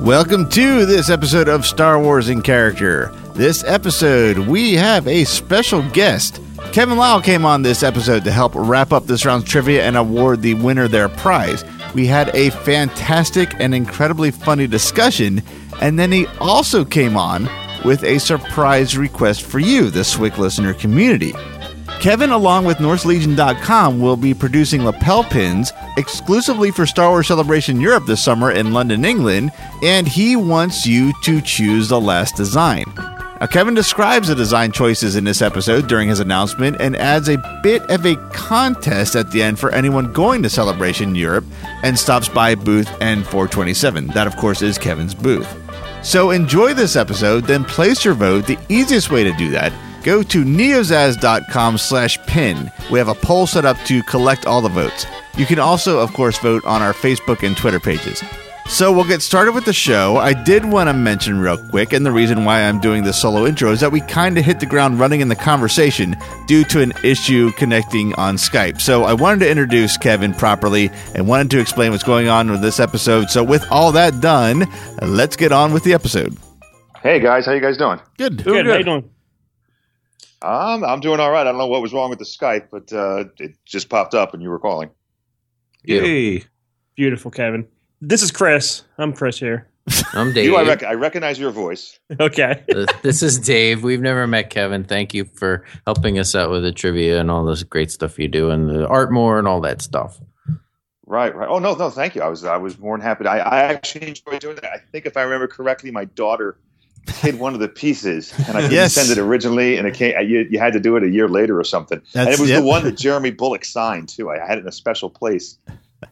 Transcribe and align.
Welcome 0.00 0.48
to 0.48 0.86
this 0.86 1.10
episode 1.10 1.46
of 1.46 1.66
Star 1.66 2.00
Wars 2.00 2.30
in 2.30 2.40
Character. 2.40 3.12
This 3.34 3.62
episode, 3.64 4.38
we 4.38 4.72
have 4.72 5.06
a 5.06 5.24
special 5.24 5.82
guest. 5.90 6.40
Kevin 6.72 6.96
Liell 6.96 7.20
came 7.20 7.44
on 7.44 7.60
this 7.60 7.82
episode 7.82 8.24
to 8.24 8.32
help 8.32 8.52
wrap 8.54 8.94
up 8.94 9.04
this 9.04 9.26
round's 9.26 9.44
trivia 9.44 9.84
and 9.84 9.98
award 9.98 10.40
the 10.40 10.54
winner 10.54 10.88
their 10.88 11.10
prize. 11.10 11.66
We 11.94 12.06
had 12.06 12.34
a 12.34 12.48
fantastic 12.48 13.52
and 13.60 13.74
incredibly 13.74 14.30
funny 14.30 14.66
discussion, 14.66 15.42
and 15.82 15.98
then 15.98 16.10
he 16.12 16.26
also 16.40 16.82
came 16.82 17.18
on 17.18 17.46
with 17.84 18.02
a 18.02 18.20
surprise 18.20 18.96
request 18.96 19.42
for 19.42 19.58
you, 19.58 19.90
the 19.90 20.00
SWIC 20.00 20.38
listener 20.38 20.72
community. 20.72 21.34
Kevin, 22.00 22.30
along 22.30 22.64
with 22.64 22.78
NorseLegion.com, 22.78 24.00
will 24.00 24.16
be 24.16 24.32
producing 24.32 24.86
lapel 24.86 25.22
pins 25.22 25.70
exclusively 25.98 26.70
for 26.70 26.86
Star 26.86 27.10
Wars 27.10 27.26
Celebration 27.26 27.78
Europe 27.78 28.06
this 28.06 28.24
summer 28.24 28.50
in 28.50 28.72
London, 28.72 29.04
England, 29.04 29.52
and 29.82 30.08
he 30.08 30.34
wants 30.34 30.86
you 30.86 31.12
to 31.24 31.42
choose 31.42 31.90
the 31.90 32.00
last 32.00 32.36
design. 32.36 32.86
Now, 32.96 33.46
Kevin 33.48 33.74
describes 33.74 34.28
the 34.28 34.34
design 34.34 34.72
choices 34.72 35.14
in 35.14 35.24
this 35.24 35.42
episode 35.42 35.88
during 35.88 36.08
his 36.08 36.20
announcement 36.20 36.78
and 36.80 36.96
adds 36.96 37.28
a 37.28 37.60
bit 37.62 37.82
of 37.90 38.06
a 38.06 38.16
contest 38.32 39.14
at 39.14 39.30
the 39.30 39.42
end 39.42 39.58
for 39.58 39.70
anyone 39.70 40.10
going 40.10 40.42
to 40.42 40.48
Celebration 40.48 41.14
Europe 41.14 41.44
and 41.82 41.98
stops 41.98 42.30
by 42.30 42.54
booth 42.54 42.88
N427. 43.00 44.14
That, 44.14 44.26
of 44.26 44.36
course, 44.36 44.62
is 44.62 44.78
Kevin's 44.78 45.14
booth. 45.14 45.54
So 46.02 46.30
enjoy 46.30 46.72
this 46.72 46.96
episode, 46.96 47.44
then 47.44 47.62
place 47.64 48.06
your 48.06 48.14
vote. 48.14 48.46
The 48.46 48.58
easiest 48.70 49.10
way 49.10 49.22
to 49.22 49.32
do 49.34 49.50
that 49.50 49.70
go 50.02 50.22
to 50.22 50.44
neozaz.com 50.44 51.78
slash 51.78 52.18
pin. 52.26 52.70
We 52.90 52.98
have 52.98 53.08
a 53.08 53.14
poll 53.14 53.46
set 53.46 53.64
up 53.64 53.76
to 53.86 54.02
collect 54.04 54.46
all 54.46 54.60
the 54.60 54.68
votes. 54.68 55.06
You 55.36 55.46
can 55.46 55.58
also, 55.58 55.98
of 55.98 56.12
course, 56.12 56.38
vote 56.38 56.64
on 56.64 56.82
our 56.82 56.92
Facebook 56.92 57.46
and 57.46 57.56
Twitter 57.56 57.80
pages. 57.80 58.22
So 58.70 58.92
we'll 58.92 59.04
get 59.04 59.20
started 59.20 59.52
with 59.52 59.64
the 59.64 59.72
show. 59.72 60.18
I 60.18 60.32
did 60.32 60.64
want 60.64 60.88
to 60.88 60.92
mention 60.92 61.40
real 61.40 61.58
quick, 61.58 61.92
and 61.92 62.06
the 62.06 62.12
reason 62.12 62.44
why 62.44 62.62
I'm 62.62 62.78
doing 62.78 63.02
this 63.02 63.20
solo 63.20 63.44
intro 63.44 63.72
is 63.72 63.80
that 63.80 63.90
we 63.90 64.00
kind 64.02 64.38
of 64.38 64.44
hit 64.44 64.60
the 64.60 64.66
ground 64.66 65.00
running 65.00 65.20
in 65.20 65.26
the 65.28 65.34
conversation 65.34 66.14
due 66.46 66.62
to 66.66 66.80
an 66.80 66.92
issue 67.02 67.50
connecting 67.52 68.14
on 68.14 68.36
Skype. 68.36 68.80
So 68.80 69.02
I 69.02 69.12
wanted 69.12 69.40
to 69.40 69.50
introduce 69.50 69.96
Kevin 69.96 70.32
properly 70.32 70.88
and 71.16 71.26
wanted 71.26 71.50
to 71.50 71.58
explain 71.58 71.90
what's 71.90 72.04
going 72.04 72.28
on 72.28 72.48
with 72.48 72.60
this 72.62 72.78
episode. 72.78 73.28
So 73.28 73.42
with 73.42 73.64
all 73.72 73.90
that 73.90 74.20
done, 74.20 74.64
let's 75.02 75.34
get 75.34 75.50
on 75.50 75.72
with 75.72 75.82
the 75.82 75.92
episode. 75.92 76.36
Hey 77.02 77.18
guys, 77.18 77.46
how 77.46 77.52
you 77.52 77.60
guys 77.60 77.76
doing? 77.76 77.98
Good. 78.18 78.44
Good. 78.44 78.66
How 78.66 78.76
you 78.76 78.84
doing? 78.84 79.10
Um, 80.42 80.84
I'm 80.84 81.00
doing 81.00 81.20
all 81.20 81.30
right. 81.30 81.42
I 81.42 81.44
don't 81.44 81.58
know 81.58 81.66
what 81.66 81.82
was 81.82 81.92
wrong 81.92 82.10
with 82.10 82.18
the 82.18 82.24
Skype, 82.24 82.68
but 82.70 82.92
uh, 82.92 83.24
it 83.38 83.56
just 83.64 83.88
popped 83.88 84.14
up 84.14 84.32
and 84.32 84.42
you 84.42 84.48
were 84.48 84.58
calling. 84.58 84.90
Yay. 85.84 86.44
Beautiful, 86.96 87.30
Kevin. 87.30 87.66
This 88.00 88.22
is 88.22 88.30
Chris. 88.30 88.82
I'm 88.98 89.12
Chris 89.12 89.38
here. 89.38 89.68
I'm 90.12 90.32
Dave. 90.32 90.44
You, 90.46 90.56
I, 90.56 90.66
rec- 90.66 90.82
I 90.82 90.94
recognize 90.94 91.38
your 91.38 91.50
voice. 91.50 91.98
Okay. 92.20 92.64
Uh, 92.74 92.86
this 93.02 93.22
is 93.22 93.38
Dave. 93.38 93.82
We've 93.82 94.00
never 94.00 94.26
met 94.26 94.50
Kevin. 94.50 94.84
Thank 94.84 95.12
you 95.12 95.24
for 95.24 95.64
helping 95.86 96.18
us 96.18 96.34
out 96.34 96.50
with 96.50 96.62
the 96.62 96.72
trivia 96.72 97.20
and 97.20 97.30
all 97.30 97.44
this 97.44 97.62
great 97.62 97.90
stuff 97.90 98.18
you 98.18 98.28
do 98.28 98.50
and 98.50 98.68
the 98.68 98.86
art 98.88 99.12
more 99.12 99.38
and 99.38 99.46
all 99.46 99.60
that 99.60 99.82
stuff. 99.82 100.20
Right, 101.06 101.34
right. 101.34 101.48
Oh 101.48 101.58
no, 101.58 101.74
no, 101.74 101.90
thank 101.90 102.14
you. 102.14 102.22
I 102.22 102.28
was 102.28 102.44
I 102.44 102.56
was 102.56 102.78
more 102.78 102.96
than 102.96 103.04
happy. 103.04 103.26
I, 103.26 103.38
I 103.38 103.62
actually 103.72 104.08
enjoyed 104.08 104.40
doing 104.40 104.56
that. 104.56 104.72
I 104.72 104.78
think 104.92 105.06
if 105.06 105.16
I 105.16 105.22
remember 105.22 105.48
correctly, 105.48 105.90
my 105.90 106.04
daughter 106.04 106.58
hid 107.08 107.38
one 107.38 107.54
of 107.54 107.60
the 107.60 107.68
pieces, 107.68 108.32
and 108.46 108.56
I 108.56 108.60
didn't 108.62 108.72
Yes. 108.74 108.94
send 108.94 109.10
it 109.10 109.18
originally, 109.18 109.76
and 109.76 109.86
it 109.86 109.94
came. 109.94 110.14
You, 110.28 110.46
you 110.50 110.58
had 110.58 110.72
to 110.74 110.80
do 110.80 110.96
it 110.96 111.02
a 111.02 111.08
year 111.08 111.28
later 111.28 111.58
or 111.58 111.64
something. 111.64 112.00
and 112.14 112.28
it 112.28 112.38
was 112.38 112.48
yep. 112.50 112.60
the 112.60 112.66
one 112.66 112.84
that 112.84 112.96
Jeremy 112.96 113.30
Bulloch 113.30 113.64
signed 113.64 114.08
too. 114.08 114.30
I 114.30 114.38
had 114.38 114.58
it 114.58 114.62
in 114.62 114.68
a 114.68 114.72
special 114.72 115.10
place, 115.10 115.56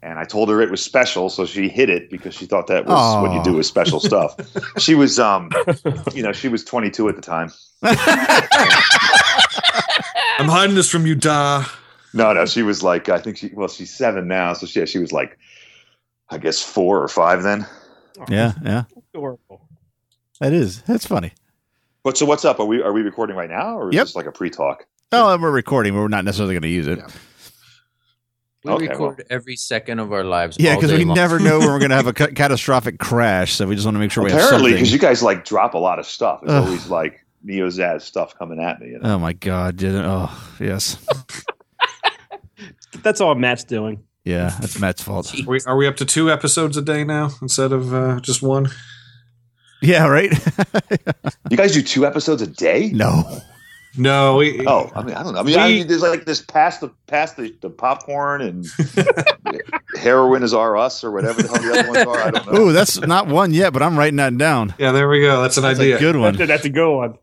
and 0.02 0.18
I 0.18 0.24
told 0.24 0.48
her 0.48 0.60
it 0.60 0.70
was 0.70 0.82
special, 0.82 1.30
so 1.30 1.44
she 1.46 1.68
hid 1.68 1.88
it 1.90 2.10
because 2.10 2.34
she 2.34 2.46
thought 2.46 2.66
that 2.68 2.86
was 2.86 3.22
what 3.22 3.32
you 3.34 3.42
do 3.44 3.56
with 3.56 3.66
special 3.66 4.00
stuff. 4.00 4.36
she 4.78 4.94
was, 4.94 5.18
um, 5.18 5.50
you 6.14 6.22
know, 6.22 6.32
she 6.32 6.48
was 6.48 6.64
22 6.64 7.08
at 7.08 7.16
the 7.16 7.22
time. 7.22 7.50
I'm 10.38 10.48
hiding 10.48 10.74
this 10.76 10.88
from 10.90 11.06
you, 11.06 11.14
Da. 11.14 11.64
No, 12.14 12.32
no, 12.32 12.46
she 12.46 12.62
was 12.62 12.82
like 12.82 13.08
I 13.08 13.18
think 13.18 13.36
she 13.36 13.50
well 13.54 13.68
she's 13.68 13.94
seven 13.94 14.28
now, 14.28 14.52
so 14.54 14.66
she 14.66 14.84
she 14.86 14.98
was 14.98 15.12
like 15.12 15.38
I 16.30 16.38
guess 16.38 16.62
four 16.62 17.02
or 17.02 17.08
five 17.08 17.42
then. 17.42 17.66
Yeah, 18.28 18.52
yeah. 18.64 18.84
Adorable. 19.14 19.67
That 20.40 20.52
is. 20.52 20.82
That's 20.82 21.06
funny. 21.06 21.32
But 22.04 22.16
so 22.16 22.26
what's 22.26 22.44
up? 22.44 22.60
Are 22.60 22.64
we 22.66 22.82
are 22.82 22.92
we 22.92 23.02
recording 23.02 23.36
right 23.36 23.50
now, 23.50 23.76
or 23.78 23.88
is 23.90 23.94
Yep. 23.94 24.06
this 24.06 24.16
like 24.16 24.26
a 24.26 24.32
pre-talk? 24.32 24.86
Oh, 25.12 25.36
we're 25.38 25.50
recording. 25.50 25.94
but 25.94 26.00
We're 26.00 26.08
not 26.08 26.24
necessarily 26.24 26.54
going 26.54 26.62
to 26.62 26.68
use 26.68 26.86
it. 26.86 26.98
Yeah. 26.98 27.06
We 28.64 28.72
Okay, 28.72 28.88
record 28.88 29.24
every 29.30 29.56
second 29.56 30.00
of 30.00 30.12
our 30.12 30.24
lives. 30.24 30.56
Yeah, 30.58 30.74
because 30.74 30.92
we 30.92 31.04
long. 31.04 31.14
never 31.16 31.38
know 31.38 31.58
when 31.60 31.68
we're 31.68 31.78
going 31.78 31.90
to 31.90 31.96
have 31.96 32.06
a 32.08 32.12
ca- 32.14 32.26
catastrophic 32.28 32.98
crash. 32.98 33.54
So 33.54 33.66
we 33.66 33.74
just 33.74 33.86
want 33.86 33.94
to 33.94 34.00
make 34.00 34.10
sure 34.10 34.24
we 34.24 34.30
have 34.32 34.40
Apparently, 34.40 34.70
something. 34.72 34.76
because 34.82 34.92
you 34.92 34.98
guys 34.98 35.22
like 35.22 35.44
drop 35.44 35.74
a 35.74 35.78
lot 35.78 35.98
of 35.98 36.06
stuff. 36.06 36.40
It's 36.42 36.52
Ugh. 36.52 36.64
always 36.64 36.88
like 36.88 37.24
Neo 37.42 37.68
Zaz 37.68 38.02
stuff 38.02 38.34
coming 38.38 38.60
at 38.60 38.80
me. 38.80 38.88
You 38.90 38.98
know? 38.98 39.14
Oh 39.14 39.18
my 39.18 39.32
God! 39.32 39.80
Yeah, 39.80 40.02
Oh 40.04 40.54
yes, 40.60 40.98
That's 43.02 43.20
all 43.20 43.34
Matt's 43.34 43.64
doing. 43.64 44.02
yeah. 44.24 44.56
That's 44.60 44.78
Matt's 44.80 45.02
fault. 45.02 45.32
Are 45.38 45.46
we, 45.48 45.60
are 45.66 45.76
we 45.76 45.86
up 45.86 45.96
to 45.96 46.04
two 46.04 46.30
episodes 46.30 46.76
a 46.76 46.82
day 46.82 47.04
now 47.04 47.30
instead 47.40 47.72
of 47.72 47.94
uh, 47.94 48.18
just 48.20 48.42
one? 48.42 48.68
Yeah, 49.80 50.06
right. 50.06 50.32
You 51.50 51.56
guys 51.56 51.72
do 51.72 51.82
two 51.82 52.04
episodes 52.06 52.42
a 52.42 52.46
day? 52.46 52.90
no. 52.92 53.40
No. 53.96 54.36
We, 54.36 54.64
Oh, 54.66 54.90
I 54.94 55.02
mean, 55.02 55.14
I 55.16 55.22
don't 55.22 55.32
know. 55.34 55.40
I 55.40 55.42
mean, 55.42 55.58
I 55.58 55.68
mean 55.68 55.86
there's 55.88 56.02
like 56.02 56.24
this 56.24 56.40
past 56.42 56.80
the 56.82 56.90
past 57.06 57.36
the, 57.36 57.54
the 57.62 57.70
popcorn 57.70 58.42
and 58.42 58.66
heroin 59.96 60.42
is 60.42 60.52
our 60.54 60.76
us 60.76 61.02
or 61.02 61.10
whatever 61.10 61.42
the 61.42 61.48
hell 61.48 61.62
the 61.62 61.78
other 61.78 61.88
ones 61.88 62.06
are. 62.06 62.18
I 62.20 62.30
don't 62.30 62.52
know. 62.52 62.60
Ooh, 62.60 62.72
that's 62.72 63.00
not 63.00 63.26
one 63.28 63.52
yet, 63.52 63.72
but 63.72 63.82
I'm 63.82 63.98
writing 63.98 64.16
that 64.16 64.36
down. 64.38 64.74
Yeah, 64.78 64.92
there 64.92 65.08
we 65.08 65.20
go. 65.22 65.42
That's 65.42 65.56
an 65.56 65.62
That's 65.64 65.80
idea. 65.80 65.96
a 65.96 66.00
good 66.00 66.16
one. 66.16 66.36
That's, 66.36 66.48
that's 66.48 66.64
a 66.66 66.70
good 66.70 66.94
one. 66.96 67.18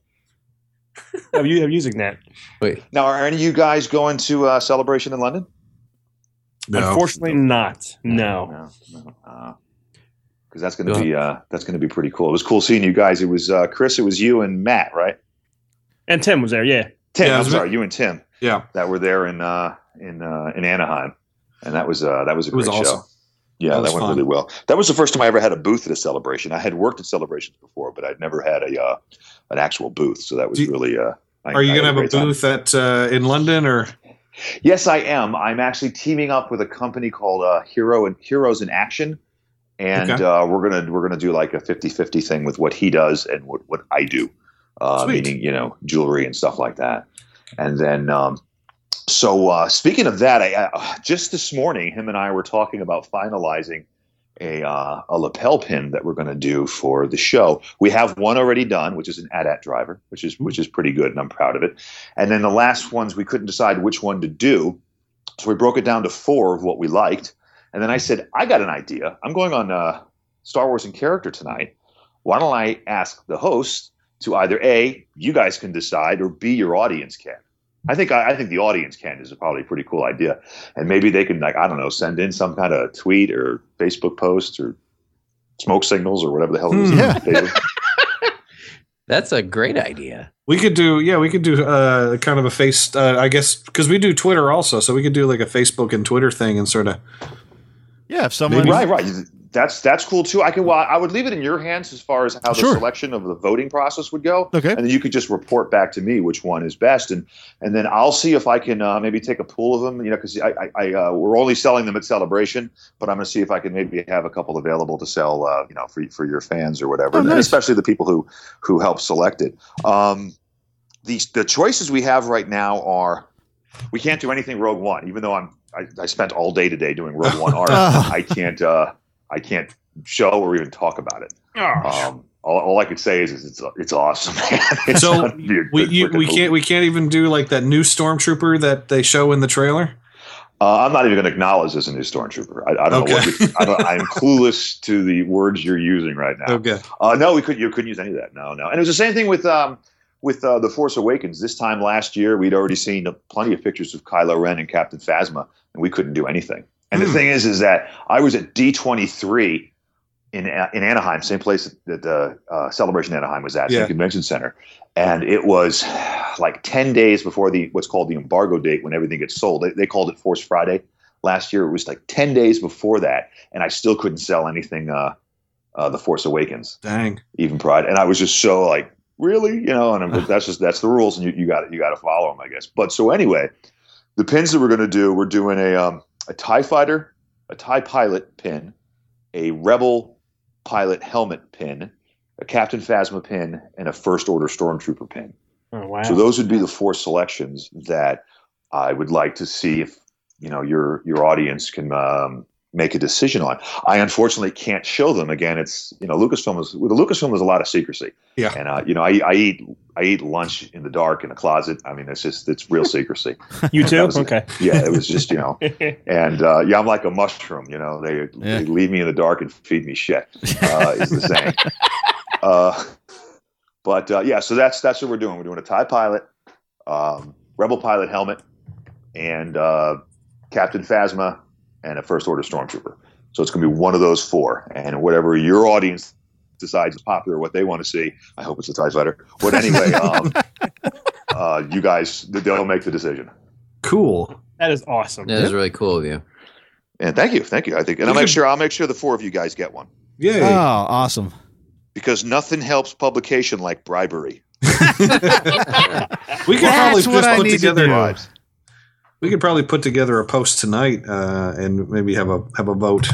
I'm, 1.34 1.46
u- 1.46 1.64
I'm 1.64 1.72
using 1.72 1.98
that. 2.00 2.18
Wait, 2.62 2.84
Now, 2.92 3.06
are 3.06 3.26
any 3.26 3.36
of 3.38 3.42
you 3.42 3.54
guys 3.54 3.88
going 3.88 4.18
to 4.18 4.48
uh, 4.48 4.60
celebration 4.60 5.14
in 5.14 5.20
London? 5.20 5.46
No. 6.68 6.90
Unfortunately, 6.90 7.36
not. 7.36 7.86
No. 8.04 8.70
no, 8.92 9.14
no. 9.26 9.58
Because 10.56 10.62
that's 10.62 10.78
going 10.78 10.88
to 10.88 10.98
be 11.04 11.14
uh, 11.14 11.36
that's 11.50 11.66
going 11.66 11.74
to 11.78 11.86
be 11.86 11.94
pretty 11.94 12.10
cool. 12.10 12.30
It 12.30 12.32
was 12.32 12.42
cool 12.42 12.62
seeing 12.62 12.82
you 12.82 12.94
guys. 12.94 13.22
It 13.22 13.26
was 13.26 13.52
uh, 13.52 13.68
Chris. 13.68 14.00
It 14.00 14.04
was 14.04 14.22
you 14.22 14.40
and 14.40 14.64
Matt, 14.64 14.90
right? 14.96 15.18
And 16.08 16.24
Tim 16.24 16.42
was 16.42 16.52
there. 16.52 16.64
Yeah. 16.64 16.88
Tim. 17.14 17.28
Yeah, 17.28 17.40
I'm 17.40 17.44
sorry, 17.44 17.68
me. 17.68 17.74
you 17.74 17.82
and 17.82 17.92
Tim 17.92 18.22
Yeah. 18.40 18.62
that 18.72 18.88
were 18.88 18.98
there 18.98 19.26
in 19.28 19.42
uh, 19.42 19.76
in 20.00 20.22
uh, 20.22 20.54
in 20.56 20.64
Anaheim, 20.64 21.14
and 21.64 21.76
that 21.76 21.90
was 21.90 22.06
uh, 22.06 22.24
that 22.24 22.38
was 22.38 22.48
a 22.48 22.52
It 22.52 22.56
was 22.56 22.68
great 22.70 22.80
awesome. 22.80 23.00
show. 23.02 23.06
Yeah, 23.60 23.72
That 23.72 23.84
that, 23.84 23.94
went 23.96 24.00
fun. 24.06 24.10
really 24.12 24.24
well. 24.24 24.50
That 24.68 24.78
was 24.78 24.88
the 24.88 24.94
first 24.94 25.14
time 25.14 25.22
I 25.22 25.28
ever 25.28 25.42
had 25.42 25.52
a 25.52 25.58
booth 25.58 25.86
at 25.86 25.92
a 25.92 25.96
celebration. 25.98 26.54
I 26.54 26.60
had 26.60 26.76
worked 26.76 27.02
at 27.02 27.06
celebrations 27.06 27.58
before, 27.60 27.92
but 27.92 28.06
I'd 28.06 28.22
never 28.22 28.40
had 28.42 28.64
a 28.64 28.82
uh, 28.82 28.96
an 29.52 29.58
actual 29.60 29.90
booth. 29.90 30.22
So 30.22 30.38
that 30.38 30.50
was 30.50 30.58
you- 30.58 30.72
really. 30.72 30.98
Uh, 30.98 31.12
I- 31.44 31.52
Are 31.52 31.62
you 31.64 31.74
going 31.74 31.82
to 31.82 31.88
have 31.88 31.98
a 31.98 32.00
great 32.00 32.12
time. 32.12 32.28
booth 32.28 32.46
at 32.46 32.74
uh, 32.74 33.10
in 33.12 33.26
London 33.26 33.66
or? 33.66 33.90
Yes, 34.64 34.88
I 34.88 34.98
am. 35.00 35.36
I'm 35.36 35.60
actually 35.60 35.92
teaming 35.92 36.32
up 36.32 36.50
with 36.50 36.62
a 36.62 36.66
company 36.66 37.10
called 37.10 37.44
uh, 37.44 37.62
Hero 37.64 38.06
and 38.06 38.16
Heroes 38.20 38.62
in 38.62 38.70
Action, 38.70 39.18
and 39.80 40.10
Okay. 40.12 40.24
uh, 40.24 40.46
we're 40.46 40.68
gonna 40.70 40.92
we're 40.92 41.02
gonna 41.08 41.20
do 41.20 41.32
like 41.32 41.54
a 41.54 41.60
50-50 41.60 42.26
thing 42.26 42.44
with 42.46 42.60
what 42.60 42.74
he 42.74 42.90
does 42.90 43.26
and 43.26 43.46
what 43.46 43.62
what 43.68 43.82
I 43.92 44.04
do, 44.06 44.30
uh, 44.82 45.06
meaning 45.08 45.42
you 45.42 45.52
know 45.52 45.76
jewelry 45.86 46.26
and 46.26 46.36
stuff 46.36 46.58
like 46.60 46.78
that. 46.78 47.06
And 47.58 47.78
then, 47.78 48.10
um, 48.10 48.38
so 49.08 49.50
uh, 49.50 49.70
speaking 49.70 50.08
of 50.08 50.20
that, 50.20 50.42
I, 50.42 50.54
uh, 50.56 50.96
just 51.04 51.32
this 51.32 51.54
morning, 51.54 51.94
him 51.94 52.10
and 52.10 52.18
I 52.18 52.32
were 52.32 52.44
talking 52.44 52.82
about 52.82 53.10
finalizing 53.12 53.86
a 54.42 54.64
uh, 54.64 55.02
a 55.08 55.18
lapel 55.18 55.60
pin 55.60 55.92
that 55.92 56.04
we're 56.04 56.14
going 56.14 56.28
to 56.28 56.36
do 56.36 56.68
for 56.68 57.08
the 57.08 57.18
show. 57.18 57.62
We 57.80 57.90
have 57.92 58.18
one 58.18 58.38
already 58.38 58.66
done, 58.66 58.96
which 58.96 59.08
is 59.08 59.18
an 59.18 59.30
AT-AT 59.32 59.62
driver, 59.62 60.02
which 60.10 60.24
is 60.24 60.40
which 60.40 60.60
is 60.60 60.68
pretty 60.68 60.92
good, 60.92 61.12
and 61.12 61.20
I'm 61.20 61.30
proud 61.30 61.56
of 61.56 61.64
it. 61.64 61.78
And 62.18 62.32
then 62.32 62.42
the 62.42 62.50
last 62.50 62.92
ones 62.92 63.16
we 63.16 63.24
couldn't 63.26 63.46
decide 63.48 63.82
which 63.84 64.02
one 64.04 64.22
to 64.22 64.28
do, 64.28 64.80
so 65.40 65.50
we 65.50 65.56
broke 65.56 65.78
it 65.78 65.86
down 65.86 66.04
to 66.04 66.10
four 66.10 66.56
of 66.56 66.64
what 66.64 66.78
we 66.78 66.88
liked. 66.88 67.34
And 67.76 67.84
then 67.84 67.92
I 67.92 67.98
said, 67.98 68.30
I 68.34 68.46
got 68.46 68.62
an 68.62 68.70
idea. 68.70 69.18
I'm 69.22 69.34
going 69.34 69.52
on 69.52 69.70
uh, 69.70 70.02
Star 70.44 70.66
Wars 70.70 70.86
in 70.86 70.94
character 70.94 71.30
tonight. 71.30 71.76
Why 72.24 72.40
don't 72.40 72.54
I 72.54 72.80
ask 72.88 73.22
the 73.28 73.36
host 73.36 73.92
to 74.22 74.34
either 74.34 74.62
a 74.64 75.06
you 75.18 75.34
guys 75.34 75.58
can 75.58 75.74
decide 75.74 76.22
or 76.22 76.30
b 76.30 76.54
your 76.54 76.78
audience 76.78 77.18
can. 77.18 77.36
I 77.90 77.96
think 77.96 78.14
I, 78.14 78.30
I 78.30 78.38
think 78.38 78.50
the 78.50 78.60
audience 78.60 78.96
can 78.96 79.20
is 79.20 79.34
probably 79.34 79.64
a 79.64 79.66
pretty 79.66 79.84
cool 79.84 80.06
idea, 80.06 80.40
and 80.78 80.88
maybe 80.88 81.10
they 81.10 81.26
can 81.26 81.42
like 81.42 81.58
I 81.58 81.68
don't 81.68 81.78
know 81.78 81.90
send 81.90 82.18
in 82.18 82.32
some 82.32 82.56
kind 82.56 82.74
of 82.74 82.94
tweet 82.94 83.30
or 83.30 83.62
Facebook 83.78 84.16
post 84.16 84.58
or 84.58 84.78
smoke 85.60 85.84
signals 85.84 86.24
or 86.24 86.32
whatever 86.32 86.54
the 86.54 86.60
hell 86.60 86.72
it 86.72 86.80
is. 86.80 86.92
Hmm. 86.92 87.30
Yeah. 87.30 87.50
That's 89.08 89.34
a 89.34 89.44
great 89.44 89.78
idea. 89.78 90.32
We 90.48 90.58
could 90.58 90.74
do, 90.74 91.00
yeah, 91.00 91.18
we 91.18 91.30
could 91.30 91.44
do 91.44 91.64
uh, 91.64 92.18
kind 92.18 92.40
of 92.40 92.46
a 92.46 92.50
face, 92.50 92.96
uh, 92.96 93.18
I 93.20 93.28
guess, 93.28 93.56
because 93.56 93.88
we 93.88 94.00
do 94.00 94.16
Twitter 94.16 94.52
also, 94.52 94.80
so 94.80 94.96
we 94.96 95.04
could 95.04 95.14
do 95.14 95.28
like 95.28 95.40
a 95.40 95.46
Facebook 95.46 95.94
and 95.94 96.04
Twitter 96.04 96.32
thing 96.32 96.58
and 96.58 96.68
sort 96.68 96.88
of. 96.88 97.00
Yeah, 98.08 98.26
if 98.26 98.34
someone 98.34 98.68
right, 98.70 98.88
right. 98.88 99.06
That's 99.52 99.80
that's 99.82 100.04
cool 100.04 100.24
too. 100.24 100.42
I 100.44 100.52
can. 100.52 100.66
Well, 100.66 100.78
I 100.78 100.98
would 100.98 101.14
leave 101.14 101.28
it 101.28 101.32
in 101.32 101.42
your 101.42 101.58
hands 101.58 101.94
as 101.94 102.02
far 102.02 102.26
as 102.26 102.34
how 102.44 102.52
the 102.52 102.60
Sure. 102.60 102.74
selection 102.76 103.14
of 103.14 103.24
the 103.24 103.34
voting 103.36 103.70
process 103.70 104.12
would 104.12 104.22
go. 104.22 104.50
Okay. 104.54 104.72
and 104.72 104.80
then 104.80 104.90
you 104.90 105.00
could 105.00 105.14
just 105.14 105.30
report 105.30 105.72
back 105.72 105.94
to 105.94 106.02
me 106.02 106.20
which 106.20 106.44
one 106.44 106.66
is 106.66 106.76
best, 106.76 107.10
and 107.10 107.26
and 107.62 107.74
then 107.74 107.88
I'll 107.88 108.12
see 108.12 108.34
if 108.34 108.48
I 108.48 108.60
can 108.60 108.82
uh, 108.82 109.00
maybe 109.00 109.22
take 109.22 109.40
a 109.40 109.46
pool 109.46 109.74
of 109.74 109.82
them. 109.82 110.04
You 110.04 110.12
know, 110.12 110.18
because 110.18 110.38
I, 110.42 110.50
I, 110.50 110.70
I 110.76 110.94
uh, 110.94 111.12
we're 111.14 111.38
only 111.38 111.56
selling 111.56 111.86
them 111.86 111.96
at 111.96 112.04
Celebration, 112.04 112.70
but 113.00 113.08
I'm 113.08 113.16
going 113.16 113.24
to 113.24 113.32
see 113.32 113.40
if 113.40 113.50
I 113.50 113.62
can 113.62 113.72
maybe 113.74 114.04
have 114.10 114.26
a 114.26 114.30
couple 114.30 114.58
available 114.58 114.98
to 114.98 115.06
sell. 115.06 115.46
Uh, 115.48 115.66
you 115.70 115.76
know, 115.76 115.88
for 115.88 116.06
for 116.10 116.26
your 116.26 116.42
fans 116.42 116.82
or 116.82 116.90
whatever, 116.90 117.20
Oh, 117.20 117.22
and 117.22 117.32
especially 117.32 117.76
the 117.76 117.84
people 117.84 118.06
who 118.06 118.28
who 118.60 118.80
help 118.80 119.00
select 119.00 119.42
it. 119.42 119.56
Um, 119.86 120.36
the 121.06 121.22
the 121.34 121.46
choices 121.46 121.90
we 121.90 122.02
have 122.02 122.28
right 122.28 122.50
now 122.50 122.82
are 122.82 123.26
we 123.92 124.00
can't 124.00 124.20
do 124.22 124.32
anything 124.32 124.60
Rogue 124.60 124.80
One, 124.80 125.08
even 125.08 125.22
though 125.22 125.34
I'm 125.34 125.50
I, 125.74 125.88
I 126.02 126.06
spent 126.06 126.32
all 126.32 126.52
day 126.52 126.70
today 126.70 126.94
doing 126.94 127.16
Rogue 127.16 127.40
One 127.40 127.54
art. 127.54 127.70
Oh. 127.72 128.10
I 128.14 128.22
can't 128.22 128.62
uh, 128.62 128.94
I 129.30 129.40
can't 129.40 129.74
show 130.04 130.30
or 130.32 130.56
even 130.56 130.72
talk 130.72 130.98
about 130.98 131.22
it. 131.24 131.34
Um, 131.56 132.24
all, 132.44 132.60
all 132.60 132.80
I 132.80 132.86
could 132.86 133.00
say 133.00 133.24
is, 133.24 133.32
is 133.32 133.46
it's 133.46 133.62
it's 133.78 133.94
awesome. 133.94 134.36
It's 134.88 135.02
So, 135.02 135.22
gonna 135.22 135.36
be 135.36 135.58
a 135.60 135.62
We 135.72 135.86
you, 135.88 136.10
we 136.10 136.28
can't 136.28 136.52
we 136.52 136.62
can't 136.62 136.84
even 136.86 137.10
do 137.10 137.28
like 137.28 137.50
that 137.50 137.64
new 137.64 137.82
stormtrooper 137.82 138.60
that 138.62 138.90
they 138.90 139.02
show 139.02 139.32
in 139.32 139.40
the 139.40 139.48
trailer. 139.48 139.92
Uh, 140.62 140.86
I'm 140.86 140.94
not 140.94 141.04
even 141.06 141.16
going 141.16 141.26
to 141.26 141.32
acknowledge 141.32 141.74
this 141.74 141.88
a 141.88 141.92
new 141.92 142.00
stormtrooper. 142.00 142.64
I, 142.66 142.86
I 142.86 142.90
don't 142.90 143.10
know 143.10 143.14
Okay. 143.14 143.14
what 143.16 143.40
you, 143.42 143.48
I 143.60 143.66
don't, 143.66 143.82
I'm 143.86 144.00
clueless 144.08 144.80
to 144.88 145.04
the 145.04 145.24
words 145.24 145.66
you're 145.66 145.78
using 145.78 146.16
right 146.16 146.38
now. 146.40 146.54
Okay. 146.54 146.80
Uh, 147.02 147.14
no, 147.16 147.34
we 147.34 147.42
could 147.42 147.60
you 147.60 147.70
couldn't 147.70 147.90
use 147.90 148.00
any 148.00 148.12
of 148.12 148.16
that. 148.16 148.34
No, 148.34 148.54
no. 148.54 148.68
And 148.68 148.76
it 148.76 148.80
was 148.80 148.88
the 148.88 148.94
same 148.94 149.14
thing 149.14 149.28
with 149.28 149.46
um, 149.46 149.78
with 150.26 150.44
uh, 150.44 150.58
the 150.58 150.70
Force 150.70 150.98
Awakens. 150.98 151.40
This 151.40 151.56
time 151.56 151.80
last 151.84 152.16
year, 152.16 152.36
we'd 152.36 152.52
already 152.56 152.76
seen 152.76 153.06
plenty 153.30 153.54
of 153.54 153.64
pictures 153.64 153.94
of 153.94 154.06
Kylo 154.06 154.42
Ren 154.42 154.58
and 154.58 154.68
Captain 154.68 154.98
Phasma, 154.98 155.48
and 155.76 155.84
we 155.84 155.90
couldn't 155.92 156.14
do 156.14 156.26
anything. 156.26 156.64
And 156.92 157.00
the 157.00 157.06
Hmm. 157.06 157.14
thing 157.14 157.28
is, 157.28 157.46
is 157.46 157.60
that 157.60 157.88
I 158.10 158.20
was 158.22 158.34
at 158.34 158.56
D23 158.56 159.72
in 160.34 160.48
in 160.48 160.84
Anaheim, 160.84 161.22
same 161.22 161.38
place 161.40 161.74
that 161.86 162.02
the 162.02 162.38
uh, 162.52 162.72
Celebration 162.72 163.14
Anaheim 163.16 163.44
was 163.44 163.56
at, 163.56 163.70
Yeah. 163.70 163.82
the 163.82 163.88
convention 163.88 164.24
center, 164.24 164.56
and 164.96 165.24
it 165.24 165.46
was 165.46 165.86
like 166.40 166.64
ten 166.64 166.92
days 166.92 167.22
before 167.22 167.52
the 167.52 167.70
what's 167.74 167.88
called 167.88 168.10
the 168.10 168.16
embargo 168.16 168.58
date 168.58 168.84
when 168.84 168.94
everything 168.94 169.20
gets 169.20 169.36
sold. 169.36 169.62
They, 169.62 169.70
they 169.70 169.86
called 169.86 170.10
it 170.10 170.18
Force 170.18 170.42
Friday 170.42 170.82
last 171.22 171.54
year. 171.54 171.66
It 171.68 171.72
was 171.72 171.88
like 171.88 172.02
ten 172.08 172.34
days 172.34 172.60
before 172.60 173.00
that, 173.02 173.30
and 173.52 173.62
I 173.62 173.68
still 173.68 173.96
couldn't 173.96 174.18
sell 174.18 174.48
anything. 174.48 174.90
Uh, 174.90 175.14
uh, 175.76 175.90
the 175.90 175.98
Force 176.00 176.26
Awakens 176.26 176.78
Dang. 176.82 177.20
even 177.38 177.58
pride 177.60 177.84
and 177.86 177.98
i 177.98 178.06
was 178.06 178.18
just 178.18 178.40
so 178.40 178.66
like 178.66 178.90
really? 179.18 179.54
You 179.54 179.68
know 179.68 179.94
and 179.94 180.04
I'm, 180.04 180.26
that's 180.28 180.46
just 180.46 180.60
that's 180.60 180.82
the 180.82 180.90
rules 180.90 181.18
and 181.18 181.26
you, 181.26 181.34
you 181.34 181.48
got 181.48 181.72
you 181.72 181.80
got 181.80 181.92
to 181.92 181.98
follow 181.98 182.32
them 182.32 182.42
i 182.42 182.48
guess. 182.48 182.66
But 182.66 182.92
so 182.92 183.12
anyway 183.12 183.50
the 184.16 184.24
pins 184.24 184.52
that 184.52 184.60
we're 184.60 184.68
going 184.68 184.80
to 184.80 184.88
do 184.88 185.14
we're 185.14 185.26
doing 185.26 185.60
a 185.60 185.76
um 185.76 186.02
a 186.28 186.34
tie 186.34 186.62
fighter 186.62 187.14
a 187.50 187.56
tie 187.56 187.82
pilot 187.82 188.38
pin 188.38 188.74
a 189.34 189.52
rebel 189.52 190.18
pilot 190.64 191.04
helmet 191.04 191.52
pin 191.52 191.92
a 192.40 192.46
captain 192.46 192.80
phasma 192.80 193.24
pin 193.24 193.62
and 193.78 193.88
a 193.88 193.94
first 193.94 194.28
order 194.28 194.48
stormtrooper 194.48 195.10
pin. 195.10 195.34
Oh, 195.72 195.88
wow. 195.88 196.04
so 196.04 196.16
those 196.16 196.38
would 196.38 196.48
be 196.48 196.58
the 196.58 196.68
four 196.68 196.94
selections 196.94 197.70
that 197.74 198.24
I 198.72 198.94
would 198.94 199.12
like 199.12 199.36
to 199.36 199.46
see 199.46 199.82
if 199.82 199.98
you 200.40 200.50
know 200.50 200.62
your 200.62 201.02
your 201.06 201.26
audience 201.26 201.70
can 201.72 201.92
um, 201.92 202.46
make 202.76 202.94
a 202.94 203.00
decision 203.00 203.42
on. 203.42 203.60
I 203.88 203.98
unfortunately 203.98 204.52
can't 204.52 204.86
show 204.86 205.14
them. 205.14 205.30
Again, 205.30 205.58
it's 205.58 205.94
you 206.00 206.08
know 206.08 206.16
Lucasfilm 206.18 206.60
is 206.62 206.76
with 206.76 206.90
the 206.90 206.96
Lucasfilm 206.96 207.30
there's 207.30 207.42
a 207.42 207.46
lot 207.46 207.62
of 207.62 207.68
secrecy. 207.68 208.12
Yeah. 208.36 208.54
and 208.58 208.68
uh, 208.68 208.84
you 208.86 208.94
know 208.94 209.02
I, 209.02 209.20
I 209.26 209.34
eat 209.34 209.66
I 209.98 210.04
eat 210.04 210.22
lunch 210.22 210.70
in 210.74 210.84
the 210.84 210.90
dark 210.90 211.24
in 211.24 211.32
a 211.32 211.36
closet. 211.36 211.82
I 211.86 211.94
mean, 211.94 212.10
it's 212.10 212.22
just 212.22 212.48
it's 212.50 212.70
real 212.70 212.86
secrecy. 212.86 213.36
you 213.72 213.84
too? 213.86 214.06
was- 214.06 214.18
Okay. 214.18 214.46
yeah, 214.60 214.84
it 214.86 214.92
was 214.92 215.08
just 215.08 215.32
you 215.32 215.38
know, 215.38 215.58
and 216.06 216.42
uh, 216.42 216.60
yeah, 216.60 216.78
I'm 216.80 216.86
like 216.86 217.06
a 217.06 217.12
mushroom. 217.12 217.66
You 217.70 217.78
know, 217.80 218.02
they, 218.02 218.28
Yeah. 218.38 218.60
they 218.60 218.66
leave 218.66 218.92
me 218.92 219.00
in 219.00 219.08
the 219.08 219.14
dark 219.14 219.42
and 219.42 219.52
feed 219.52 219.86
me 219.86 219.96
shit. 219.96 220.28
Uh, 220.62 220.96
is 221.00 221.10
the 221.10 221.22
saying. 221.22 221.54
uh, 222.44 222.84
but 223.84 224.10
uh, 224.12 224.20
yeah, 224.22 224.40
so 224.40 224.56
that's 224.56 224.82
that's 224.82 225.02
what 225.02 225.10
we're 225.12 225.18
doing. 225.18 225.38
We're 225.38 225.44
doing 225.44 225.60
a 225.60 225.62
tie 225.62 225.84
pilot, 225.86 226.24
um, 226.88 227.34
rebel 227.58 227.78
pilot 227.78 228.10
helmet, 228.10 228.42
and 229.16 229.56
uh, 229.56 229.98
Captain 230.52 230.82
Phasma, 230.82 231.40
and 231.86 231.98
a 232.00 232.02
first 232.02 232.28
order 232.28 232.42
stormtrooper. 232.42 232.96
So 233.32 233.42
it's 233.42 233.52
going 233.52 233.62
to 233.64 233.70
be 233.70 233.74
one 233.74 233.94
of 233.96 234.02
those 234.02 234.28
four, 234.28 234.70
and 234.76 235.02
whatever 235.02 235.36
your 235.38 235.68
audience 235.68 236.14
decides 236.58 236.96
is 236.96 237.02
popular, 237.02 237.38
what 237.38 237.54
they 237.54 237.64
want 237.66 237.84
to 237.84 237.90
see. 237.90 238.14
I 238.38 238.44
hope 238.44 238.60
it's 238.60 238.70
a 238.70 238.74
tie 238.74 238.90
fighter. 238.90 239.26
But 239.40 239.54
anyway, 239.54 239.92
um, 239.94 240.32
uh, 241.36 241.64
you 241.70 241.82
guys, 241.82 242.24
they'll 242.24 242.66
make 242.66 242.84
the 242.84 242.92
decision. 242.92 243.30
Cool. 243.82 244.40
that 244.58 244.72
is 244.72 244.84
awesome. 244.88 245.28
That 245.28 245.44
is 245.44 245.54
really 245.54 245.70
cool 245.70 245.98
of 245.98 246.06
you. 246.06 246.22
And 247.00 247.14
thank 247.16 247.34
you, 247.34 247.44
thank 247.44 247.68
you. 247.68 247.78
I 247.78 247.84
think, 247.84 248.00
and 248.00 248.08
I'll 248.10 248.16
make 248.16 248.30
sure 248.30 248.48
I'll 248.48 248.56
make 248.58 248.72
sure 248.72 248.88
the 248.88 248.94
four 248.94 249.14
of 249.16 249.22
you 249.22 249.30
guys 249.32 249.54
get 249.54 249.74
one 249.74 249.88
Yeah. 250.18 250.40
Oh, 250.50 250.86
awesome. 250.94 251.34
because 251.94 252.24
nothing 252.24 252.62
helps 252.62 252.94
publication 252.94 253.60
like 253.60 253.84
bribery. 253.84 254.42
we 254.62 254.68
could 254.70 255.10
probably 256.48 257.02
That's 257.02 257.08
what 257.08 257.14
just 257.14 257.28
I 257.28 257.36
put 257.36 257.44
need 257.44 257.50
to 257.52 257.58
together. 257.58 257.84
do. 257.84 257.90
Bribes. 257.92 258.30
We 259.26 259.32
could 259.32 259.42
probably 259.42 259.64
put 259.64 259.82
together 259.82 260.20
a 260.20 260.26
post 260.26 260.60
tonight 260.60 261.02
uh, 261.10 261.54
and 261.58 261.90
maybe 261.90 262.14
have 262.14 262.30
a 262.30 262.44
have 262.58 262.68
a 262.68 262.76
vote. 262.76 263.08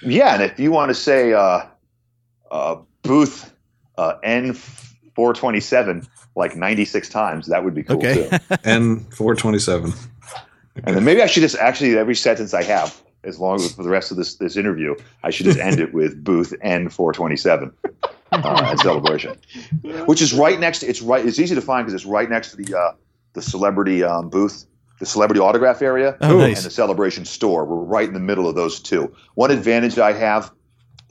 Yeah, 0.00 0.32
and 0.32 0.42
if 0.42 0.58
you 0.58 0.72
want 0.72 0.88
to 0.88 0.94
say 0.94 1.34
uh, 1.34 1.66
uh, 2.50 2.76
booth 3.02 3.52
uh, 3.98 4.14
N 4.22 4.54
four 5.14 5.34
twenty 5.34 5.60
seven 5.60 6.08
like 6.34 6.56
ninety 6.56 6.86
six 6.86 7.10
times, 7.10 7.48
that 7.48 7.64
would 7.64 7.74
be 7.74 7.82
cool 7.82 7.98
Okay. 7.98 8.30
too. 8.30 8.56
N 8.64 9.00
four 9.10 9.34
twenty 9.34 9.58
seven. 9.58 9.92
And 10.84 10.96
then 10.96 11.04
maybe 11.04 11.20
I 11.20 11.26
should 11.26 11.42
just 11.42 11.56
actually 11.56 11.98
every 11.98 12.14
sentence 12.14 12.54
I 12.54 12.62
have, 12.62 12.98
as 13.22 13.38
long 13.38 13.56
as 13.56 13.74
for 13.74 13.82
the 13.82 13.90
rest 13.90 14.10
of 14.10 14.16
this 14.16 14.36
this 14.36 14.56
interview, 14.56 14.94
I 15.22 15.28
should 15.28 15.44
just 15.44 15.58
end 15.58 15.80
it 15.80 15.92
with 15.92 16.24
booth 16.24 16.54
N 16.62 16.88
four 16.88 17.12
twenty 17.12 17.36
seven 17.36 17.74
uh, 18.32 18.70
at 18.72 18.78
celebration, 18.80 19.36
which 20.06 20.22
is 20.22 20.32
right 20.32 20.58
next. 20.58 20.78
To, 20.78 20.86
it's 20.86 21.02
right. 21.02 21.26
It's 21.26 21.38
easy 21.38 21.54
to 21.54 21.60
find 21.60 21.84
because 21.84 21.92
it's 22.00 22.10
right 22.10 22.30
next 22.30 22.52
to 22.52 22.56
the 22.56 22.74
uh, 22.74 22.92
the 23.34 23.42
celebrity 23.42 24.02
um, 24.02 24.30
booth, 24.30 24.64
the 25.02 25.06
celebrity 25.06 25.40
autograph 25.40 25.82
area, 25.82 26.16
Oh, 26.20 26.38
nice. 26.38 26.58
and 26.58 26.66
the 26.66 26.70
celebration 26.70 27.24
store. 27.24 27.64
We're 27.64 27.74
right 27.82 28.06
in 28.06 28.14
the 28.14 28.20
middle 28.20 28.48
of 28.48 28.54
those 28.54 28.78
two. 28.78 29.12
One 29.34 29.50
advantage 29.50 29.98
I 29.98 30.12
have 30.12 30.52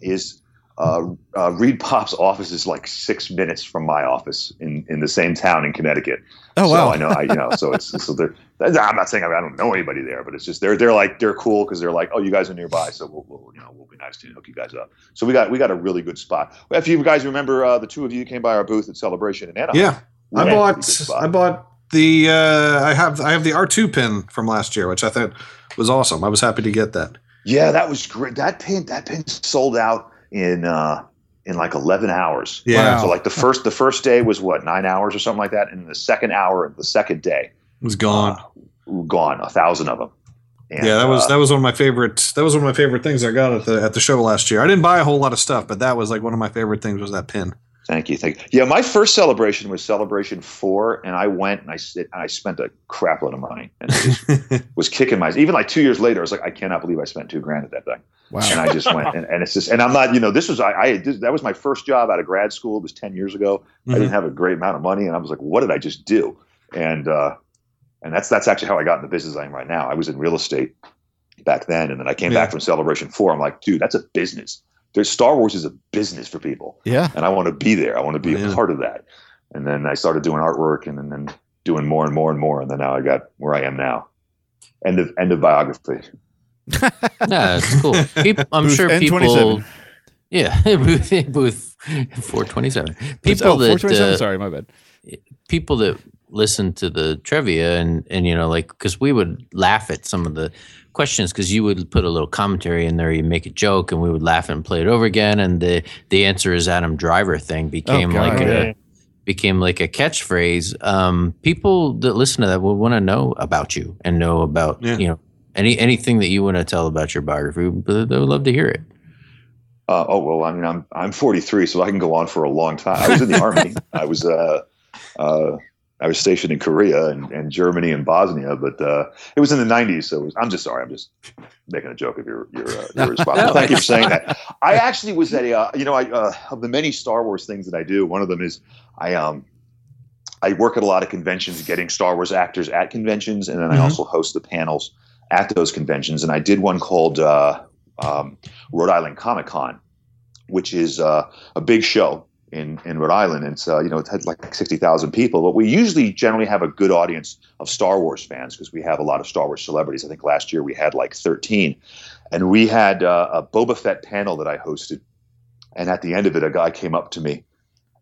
is. 0.01 0.37
Uh, 0.77 1.11
uh, 1.35 1.49
ReedPop's 1.51 2.13
office 2.15 2.49
is 2.51 2.65
like 2.65 2.87
six 2.87 3.29
minutes 3.29 3.61
from 3.63 3.85
my 3.85 4.03
office 4.03 4.51
in, 4.59 4.83
in 4.89 4.99
the 5.01 5.07
same 5.07 5.35
town 5.35 5.63
in 5.65 5.73
Connecticut. 5.73 6.21
Oh, 6.57 6.65
So 6.67 6.71
wow. 6.73 6.89
I 6.91 6.95
know, 6.95 7.09
I, 7.09 7.21
you 7.23 7.35
know, 7.35 7.49
so 7.55 7.73
it's 7.73 7.87
so 8.05 8.13
they're. 8.13 8.33
I'm 8.61 8.95
not 8.95 9.07
saying 9.09 9.23
I, 9.23 9.27
I 9.27 9.41
don't 9.41 9.57
know 9.57 9.73
anybody 9.73 10.01
there, 10.01 10.23
but 10.23 10.33
it's 10.33 10.45
just 10.45 10.59
they're 10.61 10.75
they're 10.77 10.93
like 10.93 11.19
they're 11.19 11.35
cool 11.35 11.65
because 11.65 11.81
they're 11.81 11.91
like, 11.91 12.09
oh, 12.15 12.19
you 12.19 12.31
guys 12.31 12.49
are 12.49 12.55
nearby, 12.55 12.89
so 12.89 13.05
we'll, 13.05 13.25
we'll 13.27 13.51
you 13.53 13.59
know 13.59 13.69
we'll 13.73 13.85
be 13.87 13.97
nice 13.97 14.17
to 14.21 14.27
hook 14.29 14.47
you 14.47 14.55
guys 14.55 14.73
up. 14.73 14.91
So 15.13 15.25
we 15.27 15.33
got 15.33 15.51
we 15.51 15.59
got 15.59 15.69
a 15.69 15.75
really 15.75 16.01
good 16.01 16.17
spot. 16.17 16.55
If 16.71 16.87
you 16.87 17.03
guys 17.03 17.25
remember, 17.25 17.63
uh, 17.63 17.77
the 17.77 17.85
two 17.87 18.03
of 18.05 18.11
you 18.13 18.25
came 18.25 18.41
by 18.41 18.55
our 18.55 18.63
booth 18.63 18.89
at 18.89 18.97
Celebration 18.97 19.49
in 19.49 19.57
Anaheim. 19.57 19.79
Yeah, 19.79 19.99
I 20.35 20.45
had 20.45 20.47
a 20.47 20.55
bought 20.55 20.73
pretty 20.75 20.87
good 20.87 21.05
spot. 21.05 21.23
I 21.23 21.27
bought 21.27 21.70
the 21.91 22.29
uh, 22.29 22.83
I 22.83 22.93
have 22.93 23.19
I 23.21 23.31
have 23.31 23.43
the 23.43 23.53
R 23.53 23.65
two 23.65 23.87
pin 23.87 24.23
from 24.23 24.47
last 24.47 24.75
year, 24.75 24.87
which 24.87 25.03
I 25.03 25.09
thought 25.09 25.33
was 25.77 25.89
awesome. 25.89 26.23
I 26.23 26.29
was 26.29 26.41
happy 26.41 26.61
to 26.61 26.71
get 26.71 26.93
that. 26.93 27.17
Yeah, 27.45 27.71
that 27.71 27.89
was 27.89 28.05
great. 28.07 28.35
That 28.35 28.59
pin 28.59 28.85
that 28.87 29.05
pin 29.07 29.25
sold 29.27 29.75
out 29.77 30.11
in 30.31 30.65
uh, 30.65 31.03
in 31.45 31.57
like 31.57 31.73
11 31.73 32.09
hours. 32.09 32.61
Yeah, 32.65 32.95
Wow. 32.95 33.01
So 33.01 33.07
like 33.07 33.23
the 33.23 33.29
first 33.29 33.63
the 33.63 33.71
first 33.71 34.03
day 34.03 34.21
was 34.21 34.41
what 34.41 34.63
nine 34.63 34.85
hours 34.85 35.15
or 35.15 35.19
something 35.19 35.39
like 35.39 35.51
that, 35.51 35.71
and 35.71 35.89
the 35.89 35.95
second 35.95 36.31
hour 36.31 36.65
of 36.65 36.75
the 36.77 36.83
second 36.83 37.21
day 37.21 37.51
it 37.81 37.85
was 37.85 37.95
gone. 37.95 38.37
uh, 38.37 38.91
gone 39.07 39.39
a 39.41 39.49
thousand 39.49 39.89
of 39.89 39.99
them. 39.99 40.09
And, 40.69 40.85
yeah, 40.85 40.97
that 40.99 41.07
was 41.09 41.25
uh, 41.25 41.27
that 41.29 41.35
was 41.35 41.49
one 41.51 41.57
of 41.57 41.63
my 41.63 41.73
favorite. 41.73 42.31
That 42.35 42.43
was 42.43 42.55
one 42.55 42.63
of 42.63 42.69
my 42.69 42.75
favorite 42.75 43.03
things 43.03 43.23
I 43.23 43.31
got 43.31 43.51
at 43.53 43.65
the 43.65 43.81
at 43.81 43.93
the 43.93 43.99
show 43.99 44.21
last 44.21 44.49
year. 44.51 44.61
I 44.61 44.67
didn't 44.67 44.83
buy 44.83 44.99
a 44.99 45.03
whole 45.03 45.19
lot 45.19 45.33
of 45.33 45.39
stuff, 45.39 45.67
but 45.67 45.79
that 45.79 45.97
was 45.97 46.09
like 46.09 46.21
one 46.21 46.31
of 46.33 46.39
my 46.39 46.47
favorite 46.49 46.81
things 46.81 47.01
was 47.01 47.11
that 47.11 47.27
pin. 47.27 47.53
Thank 47.87 48.09
you, 48.09 48.17
thank 48.17 48.37
you. 48.53 48.59
Yeah, 48.59 48.65
my 48.65 48.81
first 48.83 49.15
celebration 49.15 49.69
was 49.69 49.83
Celebration 49.83 50.39
Four, 50.41 51.05
and 51.05 51.15
I 51.15 51.27
went 51.27 51.61
and 51.61 51.71
I 51.71 51.77
sit 51.77 52.07
and 52.13 52.21
I 52.21 52.27
spent 52.27 52.59
a 52.59 52.69
crap 52.87 53.21
load 53.23 53.33
of 53.33 53.39
money, 53.39 53.71
and 53.81 53.91
just 53.91 54.23
was 54.75 54.87
kicking 54.87 55.17
my. 55.19 55.31
Even 55.31 55.53
like 55.53 55.67
two 55.67 55.81
years 55.81 55.99
later, 55.99 56.19
I 56.19 56.21
was 56.21 56.31
like, 56.31 56.43
I 56.43 56.51
cannot 56.51 56.81
believe 56.81 56.99
I 56.99 57.05
spent 57.05 57.29
two 57.31 57.39
grand 57.39 57.65
at 57.65 57.71
that 57.71 57.85
thing, 57.85 58.01
Wow. 58.29 58.41
and 58.51 58.59
I 58.59 58.71
just 58.71 58.93
went, 58.93 59.15
and, 59.15 59.25
and 59.25 59.41
it's 59.41 59.53
just, 59.53 59.69
and 59.69 59.81
I'm 59.81 59.91
not, 59.93 60.13
you 60.13 60.19
know, 60.19 60.29
this 60.31 60.47
was 60.47 60.59
I, 60.59 60.71
I 60.73 60.97
this, 60.97 61.17
that 61.21 61.31
was 61.31 61.41
my 61.41 61.53
first 61.53 61.85
job 61.87 62.09
out 62.11 62.19
of 62.19 62.25
grad 62.27 62.53
school. 62.53 62.77
It 62.77 62.83
was 62.83 62.93
ten 62.93 63.15
years 63.15 63.33
ago. 63.33 63.63
I 63.89 63.93
didn't 63.93 64.09
have 64.11 64.25
a 64.25 64.29
great 64.29 64.53
amount 64.57 64.75
of 64.75 64.83
money, 64.83 65.07
and 65.07 65.15
I 65.15 65.17
was 65.17 65.31
like, 65.31 65.39
what 65.41 65.61
did 65.61 65.71
I 65.71 65.79
just 65.79 66.05
do? 66.05 66.37
And 66.75 67.07
uh, 67.07 67.35
and 68.03 68.13
that's 68.13 68.29
that's 68.29 68.47
actually 68.47 68.67
how 68.67 68.77
I 68.77 68.83
got 68.83 68.97
in 68.97 69.01
the 69.01 69.07
business 69.09 69.35
I 69.35 69.45
am 69.45 69.51
right 69.53 69.67
now. 69.67 69.89
I 69.89 69.95
was 69.95 70.07
in 70.07 70.17
real 70.19 70.35
estate 70.35 70.75
back 71.45 71.65
then, 71.65 71.89
and 71.89 71.99
then 71.99 72.07
I 72.07 72.13
came 72.13 72.31
Yeah. 72.31 72.41
back 72.41 72.51
from 72.51 72.59
Celebration 72.59 73.09
Four. 73.09 73.33
I'm 73.33 73.39
like, 73.39 73.61
dude, 73.61 73.81
that's 73.81 73.95
a 73.95 74.03
business. 74.13 74.61
There's 74.93 75.09
Star 75.09 75.35
Wars 75.37 75.55
is 75.55 75.65
a 75.65 75.69
business 75.91 76.27
for 76.27 76.39
people 76.39 76.79
Yeah. 76.85 77.09
and 77.15 77.25
I 77.25 77.29
want 77.29 77.47
to 77.47 77.53
be 77.53 77.75
there. 77.75 77.97
I 77.97 78.01
want 78.01 78.15
to 78.15 78.19
be 78.19 78.31
Yeah. 78.31 78.51
a 78.51 78.55
part 78.55 78.71
of 78.71 78.79
that. 78.79 79.05
And 79.53 79.65
then 79.67 79.85
I 79.85 79.93
started 79.95 80.23
doing 80.23 80.37
artwork, 80.41 80.87
and 80.87 80.97
then, 80.97 81.09
then 81.09 81.29
doing 81.65 81.85
more 81.85 82.05
and 82.05 82.13
more 82.15 82.31
and 82.31 82.39
more, 82.39 82.61
and 82.61 82.71
then 82.71 82.79
now 82.79 82.95
I 82.95 83.01
got 83.01 83.21
where 83.37 83.53
I 83.53 83.61
am 83.61 83.75
now. 83.75 84.07
End 84.85 84.97
of 84.99 85.11
end 85.19 85.31
of 85.31 85.41
biography. 85.41 86.01
Yeah, 87.27 87.57
it's 87.57 87.81
cool. 87.81 87.93
Peop 88.23 88.39
I'm 88.51 88.63
Booth 88.63 88.75
sure 88.75 88.89
N27. 88.89 88.99
people 88.99 89.63
Yeah, 90.29 90.61
booth, 90.77 91.31
booth 91.31 91.75
427. 92.23 92.95
People 93.21 93.47
oh, 93.47 93.57
that 93.57 93.67
427? 93.79 94.13
uh, 94.13 94.17
Sorry, 94.17 94.37
my 94.37 94.49
bad. 94.49 94.65
people 95.49 95.75
that 95.77 95.97
listen 96.31 96.73
to 96.73 96.89
the 96.89 97.17
trivia 97.17 97.77
and 97.79 98.05
and 98.09 98.25
you 98.25 98.33
know 98.35 98.47
like 98.49 98.67
because 98.69 98.99
we 98.99 99.11
would 99.11 99.45
laugh 99.53 99.89
at 99.91 100.05
some 100.05 100.25
of 100.25 100.33
the 100.35 100.51
questions 100.93 101.31
because 101.31 101.53
you 101.53 101.63
would 101.63 101.89
put 101.91 102.03
a 102.03 102.09
little 102.09 102.27
commentary 102.27 102.85
in 102.85 102.97
there 102.97 103.11
you 103.11 103.23
make 103.23 103.45
a 103.45 103.49
joke 103.49 103.91
and 103.91 104.01
we 104.01 104.09
would 104.09 104.23
laugh 104.23 104.49
and 104.49 104.65
play 104.65 104.81
it 104.81 104.87
over 104.87 105.05
again 105.05 105.39
and 105.39 105.59
the 105.61 105.83
the 106.09 106.25
answer 106.25 106.53
is 106.53 106.67
adam 106.67 106.95
driver 106.95 107.37
thing 107.37 107.69
became 107.69 108.09
Oh, 108.11 108.13
God, 108.13 108.29
like 108.33 108.39
yeah. 108.41 108.47
a 108.63 108.75
became 109.25 109.59
like 109.59 109.79
a 109.79 109.87
catchphrase 109.87 110.73
um 110.85 111.33
people 111.43 111.93
that 111.99 112.13
listen 112.15 112.41
to 112.41 112.47
that 112.47 112.61
would 112.61 112.73
want 112.73 112.93
to 112.93 112.99
know 112.99 113.33
about 113.37 113.75
you 113.75 113.95
and 114.03 114.17
know 114.19 114.41
about 114.41 114.81
Yeah. 114.81 114.97
you 114.97 115.07
know 115.07 115.19
any 115.55 115.77
anything 115.79 116.19
that 116.19 116.27
you 116.29 116.43
want 116.43 116.57
to 116.57 116.63
tell 116.65 116.87
about 116.87 117.13
your 117.13 117.21
biography 117.21 117.69
but 117.69 118.09
they 118.09 118.17
would 118.19 118.29
love 118.29 118.43
to 118.45 118.51
hear 118.53 118.67
it 118.67 118.81
Uh, 119.87 120.05
oh 120.07 120.19
well, 120.19 120.43
I 120.47 120.53
mean, 120.53 120.63
I'm 120.63 120.85
I'm 120.93 121.11
43, 121.11 121.65
so 121.65 121.81
I 121.81 121.89
can 121.89 121.99
go 121.99 122.13
on 122.15 122.27
for 122.27 122.43
a 122.45 122.49
long 122.49 122.77
time. 122.77 122.95
I 123.03 123.07
was 123.09 123.21
in 123.21 123.29
the 123.31 123.39
army. 123.41 123.73
I 123.93 124.05
was 124.05 124.23
uh, 124.23 124.61
uh, 125.19 125.57
I 126.01 126.07
was 126.07 126.17
stationed 126.17 126.51
in 126.51 126.57
Korea 126.57 127.07
and, 127.09 127.31
and 127.31 127.51
Germany 127.51 127.91
and 127.91 128.03
Bosnia, 128.03 128.55
but 128.55 128.81
uh, 128.81 129.05
it 129.35 129.39
was 129.39 129.51
in 129.51 129.59
the 129.59 129.71
90s. 129.73 130.05
So 130.05 130.21
it 130.21 130.25
was, 130.25 130.35
I'm 130.41 130.49
just 130.49 130.63
sorry. 130.63 130.81
I'm 130.83 130.89
just 130.89 131.11
making 131.69 131.91
a 131.91 131.95
joke 131.95 132.17
of 132.17 132.25
your 132.25 132.47
your, 132.51 132.67
uh, 132.79 132.87
your 132.95 133.07
response. 133.15 133.37
No. 133.37 133.53
Thank 133.53 133.69
you 133.69 133.75
for 133.77 133.83
saying 133.83 134.09
that. 134.09 134.35
I 134.63 134.73
actually 134.75 135.13
was 135.13 135.33
at 135.33 135.45
a 135.45 135.53
uh, 135.53 135.71
you 135.75 135.85
know 135.85 135.93
I 135.93 136.09
uh, 136.09 136.33
of 136.49 136.61
the 136.61 136.67
many 136.67 136.91
Star 136.91 137.23
Wars 137.23 137.45
things 137.45 137.69
that 137.69 137.77
I 137.77 137.83
do. 137.83 138.05
One 138.05 138.21
of 138.21 138.27
them 138.29 138.41
is 138.41 138.59
I 138.97 139.13
um 139.13 139.45
I 140.41 140.53
work 140.53 140.75
at 140.75 140.81
a 140.81 140.87
lot 140.87 141.03
of 141.03 141.09
conventions, 141.09 141.61
getting 141.61 141.87
Star 141.87 142.15
Wars 142.15 142.31
actors 142.31 142.67
at 142.67 142.89
conventions, 142.89 143.47
and 143.47 143.59
then 143.61 143.71
I 143.71 143.77
Mhm. 143.77 143.83
also 143.83 144.03
host 144.03 144.33
the 144.33 144.41
panels 144.41 144.91
at 145.29 145.49
those 145.55 145.71
conventions. 145.71 146.23
And 146.23 146.31
I 146.31 146.39
did 146.39 146.59
one 146.59 146.79
called 146.79 147.19
uh, 147.19 147.61
um, 147.99 148.37
Rhode 148.73 148.89
Island 148.89 149.17
Comic 149.17 149.45
Con, 149.45 149.79
which 150.47 150.73
is 150.73 150.99
uh, 150.99 151.29
a 151.55 151.61
big 151.61 151.83
show 151.83 152.25
in, 152.51 152.79
in 152.85 152.99
Rhode 152.99 153.11
Island. 153.11 153.43
And 153.43 153.53
it's 153.53 153.67
uh, 153.67 153.79
you 153.79 153.89
know 153.89 153.97
it 153.97 154.07
had 154.07 154.25
like 154.25 154.53
sixty 154.53 154.77
thousand 154.77 155.11
people, 155.11 155.41
but 155.41 155.55
we 155.55 155.67
usually 155.67 156.11
generally 156.11 156.45
have 156.45 156.61
a 156.61 156.67
good 156.67 156.91
audience 156.91 157.37
of 157.59 157.69
Star 157.69 157.99
Wars 157.99 158.23
fans 158.23 158.55
because 158.55 158.73
we 158.73 158.81
have 158.81 158.99
a 158.99 159.03
lot 159.03 159.19
of 159.19 159.27
Star 159.27 159.47
Wars 159.47 159.63
celebrities. 159.63 160.05
I 160.05 160.07
think 160.07 160.23
last 160.23 160.51
year 160.51 160.63
we 160.63 160.73
had 160.73 160.93
like 160.93 161.15
thirteen, 161.15 161.75
and 162.31 162.49
we 162.49 162.67
had 162.67 163.03
uh, 163.03 163.29
a 163.31 163.43
Boba 163.43 163.77
Fett 163.77 164.03
panel 164.03 164.37
that 164.37 164.47
I 164.47 164.57
hosted. 164.57 165.01
And 165.73 165.89
at 165.89 166.01
the 166.01 166.13
end 166.13 166.27
of 166.27 166.35
it, 166.35 166.43
a 166.43 166.49
guy 166.49 166.69
came 166.69 166.93
up 166.93 167.11
to 167.11 167.21
me, 167.21 167.43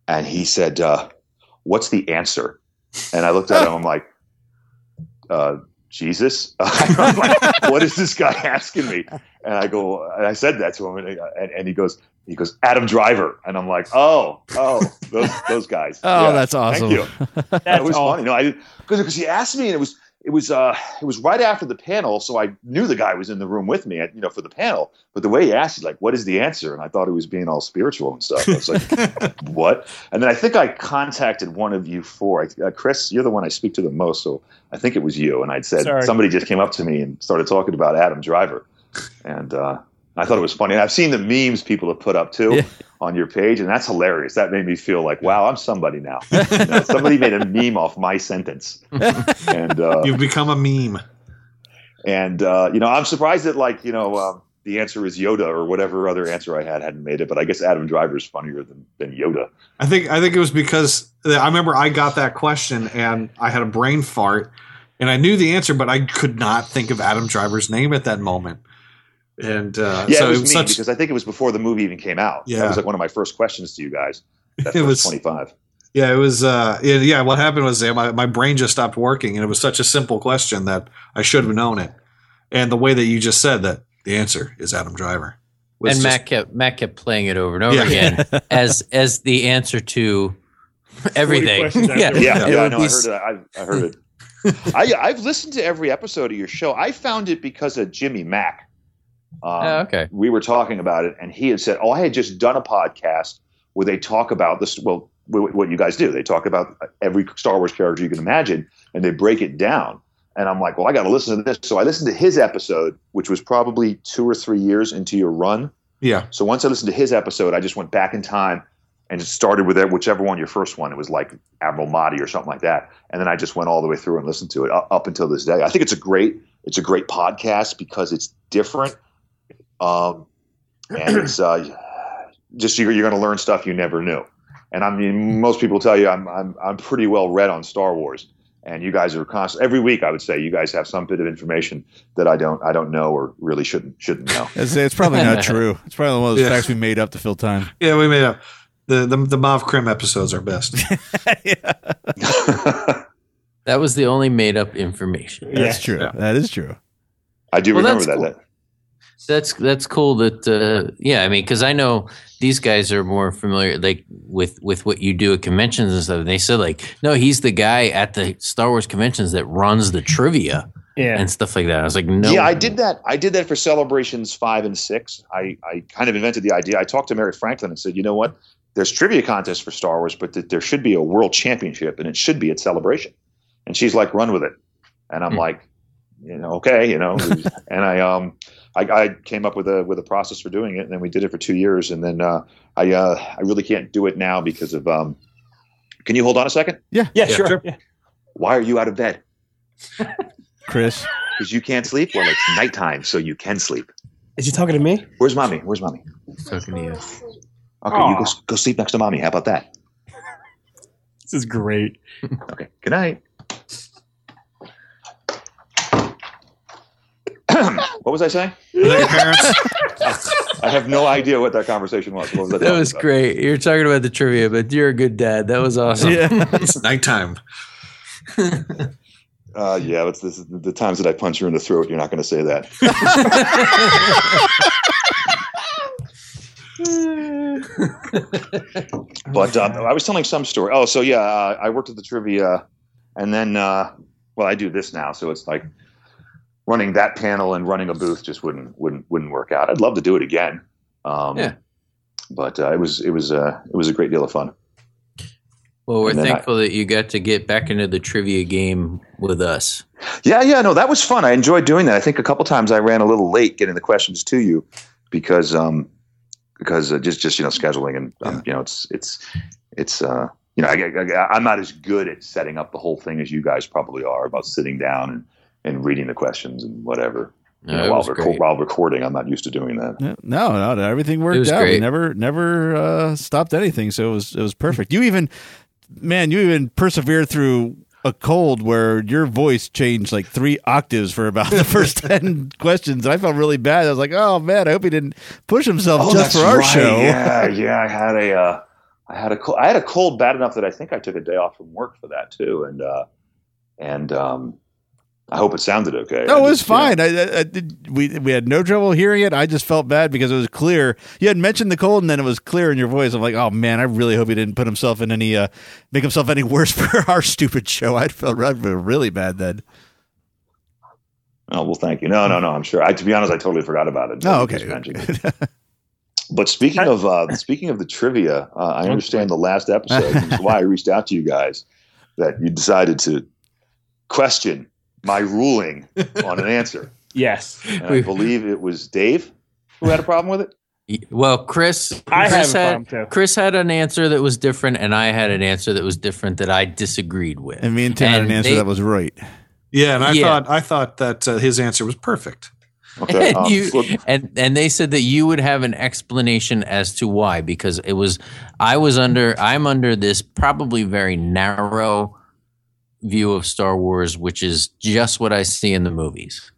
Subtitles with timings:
[0.07, 1.09] and he said, uh,
[1.63, 2.59] "What's the answer?"
[3.13, 3.73] And I looked at him.
[3.73, 4.05] I'm like,
[5.29, 5.57] uh,
[5.89, 6.55] "Jesus."
[6.97, 9.05] Like, what is this guy asking me?
[9.43, 12.35] And I go, and I said that to him, and, and, and he goes, he
[12.35, 14.81] goes, Adam Driver, and I'm like, oh, oh,
[15.11, 15.99] those those guys.
[16.03, 16.89] Oh, Yeah, that's awesome.
[16.89, 17.25] Thank you.
[17.49, 18.23] That's That was awesome.
[18.23, 18.23] funny.
[18.23, 19.95] No, I because because he asked me, and it was
[20.25, 23.29] it was uh it was right after the panel, so I knew the guy was
[23.29, 24.91] in the room with me, you know, for the panel.
[25.13, 27.13] But the way he asked, he's like, "What is the answer?" And I thought he
[27.13, 28.47] was being all spiritual and stuff.
[28.47, 32.71] I was like, "What?" And then I think I contacted one of you for uh,
[32.71, 33.11] Chris.
[33.11, 35.41] You're the one I speak to the most, so I think it was you.
[35.41, 36.01] And I'd said Sorry.
[36.03, 38.65] somebody just came up to me and started talking about Adam Driver,
[39.23, 39.79] and uh,
[40.19, 40.73] I thought it was funny.
[40.75, 42.61] And I've seen the memes people have put up too Yeah.
[43.01, 44.35] on your page, and that's hilarious.
[44.35, 46.19] That made me feel like, wow, I'm somebody now.
[46.31, 48.83] You know, somebody made a meme off my sentence,
[49.47, 50.99] and uh, You've become a meme.
[52.05, 55.47] and uh, you know, I'm surprised that like you know um, the answer is Yoda
[55.47, 57.27] or whatever other answer I had hadn't made it.
[57.27, 59.49] But I guess Adam Driver is funnier than, than Yoda.
[59.79, 63.49] I think I think it was because I remember I got that question and I
[63.49, 64.51] had a brain fart
[64.99, 68.03] and I knew the answer, but I could not think of Adam Driver's name at
[68.05, 68.59] that moment.
[69.41, 71.59] And uh, Yeah, so it was me such because I think it was before the
[71.59, 72.43] movie even came out.
[72.45, 72.59] Yeah.
[72.59, 74.21] that was like one of my first questions to you guys.
[74.57, 75.53] That It was- 25.
[75.93, 77.21] yeah, it was uh, it- yeah.
[77.21, 80.19] What happened was my my brain just stopped working, and it was such a simple
[80.19, 81.91] question that I should have known it.
[82.51, 85.37] And the way that you just said that the answer is Adam Driver.
[85.79, 87.83] was and just- Matt kept Matt kept playing it over and over Yeah.
[88.21, 90.35] again as as the answer to
[91.15, 91.61] everything.
[91.61, 92.11] questions yeah.
[92.13, 92.77] Yeah, yeah, I know.
[92.77, 93.45] be I s- heard it.
[93.57, 93.95] I, I heard it.
[94.75, 96.73] I, I've listened to every episode of your show.
[96.73, 98.68] I found it because of Jimmy Mac.
[99.43, 100.07] Um, Oh, okay.
[100.11, 102.61] We were talking about it, and he had said, "Oh, I had just done a
[102.61, 103.39] podcast
[103.73, 104.79] where they talk about this.
[104.79, 106.11] Well, wh- what you guys do?
[106.11, 109.99] They talk about every Star Wars character you can imagine, and they break it down."
[110.35, 112.37] And I'm like, "Well, I got to listen to this." So I listened to his
[112.37, 115.69] episode, which was probably two or three years into your run.
[116.01, 118.63] yeah, So once I listened to his episode, I just went back in time
[119.09, 120.91] and just started with it, whichever one your first one.
[120.93, 121.31] It was like
[121.61, 124.17] Admiral Motti or something like that, and then I just went all the way through
[124.17, 125.61] and listened to it up, up until this day.
[125.63, 128.95] I think it's a great it's a great podcast because it's different,
[129.81, 130.25] um,
[130.89, 131.67] and it's uh,
[132.57, 134.23] just you're, you're going to learn stuff you never knew.
[134.71, 137.93] And I mean, most people tell you I'm I'm I'm pretty well read on Star
[137.95, 138.27] Wars,
[138.63, 140.03] and you guys are constant every week.
[140.03, 141.83] I would say you guys have some bit of information
[142.17, 144.47] that I don't I don't know or really shouldn't shouldn't know.
[144.55, 145.77] It's, it's probably not true.
[145.87, 146.49] It's probably one of those Yeah.
[146.55, 147.67] facts we made up to fill time.
[147.79, 147.97] yeah.
[147.97, 148.41] We made up
[148.87, 150.75] the the the Mav Krim episodes are best.
[153.65, 155.53] That was the only made up information.
[155.53, 155.99] That's true.
[155.99, 156.11] Yeah.
[156.15, 156.75] That is true.
[157.53, 158.43] I do Well, remember that's that.
[159.27, 159.35] Cool.
[159.35, 160.15] That's that's cool.
[160.15, 162.07] That uh, yeah, I mean, because I know
[162.39, 166.19] these guys are more familiar, like with with what you do at conventions and stuff.
[166.19, 169.91] And they said like, no, he's the guy at the Star Wars conventions that runs
[169.91, 171.19] the trivia Yeah.
[171.19, 171.81] and stuff like that.
[171.81, 173.01] I was like, no, Yeah, I did that.
[173.05, 175.23] I did that for celebrations five and six.
[175.33, 176.79] I, I kind of invented the idea.
[176.79, 178.37] I talked to Mary Franklin and said, you know what?
[178.75, 182.07] There's trivia contests for Star Wars, but that there should be a world championship, and
[182.07, 183.11] it should be at Celebration.
[183.67, 184.53] And she's like, run with it.
[185.09, 185.39] And I'm Hmm.
[185.39, 185.67] like,
[186.23, 187.17] you know, okay, you know.
[187.67, 188.33] and I um
[188.75, 191.09] I, I came up with a with a process for doing it, and then we
[191.09, 192.43] did it for two years, and then uh,
[192.77, 195.15] I uh, I really can't do it now because of um.
[196.05, 196.79] Can you hold on a second?
[197.13, 197.47] yeah, sure.
[197.47, 197.61] sure.
[197.63, 197.75] Yeah.
[198.33, 199.21] Why are you out of bed?
[200.67, 201.05] Chris,
[201.37, 202.11] Because you can't sleep.
[202.15, 203.91] Well, it's nighttime, so you can sleep.
[204.37, 205.05] Is he talking to me?
[205.17, 205.57] Where's mommy?
[205.59, 206.03] Where's mommy?
[206.45, 206.91] talking to you.
[207.85, 209.19] Okay, you go, go sleep next to mommy.
[209.19, 209.75] How about that?
[211.23, 211.99] This is great.
[212.23, 212.69] Okay.
[212.81, 213.21] Good night.
[218.09, 218.51] What was I saying?
[218.73, 219.53] Your parents?
[220.63, 222.33] I have no idea what that conversation was.
[222.33, 223.01] What was I That was about?
[223.03, 223.37] great.
[223.37, 225.45] You're talking about the trivia, but you're a good dad.
[225.45, 226.09] That was awesome.
[226.09, 226.27] Yeah.
[226.53, 227.37] it's nighttime.
[229.55, 231.89] Uh, yeah, it's this is the times that I punch you in the throat.
[231.89, 232.69] You're not going to say that.
[239.33, 240.71] but um, I was telling some story.
[240.73, 242.65] Oh, so yeah, uh, I worked at the trivia,
[243.15, 243.91] and then uh,
[244.35, 245.65] well, I do this now, so it's like
[246.69, 249.69] running that panel and running a booth just wouldn't wouldn't wouldn't work out.
[249.69, 250.61] I'd love to do it again.
[251.03, 251.53] Um, Yeah.
[252.31, 254.53] But uh, it was it was uh, it was a great deal of fun.
[255.87, 259.01] Well, we're then I- thankful that you got to get back into the trivia game
[259.17, 259.83] with us.
[260.23, 261.25] Yeah, yeah, no, that was fun.
[261.25, 261.95] I enjoyed doing that.
[261.95, 264.63] I think a couple times I ran a little late getting the questions to you
[265.09, 265.89] because um
[266.59, 269.25] because uh, just just you know scheduling and um, you know it's it's
[269.75, 272.97] it's uh you know I, I, I'm not as good at setting up the whole
[272.97, 275.25] thing as you guys probably are about sitting down and
[275.69, 277.33] and reading the questions and whatever.
[277.65, 279.97] You know, while, was reco- while recording, I'm not used to doing that.
[279.99, 281.63] Yeah, No, no, everything worked was out.
[281.63, 284.93] We never, never uh, stopped anything, so it was it was perfect.
[284.93, 285.29] You even,
[285.99, 291.27] man, you even persevered through a cold where your voice changed like three octaves for
[291.27, 293.05] about the first ten questions.
[293.05, 293.87] And I felt really bad.
[293.87, 295.15] I was like, oh man, I hope he didn't
[295.47, 296.65] push himself Oh, just for our right.
[296.73, 296.95] show.
[296.97, 297.81] Yeah, yeah.
[297.81, 298.61] I had a, uh,
[299.09, 301.17] I had a, cold, I had a cold bad enough that I think I took
[301.17, 303.03] a day off from work for that too, and uh,
[303.77, 304.53] and um,
[305.31, 306.25] I hope it sounded okay.
[306.27, 306.99] No, it was just, you know- fine.
[306.99, 309.33] I, I, I did, we we had no trouble hearing it.
[309.33, 310.97] I just felt bad because it was clear.
[311.19, 313.13] You had mentioned the cold, and then it was clear in your voice.
[313.13, 315.47] I'm like, oh man, I really hope he didn't put himself in any, uh,
[315.91, 317.95] make himself any worse for our stupid show.
[317.95, 319.61] I felt really bad then.
[321.51, 322.07] Oh well, thank you.
[322.07, 322.51] No, no, no.
[322.51, 322.83] I'm sure.
[322.83, 324.25] I, to be honest, I totally forgot about it.
[324.25, 324.57] Oh, okay.
[324.57, 325.49] just mentioned it.
[326.31, 330.13] But speaking of uh, speaking of the trivia, uh, I understand the last episode.
[330.13, 331.65] This is why I reached out to you guys
[332.17, 333.25] that you decided to
[334.09, 334.67] question
[335.03, 335.87] my ruling
[336.23, 337.61] on an answer, Yes.
[337.67, 339.31] and I believe it was Dave
[339.79, 340.55] who had a problem with it.
[341.11, 343.09] Well, Chris, I have Chris a had, problem, too.
[343.11, 346.37] Chris had an answer that was different, and I had an answer that was different
[346.37, 347.59] that I disagreed with.
[347.61, 349.13] and me and Tim had an answer they- that was right.
[349.71, 350.23] Yeah, and I Yeah.
[350.25, 352.51] thought I thought that uh, his answer was perfect.
[352.99, 353.69] Okay, and, um, you,
[354.07, 357.93] and and they said that you would have an explanation as to why because it
[357.93, 358.17] was
[358.59, 362.17] I was under I'm under this probably very narrow
[363.01, 366.51] view of Star Wars, which is just what I see in the movies.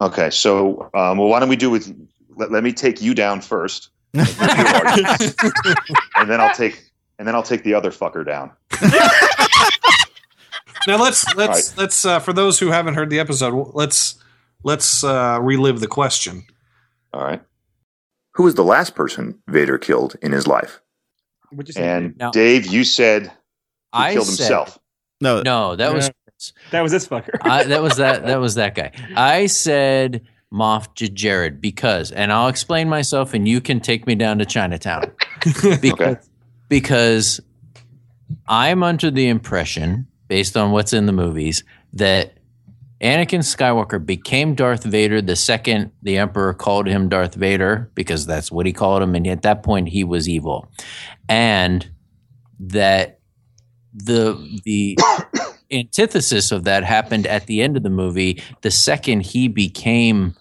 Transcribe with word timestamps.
okay, 0.00 0.30
so 0.30 0.90
um, 0.94 1.18
well, 1.18 1.28
why 1.28 1.40
don't 1.40 1.48
we 1.48 1.56
do 1.56 1.70
with? 1.70 1.94
Let, 2.36 2.52
let 2.52 2.62
me 2.62 2.72
take 2.72 3.00
you 3.02 3.14
down 3.14 3.40
first, 3.40 3.90
and 4.14 4.26
then 6.26 6.40
I'll 6.40 6.54
take 6.54 6.80
and 7.18 7.26
then 7.26 7.34
I'll 7.34 7.42
take 7.42 7.64
the 7.64 7.74
other 7.74 7.90
fucker 7.90 8.24
down. 8.24 8.52
Now 10.86 10.96
let's 11.02 11.34
let's 11.34 11.70
right. 11.70 11.78
let's 11.78 12.04
uh, 12.04 12.18
for 12.20 12.32
those 12.32 12.58
who 12.58 12.68
haven't 12.68 12.94
heard 12.94 13.10
the 13.10 13.18
episode, 13.20 13.72
let's 13.74 14.14
let's 14.62 15.04
uh, 15.04 15.38
relive 15.40 15.80
the 15.80 15.88
question. 15.88 16.44
All 17.12 17.22
right. 17.22 17.42
Who 18.34 18.44
was 18.44 18.54
the 18.54 18.64
last 18.64 18.94
person 18.94 19.38
Vader 19.48 19.76
killed 19.78 20.16
in 20.22 20.32
his 20.32 20.46
life? 20.46 20.80
You 21.50 21.72
say? 21.72 21.82
And 21.82 22.16
Now- 22.16 22.30
Dave, 22.30 22.66
you 22.66 22.84
said 22.84 23.24
he 23.24 23.30
I 23.92 24.12
killed 24.12 24.26
said- 24.26 24.44
himself. 24.44 24.78
No, 25.20 25.42
No, 25.42 25.76
that 25.76 25.92
was 25.92 26.10
that 26.70 26.82
was 26.82 26.92
this 26.92 27.06
fucker. 27.08 27.30
I, 27.42 27.64
that 27.64 27.82
was 27.82 27.96
that 27.96 28.26
that 28.26 28.40
was 28.40 28.54
that 28.54 28.74
guy. 28.74 28.92
I 29.16 29.46
said 29.46 30.22
Moff 30.52 30.94
Jerjerrod 30.94 31.60
because, 31.60 32.12
and 32.12 32.32
I'll 32.32 32.48
explain 32.48 32.88
myself, 32.88 33.34
and 33.34 33.46
you 33.48 33.60
can 33.60 33.80
take 33.80 34.06
me 34.06 34.14
down 34.14 34.38
to 34.38 34.46
Chinatown 34.46 35.10
because 35.80 35.92
Okay. 35.92 36.16
because 36.68 37.40
I'm 38.46 38.82
under 38.82 39.10
the 39.10 39.28
impression, 39.28 40.06
based 40.28 40.56
on 40.56 40.70
what's 40.70 40.92
in 40.92 41.06
the 41.06 41.12
movies, 41.12 41.64
that 41.94 42.34
Anakin 43.00 43.40
Skywalker 43.40 44.04
became 44.04 44.54
Darth 44.54 44.84
Vader 44.84 45.20
the 45.20 45.36
second 45.36 45.92
the 46.02 46.18
Emperor 46.18 46.54
called 46.54 46.86
him 46.86 47.08
Darth 47.08 47.34
Vader 47.34 47.90
because 47.94 48.26
that's 48.26 48.50
what 48.52 48.64
he 48.66 48.72
called 48.72 49.02
him, 49.02 49.14
and 49.14 49.26
at 49.26 49.42
that 49.42 49.62
point 49.62 49.88
he 49.88 50.04
was 50.04 50.28
evil, 50.28 50.68
and 51.28 51.90
that 52.60 53.17
the 54.04 54.60
the 54.64 54.98
antithesis 55.70 56.50
of 56.50 56.64
that 56.64 56.84
happened 56.84 57.26
at 57.26 57.46
the 57.46 57.62
end 57.62 57.76
of 57.76 57.82
the 57.82 57.90
movie. 57.90 58.42
The 58.62 58.70
second 58.70 59.20
he 59.20 59.48
became 59.48 60.34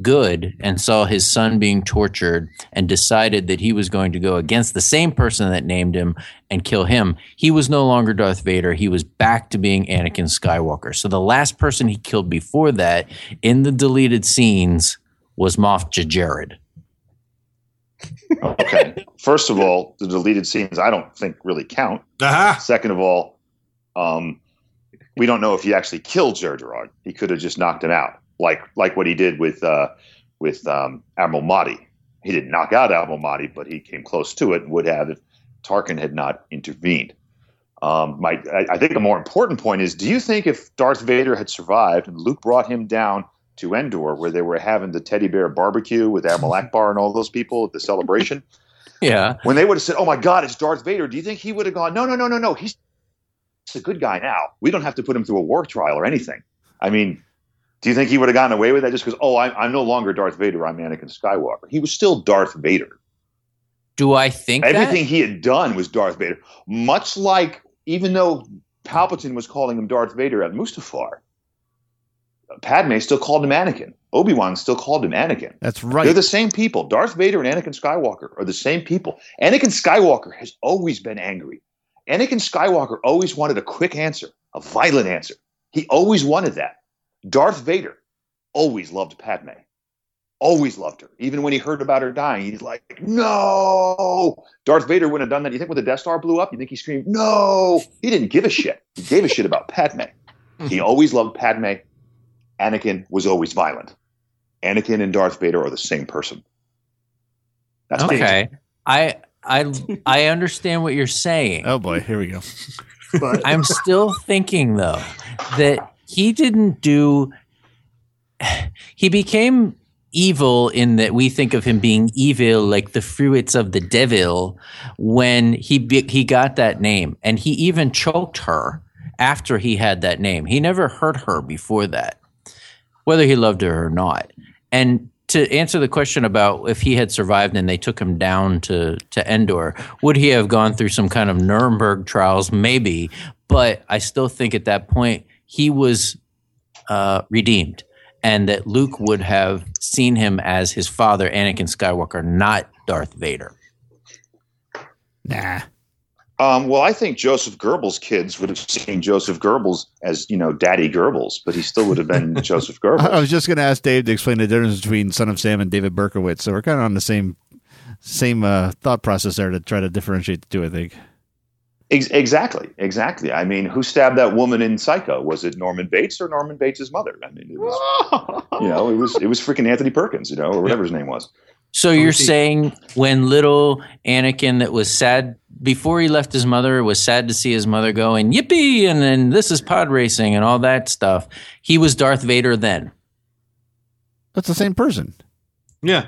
good 0.00 0.54
and 0.60 0.80
saw 0.80 1.04
his 1.04 1.28
son 1.28 1.58
being 1.58 1.82
tortured 1.82 2.48
and 2.72 2.88
decided 2.88 3.48
that 3.48 3.60
he 3.60 3.72
was 3.72 3.88
going 3.88 4.12
to 4.12 4.20
go 4.20 4.36
against 4.36 4.72
the 4.72 4.80
same 4.80 5.10
person 5.10 5.50
that 5.50 5.64
named 5.64 5.96
him 5.96 6.14
and 6.48 6.64
kill 6.64 6.84
him, 6.84 7.16
he 7.36 7.50
was 7.50 7.68
no 7.68 7.84
longer 7.86 8.14
Darth 8.14 8.42
Vader. 8.42 8.72
He 8.72 8.88
was 8.88 9.02
back 9.02 9.50
to 9.50 9.58
being 9.58 9.86
Anakin 9.86 10.26
Skywalker. 10.26 10.94
So 10.94 11.08
the 11.08 11.20
last 11.20 11.58
person 11.58 11.88
he 11.88 11.96
killed 11.96 12.30
before 12.30 12.72
that 12.72 13.08
in 13.42 13.64
the 13.64 13.72
deleted 13.72 14.24
scenes 14.24 14.98
was 15.36 15.56
Moff 15.56 15.90
Jerjerrod. 15.90 16.58
Okay. 18.42 19.04
First 19.18 19.50
of 19.50 19.58
all, 19.58 19.96
the 19.98 20.06
deleted 20.06 20.46
scenes 20.46 20.78
I 20.78 20.90
don't 20.90 21.14
think 21.16 21.36
really 21.44 21.64
count. 21.64 22.02
Aha! 22.22 22.58
Second 22.60 22.90
of 22.90 22.98
all, 22.98 23.38
um, 23.96 24.40
we 25.16 25.26
don't 25.26 25.40
know 25.40 25.54
if 25.54 25.62
he 25.62 25.74
actually 25.74 25.98
killed 25.98 26.36
Jerjerrod. 26.36 26.88
He 27.04 27.12
could 27.12 27.30
have 27.30 27.38
just 27.38 27.58
knocked 27.58 27.84
him 27.84 27.90
out, 27.90 28.18
like 28.38 28.62
like 28.76 28.96
what 28.96 29.06
he 29.06 29.14
did 29.14 29.38
with 29.38 29.62
uh, 29.62 29.88
with 30.38 30.66
um, 30.66 31.02
Admiral 31.16 31.42
Motti. 31.42 31.86
He 32.22 32.32
didn't 32.32 32.50
knock 32.50 32.72
out 32.72 32.92
Admiral 32.92 33.18
Motti, 33.18 33.52
but 33.52 33.66
he 33.66 33.80
came 33.80 34.02
close 34.02 34.34
to 34.34 34.52
it 34.52 34.62
and 34.62 34.70
would 34.70 34.86
have 34.86 35.10
if 35.10 35.18
Tarkin 35.62 35.98
had 35.98 36.14
not 36.14 36.44
intervened. 36.50 37.14
Um, 37.82 38.20
my, 38.20 38.42
I, 38.52 38.66
I 38.70 38.78
think 38.78 38.94
a 38.94 39.00
more 39.00 39.16
important 39.16 39.60
point 39.60 39.80
is: 39.80 39.94
Do 39.94 40.08
you 40.08 40.20
think 40.20 40.46
if 40.46 40.74
Darth 40.76 41.00
Vader 41.00 41.34
had 41.34 41.48
survived 41.48 42.08
and 42.08 42.18
Luke 42.18 42.40
brought 42.42 42.70
him 42.70 42.86
down 42.86 43.24
to 43.60 43.74
Endor, 43.74 44.14
where 44.14 44.30
they 44.30 44.42
were 44.42 44.58
having 44.58 44.92
the 44.92 45.00
teddy 45.00 45.28
bear 45.28 45.48
barbecue 45.48 46.08
with 46.08 46.26
Admiral 46.26 46.54
Akbar 46.60 46.90
and 46.90 46.98
all 46.98 47.12
those 47.12 47.30
people 47.30 47.64
at 47.64 47.72
the 47.72 47.80
celebration, 47.80 48.42
Yeah. 49.00 49.36
when 49.44 49.56
they 49.56 49.64
would 49.64 49.76
have 49.76 49.82
said, 49.82 49.96
"Oh 49.98 50.04
my 50.04 50.16
God, 50.16 50.44
it's 50.44 50.54
Darth 50.56 50.84
Vader," 50.84 51.08
do 51.08 51.16
you 51.16 51.22
think 51.22 51.38
he 51.38 51.52
would 51.52 51.66
have 51.66 51.74
gone, 51.74 51.94
"No, 51.94 52.04
no, 52.04 52.16
no, 52.16 52.28
no, 52.28 52.38
no, 52.38 52.54
he's 52.54 52.76
a 53.74 53.80
good 53.80 54.00
guy 54.00 54.18
now. 54.18 54.38
We 54.60 54.70
don't 54.70 54.82
have 54.82 54.94
to 54.96 55.02
put 55.02 55.16
him 55.16 55.24
through 55.24 55.38
a 55.38 55.42
war 55.42 55.64
trial 55.64 55.96
or 55.96 56.04
anything." 56.04 56.42
I 56.80 56.90
mean, 56.90 57.22
do 57.80 57.88
you 57.88 57.94
think 57.94 58.10
he 58.10 58.18
would 58.18 58.28
have 58.28 58.34
gotten 58.34 58.56
away 58.56 58.72
with 58.72 58.82
that 58.82 58.90
just 58.90 59.04
because, 59.04 59.18
"Oh, 59.22 59.36
I'm, 59.36 59.52
I'm 59.56 59.72
no 59.72 59.82
longer 59.82 60.12
Darth 60.12 60.36
Vader. 60.36 60.66
I'm 60.66 60.76
Anakin 60.78 61.10
Skywalker." 61.16 61.68
He 61.70 61.80
was 61.80 61.90
still 61.92 62.20
Darth 62.20 62.54
Vader. 62.54 62.98
Do 63.96 64.14
I 64.14 64.30
think 64.30 64.64
Everything 64.64 65.04
that? 65.04 65.10
he 65.10 65.20
had 65.20 65.40
done 65.42 65.74
was 65.74 65.86
Darth 65.88 66.18
Vader. 66.18 66.38
Much 66.66 67.16
like, 67.18 67.60
even 67.86 68.12
though 68.14 68.46
Palpatine 68.84 69.34
was 69.34 69.46
calling 69.46 69.76
him 69.76 69.86
Darth 69.86 70.14
Vader 70.14 70.42
at 70.42 70.52
Mustafar, 70.52 71.18
Padme 72.62 72.98
still 72.98 73.18
called 73.18 73.44
him 73.44 73.50
Anakin. 73.50 73.92
Obi 74.12 74.32
Wan 74.32 74.56
still 74.56 74.76
called 74.76 75.04
him 75.04 75.12
Anakin. 75.12 75.54
that's 75.60 75.84
right. 75.84 76.04
They're 76.04 76.12
the 76.12 76.22
same 76.22 76.50
people. 76.50 76.84
Darth 76.88 77.14
Vader 77.14 77.42
and 77.42 77.54
Anakin 77.54 77.78
Skywalker 77.78 78.30
are 78.38 78.44
the 78.44 78.52
same 78.52 78.82
people. 78.82 79.20
Anakin 79.40 79.70
Skywalker 79.70 80.34
has 80.34 80.56
always 80.62 80.98
been 81.00 81.18
angry. 81.18 81.62
Anakin 82.08 82.40
Skywalker 82.40 82.98
always 83.04 83.36
wanted 83.36 83.56
a 83.58 83.62
quick 83.62 83.94
answer, 83.94 84.28
a 84.54 84.60
violent 84.60 85.06
answer. 85.06 85.34
He 85.70 85.86
always 85.88 86.24
wanted 86.24 86.54
that. 86.54 86.76
Darth 87.28 87.60
Vader 87.60 87.98
always 88.52 88.90
loved 88.90 89.16
Padme. 89.18 89.50
Always 90.40 90.78
loved 90.78 91.02
her. 91.02 91.10
Even 91.18 91.42
when 91.42 91.52
he 91.52 91.58
heard 91.58 91.82
about 91.82 92.00
her 92.02 92.10
dying, 92.10 92.46
he's 92.50 92.62
like, 92.62 93.00
no. 93.02 94.42
Darth 94.64 94.88
Vader 94.88 95.06
wouldn't 95.06 95.30
have 95.30 95.36
done 95.36 95.42
that. 95.44 95.52
You 95.52 95.58
think 95.58 95.68
when 95.68 95.76
the 95.76 95.82
Death 95.82 96.00
Star 96.00 96.18
blew 96.18 96.40
up, 96.40 96.50
you 96.50 96.58
think 96.58 96.70
he 96.70 96.76
screamed, 96.76 97.06
no. 97.06 97.82
He 98.02 98.10
didn't 98.10 98.28
give 98.28 98.44
a 98.44 98.48
shit. 98.50 98.82
He 98.94 99.02
gave 99.02 99.24
a 99.24 99.28
shit 99.28 99.46
about 99.46 99.68
Padme. 99.68 100.02
He 100.66 100.80
always 100.88 101.12
loved 101.12 101.36
Padme. 101.36 101.74
Anakin 102.60 103.06
was 103.10 103.26
always 103.26 103.52
violent. 103.52 103.94
Anakin 104.62 105.00
and 105.00 105.12
Darth 105.12 105.40
Vader 105.40 105.62
are 105.62 105.70
the 105.70 105.78
same 105.78 106.06
person. 106.06 106.44
That's 107.88 108.02
my 108.02 108.14
Okay. 108.14 108.48
I 108.86 109.16
I 109.42 109.72
I 110.06 110.24
understand 110.26 110.82
what 110.82 110.94
you're 110.94 111.06
saying. 111.06 111.66
Oh 111.66 111.78
boy, 111.78 112.00
here 112.00 112.18
we 112.18 112.26
go. 112.26 112.40
But 113.18 113.42
I'm 113.44 113.64
still 113.64 114.12
thinking 114.12 114.76
though 114.76 115.02
that 115.56 115.94
he 116.06 116.32
didn't 116.32 116.80
do 116.80 117.32
he 118.94 119.08
became 119.08 119.76
evil 120.12 120.68
in 120.70 120.96
that 120.96 121.14
we 121.14 121.28
think 121.28 121.54
of 121.54 121.64
him 121.64 121.78
being 121.78 122.10
evil 122.14 122.64
like 122.64 122.92
the 122.92 123.02
fruits 123.02 123.54
of 123.54 123.72
the 123.72 123.80
devil 123.80 124.58
when 124.98 125.52
he 125.52 125.78
be, 125.78 126.02
he 126.08 126.24
got 126.24 126.56
that 126.56 126.80
name 126.80 127.16
and 127.22 127.38
he 127.38 127.52
even 127.52 127.92
choked 127.92 128.38
her 128.38 128.82
after 129.18 129.58
he 129.58 129.76
had 129.76 130.00
that 130.00 130.20
name. 130.20 130.46
He 130.46 130.60
never 130.60 130.88
hurt 130.88 131.16
her 131.18 131.40
before 131.40 131.86
that. 131.88 132.19
Whether 133.10 133.24
he 133.24 133.34
loved 133.34 133.62
her 133.62 133.86
or 133.86 133.90
not. 133.90 134.32
And 134.70 135.10
to 135.26 135.52
answer 135.52 135.80
the 135.80 135.88
question 135.88 136.24
about 136.24 136.68
if 136.68 136.80
he 136.80 136.94
had 136.94 137.10
survived 137.10 137.56
and 137.56 137.68
they 137.68 137.76
took 137.76 138.00
him 138.00 138.18
down 138.18 138.60
to, 138.60 138.98
to 139.10 139.28
Endor, 139.28 139.74
would 140.00 140.14
he 140.14 140.28
have 140.28 140.46
gone 140.46 140.74
through 140.74 140.90
some 140.90 141.08
kind 141.08 141.28
of 141.28 141.36
Nuremberg 141.36 142.06
trials? 142.06 142.52
Maybe. 142.52 143.10
But 143.48 143.82
I 143.88 143.98
still 143.98 144.28
think 144.28 144.54
at 144.54 144.66
that 144.66 144.86
point 144.86 145.26
he 145.44 145.70
was 145.70 146.16
uh, 146.88 147.22
redeemed 147.30 147.82
and 148.22 148.48
that 148.48 148.68
Luke 148.68 149.00
would 149.00 149.22
have 149.22 149.64
seen 149.80 150.14
him 150.14 150.38
as 150.38 150.70
his 150.70 150.86
father, 150.86 151.28
Anakin 151.28 151.66
Skywalker, 151.66 152.24
not 152.24 152.70
Darth 152.86 153.14
Vader. 153.14 153.56
Nah. 155.24 155.62
Um, 156.40 156.68
well, 156.68 156.80
I 156.80 156.94
think 156.94 157.18
Joseph 157.18 157.58
Goebbels' 157.58 158.00
kids 158.00 158.40
would 158.40 158.48
have 158.48 158.58
seen 158.58 159.02
Joseph 159.02 159.38
Goebbels 159.40 159.84
as, 160.02 160.24
you 160.30 160.38
know, 160.38 160.54
Daddy 160.54 160.88
Goebbels, 160.88 161.40
but 161.44 161.54
he 161.54 161.60
still 161.60 161.86
would 161.86 161.98
have 161.98 162.06
been 162.06 162.34
Joseph 162.42 162.80
Goebbels. 162.80 163.10
I 163.10 163.20
was 163.20 163.28
just 163.28 163.46
going 163.46 163.58
to 163.58 163.62
ask 163.62 163.82
Dave 163.82 164.06
to 164.06 164.12
explain 164.12 164.38
the 164.38 164.46
difference 164.46 164.80
between 164.80 165.12
Son 165.12 165.28
of 165.28 165.38
Sam 165.38 165.60
and 165.60 165.70
David 165.70 165.94
Berkowitz. 165.94 166.40
So 166.40 166.52
we're 166.52 166.62
kind 166.62 166.78
of 166.78 166.86
on 166.86 166.94
the 166.94 167.00
same 167.02 167.36
same 168.00 168.42
uh, 168.42 168.72
thought 168.80 169.02
process 169.02 169.36
there 169.36 169.50
to 169.50 169.60
try 169.60 169.80
to 169.80 169.90
differentiate 169.90 170.40
the 170.40 170.46
two. 170.46 170.64
I 170.64 170.70
think. 170.70 170.96
Ex- 171.90 172.06
exactly, 172.06 172.70
exactly. 172.78 173.30
I 173.30 173.44
mean, 173.44 173.66
who 173.66 173.82
stabbed 173.82 174.16
that 174.16 174.34
woman 174.34 174.62
in 174.62 174.78
Psycho? 174.78 175.20
Was 175.20 175.44
it 175.44 175.58
Norman 175.58 175.88
Bates 175.88 176.22
or 176.22 176.28
Norman 176.28 176.56
Bates' 176.56 176.90
mother? 176.90 177.18
I 177.22 177.30
mean, 177.32 177.50
it 177.50 177.58
was, 177.58 178.44
you 178.62 178.68
know, 178.68 178.88
it 178.88 178.94
was 178.94 179.14
it 179.20 179.26
was 179.26 179.38
freaking 179.40 179.68
Anthony 179.68 179.90
Perkins, 179.90 180.30
you 180.30 180.36
know, 180.36 180.50
or 180.50 180.62
whatever 180.62 180.84
his 180.84 180.92
name 180.92 181.06
was. 181.06 181.28
So 181.72 181.90
you're 181.90 182.12
saying 182.12 182.72
when 182.94 183.28
little 183.28 183.82
Anakin 184.06 184.58
that 184.60 184.72
was 184.72 184.90
sad 184.90 185.36
before 185.62 186.00
he 186.00 186.08
left 186.08 186.32
his 186.32 186.46
mother 186.46 186.82
was 186.82 187.02
sad 187.02 187.28
to 187.28 187.34
see 187.34 187.52
his 187.52 187.66
mother 187.66 187.92
go 187.92 188.14
and 188.14 188.32
yippee 188.32 188.84
and 188.84 189.00
then 189.00 189.30
this 189.30 189.50
is 189.50 189.60
pod 189.60 189.90
racing 189.90 190.34
and 190.34 190.44
all 190.44 190.58
that 190.60 190.88
stuff. 190.88 191.28
He 191.62 191.78
was 191.78 191.94
Darth 191.94 192.22
Vader 192.22 192.56
then. 192.56 192.92
That's 194.32 194.48
the 194.48 194.54
same 194.54 194.74
person. 194.74 195.14
Yeah. 195.82 196.06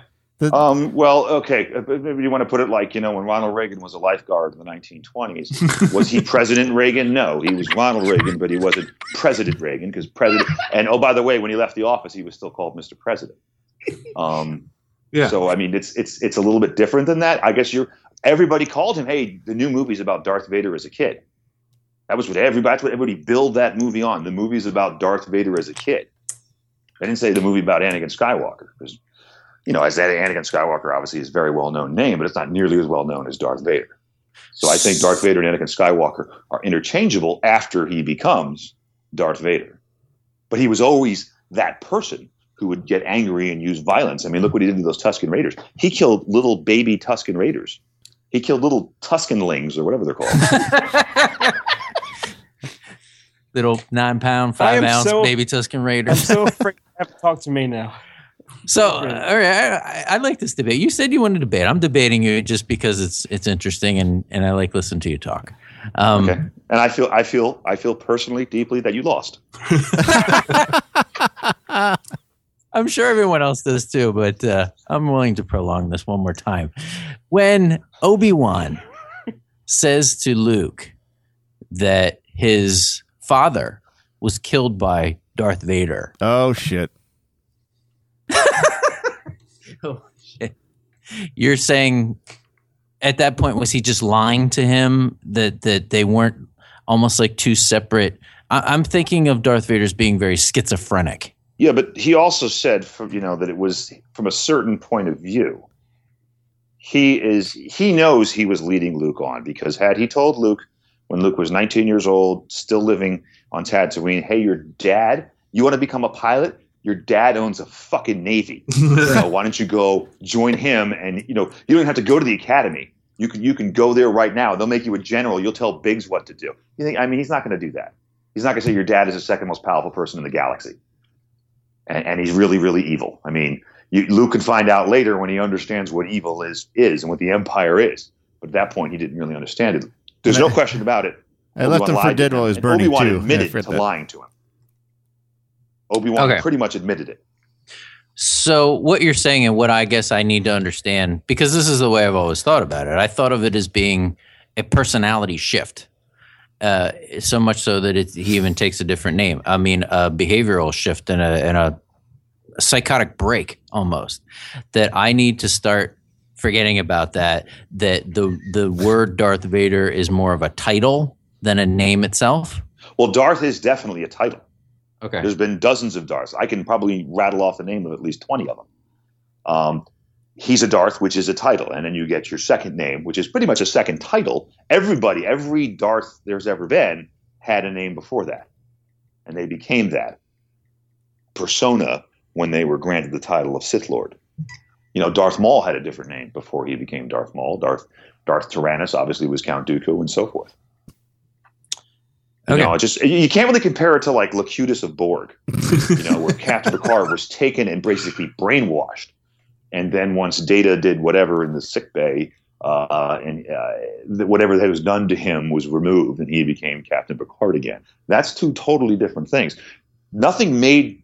Um, 0.53 0.93
well, 0.93 1.27
okay, 1.27 1.73
uh, 1.73 1.83
maybe 1.87 2.23
you 2.23 2.31
want 2.31 2.43
to 2.43 2.49
put 2.49 2.61
it 2.61 2.69
like 2.69 2.95
you 2.97 3.01
know 3.01 3.13
when 3.13 3.25
Ronald 3.25 3.55
Reagan 3.55 3.81
was 3.81 3.95
a 3.95 3.99
lifeguard 3.99 4.55
in 4.55 4.59
the 4.59 4.65
1920s. 4.65 5.93
was 5.95 6.09
he 6.09 6.21
President 6.21 6.75
Reagan? 6.75 7.13
No, 7.13 7.41
he 7.41 7.55
was 7.55 7.73
Ronald 7.77 8.09
Reagan, 8.09 8.39
but 8.39 8.51
he 8.51 8.57
wasn't 8.57 8.91
President 9.15 9.61
Reagan 9.61 9.91
because 9.91 10.07
President. 10.07 10.49
And 10.73 10.89
oh, 10.89 10.99
by 10.99 11.13
the 11.13 11.23
way, 11.23 11.39
when 11.39 11.51
he 11.51 11.57
left 11.57 11.77
the 11.77 11.85
office, 11.85 12.13
he 12.13 12.25
was 12.25 12.35
still 12.35 12.51
called 12.51 12.77
Mr. 12.77 12.99
President. 12.99 13.39
Um, 14.17 14.69
Yeah. 15.13 15.29
So 15.29 15.49
I 15.49 15.57
mean, 15.57 15.75
it's 15.75 15.95
it's 15.97 16.21
it's 16.23 16.37
a 16.37 16.41
little 16.41 16.61
bit 16.61 16.75
different 16.75 17.07
than 17.07 17.21
that. 17.21 17.45
I 17.45 17.53
guess 17.53 17.73
you're. 17.73 17.89
Everybody 18.25 18.67
called 18.67 18.97
him. 18.97 19.07
Hey, 19.07 19.41
the 19.45 19.55
new 19.55 19.69
movie's 19.69 20.01
about 20.01 20.25
Darth 20.25 20.49
Vader 20.49 20.75
as 20.75 20.85
a 20.85 20.91
kid. 20.91 21.23
That 22.09 22.17
was 22.17 22.29
what 22.29 22.37
everybody. 22.37 22.73
That's 22.73 22.83
what 22.83 22.93
everybody 22.93 23.15
billed 23.23 23.55
that 23.55 23.79
movie 23.79 24.03
on. 24.03 24.25
The 24.25 24.31
movie's 24.31 24.67
about 24.67 25.01
Darth 25.01 25.27
Vader 25.27 25.59
as 25.59 25.69
a 25.69 25.75
kid. 25.75 26.09
They 27.01 27.07
didn't 27.07 27.19
say 27.19 27.33
the 27.33 27.41
movie 27.41 27.61
about 27.61 27.83
Anakin 27.83 28.15
Skywalker 28.17 28.69
because, 28.79 28.99
you 29.67 29.73
know, 29.73 29.83
as 29.83 29.97
that 29.97 30.11
Anakin 30.11 30.49
Skywalker 30.49 30.95
obviously 30.95 31.21
is 31.21 31.31
a 31.31 31.33
very 31.33 31.51
well 31.51 31.71
known 31.71 31.95
name, 31.95 32.19
but 32.19 32.27
it's 32.27 32.37
not 32.37 32.51
nearly 32.51 32.79
as 32.79 32.87
well 32.87 33.05
known 33.05 33.27
as 33.27 33.37
Darth 33.37 33.65
Vader. 33.65 33.99
So 34.53 34.69
I 34.69 34.77
think 34.77 35.01
Darth 35.01 35.23
Vader 35.23 35.43
and 35.43 35.59
Anakin 35.59 35.75
Skywalker 35.75 36.29
are 36.51 36.61
interchangeable 36.63 37.41
after 37.43 37.87
he 37.87 38.03
becomes 38.03 38.75
Darth 39.15 39.41
Vader. 39.41 39.81
But 40.49 40.61
he 40.61 40.69
was 40.69 40.81
always 40.81 41.33
that 41.51 41.81
person 41.81 42.29
who 42.55 42.69
would 42.69 42.87
get 42.87 43.03
angry 43.05 43.51
and 43.51 43.63
use 43.63 43.81
violence. 43.81 44.25
I 44.25 44.29
mean, 44.29 44.43
look 44.43 44.53
what 44.53 44.63
he 44.63 44.69
did 44.69 44.77
to 44.77 44.83
those 44.83 45.03
Tusken 45.03 45.31
Raiders. 45.31 45.57
He 45.79 45.91
killed 45.91 46.25
little 46.29 46.59
baby 46.59 46.97
Tusken 46.99 47.37
Raiders. 47.37 47.81
He 48.33 48.41
killed 48.41 48.63
little 48.63 48.93
Tuskenlings 49.03 49.77
or 49.77 49.85
whatever 49.85 50.05
they're 50.07 50.15
called. 50.15 50.33
Little 53.55 53.81
nine 53.91 54.19
pound, 54.19 54.57
five 54.57 54.83
am 54.83 54.85
ounce 54.85 55.11
so- 55.11 55.23
baby 55.23 55.45
Tusken 55.45 56.09
I'm 56.09 56.17
so 56.17 56.43
afraid 56.47 56.77
you 56.77 56.93
have 56.99 57.09
to 57.09 57.15
talk 57.21 57.43
to 57.43 57.51
me 57.51 57.67
now. 57.67 57.95
So, 58.67 58.89
all 58.89 59.05
right, 59.07 59.73
I, 59.73 60.05
I 60.09 60.17
like 60.19 60.39
this 60.39 60.55
debate. 60.55 60.81
You 60.81 60.91
said 60.91 61.13
you 61.13 61.21
wanted 61.21 61.35
to 61.35 61.41
debate. 61.41 61.67
I'm 61.67 61.81
debating 61.81 62.23
you 62.23 62.43
just 62.43 62.69
because 62.69 63.01
it's 63.01 63.27
it's 63.27 63.47
interesting 63.47 63.99
and, 63.99 64.25
and 64.31 64.45
I 64.47 64.53
like 64.53 64.75
listening 64.75 65.01
to 65.01 65.11
you 65.11 65.19
talk. 65.19 65.53
Um, 65.97 66.29
Okay. 66.29 66.41
And 66.71 66.81
I 66.81 66.89
feel 66.89 67.09
I 67.13 67.23
feel 67.23 67.61
I 67.67 67.77
feel 67.77 67.95
personally 67.95 68.47
deeply 68.47 68.81
that 68.81 68.95
you 68.95 69.03
lost. 69.03 69.41
I'm 72.75 72.89
sure 72.89 73.07
everyone 73.11 73.43
else 73.43 73.63
does 73.63 73.87
too, 73.87 74.13
but 74.13 74.43
uh, 74.45 74.69
I'm 74.89 75.11
willing 75.11 75.35
to 75.35 75.45
prolong 75.45 75.91
this 75.91 76.07
one 76.07 76.21
more 76.21 76.33
time. 76.33 76.71
When 77.33 77.83
Obi 78.03 78.31
Wan 78.31 78.79
says 79.65 80.17
to 80.25 80.35
Luke 80.35 80.93
that 81.71 82.21
his 82.27 83.03
father 83.23 83.81
was 84.21 84.39
killed 84.39 84.77
by 84.77 85.17
Darth 85.35 85.63
Vader, 85.63 86.13
Oh 86.21 86.53
shit. 86.53 86.91
oh, 89.83 90.03
shit. 90.23 90.55
you're 91.35 91.57
saying 91.57 92.19
at 93.01 93.17
that 93.17 93.39
point 93.39 93.57
was 93.57 93.71
he 93.71 93.81
just 93.81 94.03
lying 94.03 94.51
to 94.51 94.63
him 94.63 95.19
that 95.25 95.63
that 95.63 95.89
they 95.89 96.05
weren't 96.05 96.37
almost 96.87 97.19
like 97.19 97.39
two 97.39 97.55
separate? 97.55 98.21
I, 98.51 98.61
I'm 98.75 98.85
thinking 98.85 99.29
of 99.29 99.41
Darth 99.41 99.65
Vader's 99.65 99.95
being 99.95 100.19
very 100.19 100.37
schizophrenic. 100.37 101.35
Yeah, 101.57 101.73
but 101.73 101.97
he 101.97 102.13
also 102.13 102.49
said, 102.49 102.85
from, 102.85 103.11
you 103.11 103.21
know, 103.21 103.37
that 103.37 103.49
it 103.49 103.57
was 103.57 103.91
from 104.13 104.27
a 104.27 104.31
certain 104.31 104.79
point 104.79 105.09
of 105.09 105.19
view. 105.19 105.65
He 106.85 107.23
is 107.23 107.53
he 107.53 107.93
knows 107.93 108.33
he 108.33 108.45
was 108.45 108.61
leading 108.61 108.99
Luke 108.99 109.21
on 109.21 109.45
because 109.45 109.77
had 109.77 109.97
he 109.97 110.09
told 110.09 110.37
Luke 110.37 110.63
when 111.07 111.21
Luke 111.21 111.39
was 111.39 111.51
19 111.51 111.87
years 111.87 112.09
old, 112.09 112.51
still 112.51 112.83
living 112.83 113.23
on 113.53 113.65
Tatooine, 113.65 114.25
hey, 114.25 114.41
your 114.41 114.57
dad, 114.57 115.31
you 115.53 115.63
want 115.63 115.75
to 115.75 115.79
become 115.79 116.03
a 116.03 116.09
pilot? 116.09 116.59
Your 116.83 116.97
dad 116.97 117.37
owns 117.37 117.61
a 117.61 117.67
fucking 117.67 118.25
navy. 118.25 118.65
You 118.77 119.15
know, 119.15 119.29
why 119.29 119.45
don't 119.45 119.61
you 119.61 119.67
go 119.67 120.09
join 120.23 120.55
him? 120.55 120.93
And 120.93 121.25
you 121.29 121.35
know, 121.35 121.53
you 121.69 121.77
don't 121.77 121.87
have 121.87 121.95
to 121.95 122.03
go 122.03 122.19
to 122.19 122.25
the 122.25 122.35
academy. 122.35 122.93
You 123.17 123.29
can 123.29 123.43
you 123.43 123.55
can 123.55 123.71
go 123.71 123.95
there 123.95 124.11
right 124.11 124.35
now. 124.35 124.57
They'll 124.57 124.67
make 124.67 124.85
you 124.85 124.95
a 124.97 124.99
general. 124.99 125.39
You'll 125.39 125.53
tell 125.53 125.79
Biggs 125.79 126.09
what 126.09 126.27
to 126.27 126.35
do. 126.35 126.53
You 126.79 126.85
think? 126.85 126.99
I 126.99 127.07
mean, 127.07 127.21
he's 127.21 127.31
not 127.31 127.45
going 127.45 127.59
to 127.59 127.65
do 127.65 127.73
that. 127.73 127.95
He's 128.35 128.43
not 128.43 128.51
going 128.51 128.63
to 128.63 128.67
say 128.67 128.73
your 128.73 128.83
dad 128.83 129.07
is 129.07 129.15
the 129.15 129.21
second 129.21 129.47
most 129.47 129.63
powerful 129.63 129.91
person 129.93 130.19
in 130.19 130.25
the 130.25 130.31
galaxy 130.31 130.75
and, 131.87 132.07
and 132.07 132.21
he's 132.21 132.33
really, 132.33 132.59
really 132.59 132.83
evil. 132.83 133.21
I 133.25 133.31
mean, 133.31 133.63
you, 133.93 134.07
Luke 134.07 134.33
can 134.33 134.41
find 134.41 134.69
out 134.69 134.89
later 134.89 135.17
when 135.19 135.31
he 135.31 135.39
understands 135.39 135.93
what 135.93 136.09
evil 136.09 136.43
is 136.43 136.67
is 136.75 137.05
and 137.05 137.11
what 137.11 137.21
the 137.21 137.31
Empire 137.31 137.79
is. 137.79 138.11
But 138.41 138.49
at 138.49 138.53
that 138.55 138.71
point, 138.75 138.91
he 138.93 138.99
didn't 138.99 139.17
really 139.17 139.37
understand 139.37 139.77
it. 139.77 139.85
There's 140.25 140.37
And 140.37 140.43
no 140.47 140.49
I- 140.49 140.53
question 140.55 140.83
about 140.83 141.05
it. 141.07 141.15
I 141.55 141.67
left 141.67 141.83
Obi-Wan 141.83 141.91
him 141.91 141.97
for 141.97 142.09
lied 142.09 142.17
to 142.17 142.23
dead 142.23 142.33
while 142.33 142.43
he 142.45 142.49
was 142.49 142.57
and 142.57 142.63
burning 142.63 142.87
Obi-Wan 142.87 143.07
too. 143.07 143.17
admitted 143.19 143.45
I 143.45 143.49
forget 143.51 143.65
to 143.67 143.71
that. 143.73 143.79
lying 143.79 144.07
to 144.09 144.19
him. 144.23 144.27
Obi 145.91 146.11
Wan 146.11 146.31
Okay. 146.33 146.41
pretty 146.41 146.57
much 146.57 146.75
admitted 146.75 147.09
it. 147.11 147.23
So 148.15 148.75
what 148.75 149.03
you're 149.03 149.15
saying 149.15 149.47
and 149.47 149.57
what 149.57 149.71
I 149.71 149.85
guess 149.85 150.13
I 150.13 150.23
need 150.23 150.45
to 150.45 150.53
understand 150.53 151.27
because 151.27 151.53
this 151.55 151.69
is 151.69 151.79
the 151.79 151.89
way 151.91 152.07
I've 152.07 152.15
always 152.15 152.43
thought 152.43 152.63
about 152.63 152.87
it. 152.87 152.97
I 152.99 153.07
thought 153.07 153.33
of 153.33 153.45
it 153.45 153.55
as 153.55 153.69
being 153.69 154.17
a 154.57 154.63
personality 154.63 155.37
shift. 155.37 155.89
Uh, 156.61 156.93
so 157.21 157.41
much 157.41 157.61
so 157.61 157.81
that 157.81 157.97
it, 157.97 158.15
he 158.15 158.37
even 158.37 158.55
takes 158.55 158.81
a 158.81 158.85
different 158.85 159.17
name. 159.17 159.43
I 159.45 159.57
mean, 159.57 159.83
a 159.85 160.11
behavioral 160.11 160.73
shift 160.73 161.11
and 161.11 161.21
a, 161.21 161.25
and 161.45 161.57
a 161.57 161.81
psychotic 162.61 163.17
break 163.17 163.61
almost. 163.71 164.23
That 164.73 164.95
I 164.95 165.13
need 165.13 165.41
to 165.41 165.49
start 165.49 165.99
forgetting 166.35 166.79
about 166.79 167.15
that. 167.15 167.47
That 167.73 168.13
the 168.13 168.39
the 168.53 168.71
word 168.71 169.17
Darth 169.17 169.45
Vader 169.45 169.89
is 169.89 170.11
more 170.11 170.33
of 170.33 170.43
a 170.43 170.49
title 170.49 171.17
than 171.43 171.59
a 171.59 171.67
name 171.67 172.05
itself. 172.05 172.63
Well, 172.99 173.11
Darth 173.11 173.43
is 173.43 173.61
definitely 173.61 174.03
a 174.03 174.09
title. 174.09 174.41
Okay. 175.03 175.21
There's 175.21 175.35
been 175.35 175.59
dozens 175.59 175.97
of 175.97 176.07
Darths. 176.07 176.35
I 176.35 176.47
can 176.47 176.65
probably 176.65 177.05
rattle 177.09 177.43
off 177.43 177.59
the 177.59 177.65
name 177.65 177.87
of 177.87 177.93
at 177.93 178.01
least 178.01 178.23
20 178.23 178.49
of 178.49 178.57
them. 178.57 178.67
Um, 179.45 179.87
he's 180.37 180.63
a 180.63 180.69
Darth, 180.69 181.01
which 181.01 181.17
is 181.17 181.29
a 181.29 181.35
title. 181.35 181.71
And 181.73 181.85
then 181.85 181.95
you 181.95 182.07
get 182.07 182.31
your 182.31 182.39
second 182.39 182.77
name, 182.77 183.03
which 183.03 183.19
is 183.19 183.27
pretty 183.27 183.47
much 183.47 183.61
a 183.61 183.67
second 183.67 184.01
title. 184.01 184.49
Everybody, 184.71 185.27
every 185.27 185.67
Darth 185.69 186.21
there's 186.25 186.47
ever 186.47 186.67
been 186.67 187.09
had 187.39 187.65
a 187.65 187.73
name 187.73 187.95
before 187.95 188.25
that. 188.27 188.49
And 189.27 189.37
they 189.37 189.47
became 189.47 189.91
that 189.91 190.21
persona 191.35 192.05
when 192.35 192.51
they 192.51 192.65
were 192.65 192.79
granted 192.79 193.13
the 193.13 193.21
title 193.21 193.57
of 193.57 193.63
Sith 193.63 193.91
Lord. 193.91 194.17
You 194.95 195.01
know, 195.01 195.11
Darth 195.11 195.39
Maul 195.39 195.63
had 195.63 195.75
a 195.75 195.81
different 195.81 196.11
name 196.11 196.31
before 196.31 196.67
he 196.67 196.75
became 196.75 197.09
Darth 197.09 197.35
Maul. 197.35 197.59
Darth 197.59 197.87
Darth 198.27 198.51
Tyrannus 198.51 198.95
obviously 198.95 199.27
was 199.27 199.43
Count 199.43 199.67
Dooku, 199.67 199.99
and 200.01 200.11
so 200.11 200.27
forth. 200.27 200.55
You 202.49 202.57
know, 202.57 202.77
just 202.77 203.01
you 203.03 203.29
can't 203.29 203.49
really 203.49 203.61
compare 203.61 203.97
it 203.97 204.03
to 204.03 204.13
like 204.13 204.35
Locutus 204.35 204.83
of 204.83 204.97
Borg, 204.97 205.33
you 205.89 206.03
know, 206.03 206.21
where 206.21 206.35
Captain 206.35 206.73
Picard 206.79 207.11
was 207.11 207.29
taken 207.29 207.69
and 207.69 207.83
basically 207.83 208.29
brainwashed, 208.39 209.13
and 209.71 209.93
then 209.93 210.17
once 210.17 210.39
Data 210.39 210.77
did 210.77 211.01
whatever 211.01 211.45
in 211.45 211.53
the 211.53 211.63
sick 211.63 211.93
bay, 211.93 212.33
uh, 212.63 213.21
and 213.25 213.47
uh, 213.49 214.25
whatever 214.27 214.59
that 214.59 214.69
was 214.69 214.81
done 214.81 215.09
to 215.09 215.17
him 215.17 215.51
was 215.51 215.69
removed, 215.69 216.21
and 216.21 216.29
he 216.29 216.43
became 216.43 216.83
Captain 216.83 217.17
Picard 217.17 217.57
again. 217.57 217.83
That's 218.09 218.35
two 218.35 218.53
totally 218.53 218.97
different 218.97 219.29
things. 219.29 219.57
Nothing 220.13 220.61
made 220.61 221.02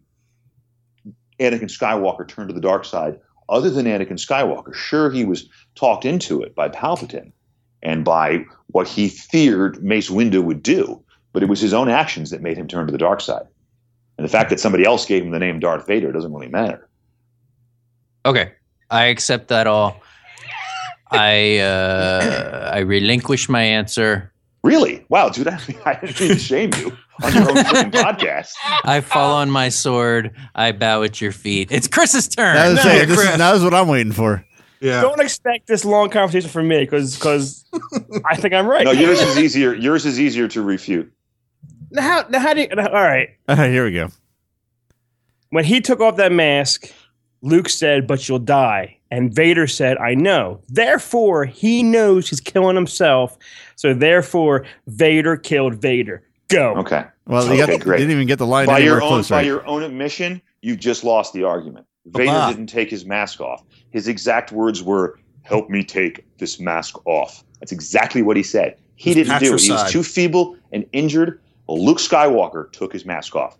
Anakin 1.39 1.69
Skywalker 1.69 2.27
turn 2.27 2.47
to 2.47 2.53
the 2.53 2.61
dark 2.61 2.85
side 2.85 3.19
other 3.49 3.69
than 3.69 3.85
Anakin 3.85 4.13
Skywalker. 4.13 4.73
Sure, 4.73 5.11
he 5.11 5.25
was 5.25 5.49
talked 5.75 6.05
into 6.05 6.41
it 6.41 6.55
by 6.55 6.69
Palpatine 6.69 7.31
and 7.81 8.03
by 8.05 8.45
what 8.67 8.87
he 8.87 9.09
feared 9.09 9.83
Mace 9.83 10.09
Windu 10.09 10.43
would 10.43 10.61
do, 10.61 11.01
but 11.33 11.43
it 11.43 11.49
was 11.49 11.59
his 11.59 11.73
own 11.73 11.89
actions 11.89 12.29
that 12.29 12.41
made 12.41 12.57
him 12.57 12.67
turn 12.67 12.85
to 12.85 12.91
the 12.91 12.97
dark 12.97 13.21
side. 13.21 13.47
And 14.17 14.25
the 14.25 14.29
fact 14.29 14.49
that 14.49 14.59
somebody 14.59 14.83
else 14.83 15.05
gave 15.05 15.23
him 15.23 15.31
the 15.31 15.39
name 15.39 15.59
Darth 15.59 15.87
Vader 15.87 16.11
doesn't 16.11 16.33
really 16.33 16.49
matter. 16.49 16.89
Okay, 18.25 18.51
I 18.89 19.05
accept 19.05 19.47
that 19.47 19.65
all. 19.65 20.01
I 21.11 21.59
uh, 21.59 22.71
I 22.73 22.79
relinquish 22.79 23.47
my 23.49 23.63
answer. 23.63 24.31
Really? 24.63 25.05
Wow, 25.09 25.29
dude, 25.29 25.47
I, 25.47 25.59
I 25.85 25.93
didn't 25.95 26.19
mean 26.19 26.29
to 26.29 26.37
shame 26.39 26.71
you 26.77 26.91
on 27.23 27.33
your 27.33 27.49
own 27.49 27.55
freaking 27.63 27.91
podcast. 27.91 28.53
I 28.83 29.01
fall 29.01 29.35
on 29.35 29.49
my 29.49 29.69
sword. 29.69 30.35
I 30.53 30.71
bow 30.73 31.03
at 31.03 31.21
your 31.21 31.31
feet. 31.31 31.71
It's 31.71 31.87
Chris's 31.87 32.27
turn. 32.27 32.55
That 32.55 32.69
was, 32.69 32.85
No, 32.85 32.91
it. 32.91 33.05
this, 33.07 33.19
is, 33.19 33.37
that 33.37 33.53
was 33.53 33.63
what 33.63 33.73
I'm 33.73 33.87
waiting 33.87 34.11
for. 34.11 34.45
Yeah. 34.81 35.01
Don't 35.01 35.19
expect 35.19 35.67
this 35.67 35.83
long 35.83 36.09
conversation 36.09 36.49
from 36.49 36.67
me 36.69 36.79
because 36.79 37.65
I 38.25 38.35
think 38.37 38.53
I'm 38.53 38.65
right. 38.67 38.85
No, 38.85 38.91
yours 38.91 39.19
is 39.21 39.37
easier. 39.37 39.73
Yours 39.73 40.05
is 40.05 40.19
easier 40.19 40.47
to 40.49 40.61
refute. 40.61 41.11
Now, 41.91 42.01
how, 42.01 42.25
now 42.29 42.39
how 42.39 42.53
do 42.53 42.61
you, 42.61 42.67
now- 42.69 42.87
all 42.87 42.93
right. 42.93 43.29
All 43.49 43.55
right, 43.57 43.69
here 43.71 43.83
we 43.83 43.91
go. 43.91 44.09
When 45.49 45.65
he 45.65 45.81
took 45.81 45.99
off 45.99 46.17
that 46.17 46.31
mask, 46.31 46.91
Luke 47.41 47.69
said, 47.69 48.05
"But 48.05 48.27
you'll 48.29 48.37
die," 48.39 48.97
and 49.09 49.33
Vader 49.33 49.65
said, 49.65 49.97
"I 49.97 50.13
know." 50.13 50.61
Therefore, 50.67 51.45
he 51.45 51.81
knows 51.81 52.29
he's 52.29 52.39
killing 52.39 52.75
himself. 52.75 53.35
So 53.79 53.93
therefore, 53.93 54.65
Vader 54.87 55.37
killed 55.37 55.75
Vader. 55.75 56.21
Go. 56.49 56.75
Okay. 56.79 57.05
Well, 57.27 57.45
you, 57.55 57.63
Okay, 57.63 57.77
got, 57.77 57.79
great. 57.85 57.99
didn't 57.99 58.11
even 58.11 58.27
get 58.27 58.37
the 58.37 58.45
line 58.45 58.65
by 58.65 58.81
anywhere 58.81 58.95
your 58.95 59.03
own 59.03 59.09
close, 59.09 59.29
by 59.29 59.41
your 59.43 59.65
own 59.65 59.83
admission, 59.83 60.41
you've 60.61 60.79
just 60.81 61.05
lost 61.05 61.31
the 61.31 61.45
argument. 61.45 61.85
Vader 62.07 62.29
Papa. 62.29 62.53
didn't 62.53 62.67
take 62.67 62.89
his 62.89 63.05
mask 63.05 63.39
off. 63.39 63.63
His 63.91 64.09
exact 64.09 64.51
words 64.51 64.83
were, 64.83 65.17
"Help 65.43 65.69
me 65.69 65.81
take 65.85 66.25
this 66.39 66.59
mask 66.59 66.97
off." 67.07 67.41
That's 67.61 67.71
exactly 67.71 68.21
what 68.21 68.35
he 68.35 68.43
said. 68.43 68.75
He 68.95 69.13
didn't 69.13 69.39
do 69.39 69.53
it. 69.55 69.61
He 69.61 69.71
was 69.71 69.89
too 69.89 70.03
feeble 70.03 70.57
and 70.73 70.85
injured. 70.91 71.39
Well, 71.65 71.81
Luke 71.81 71.99
Skywalker 71.99 72.69
took 72.73 72.91
his 72.91 73.05
mask 73.05 73.33
off. 73.37 73.57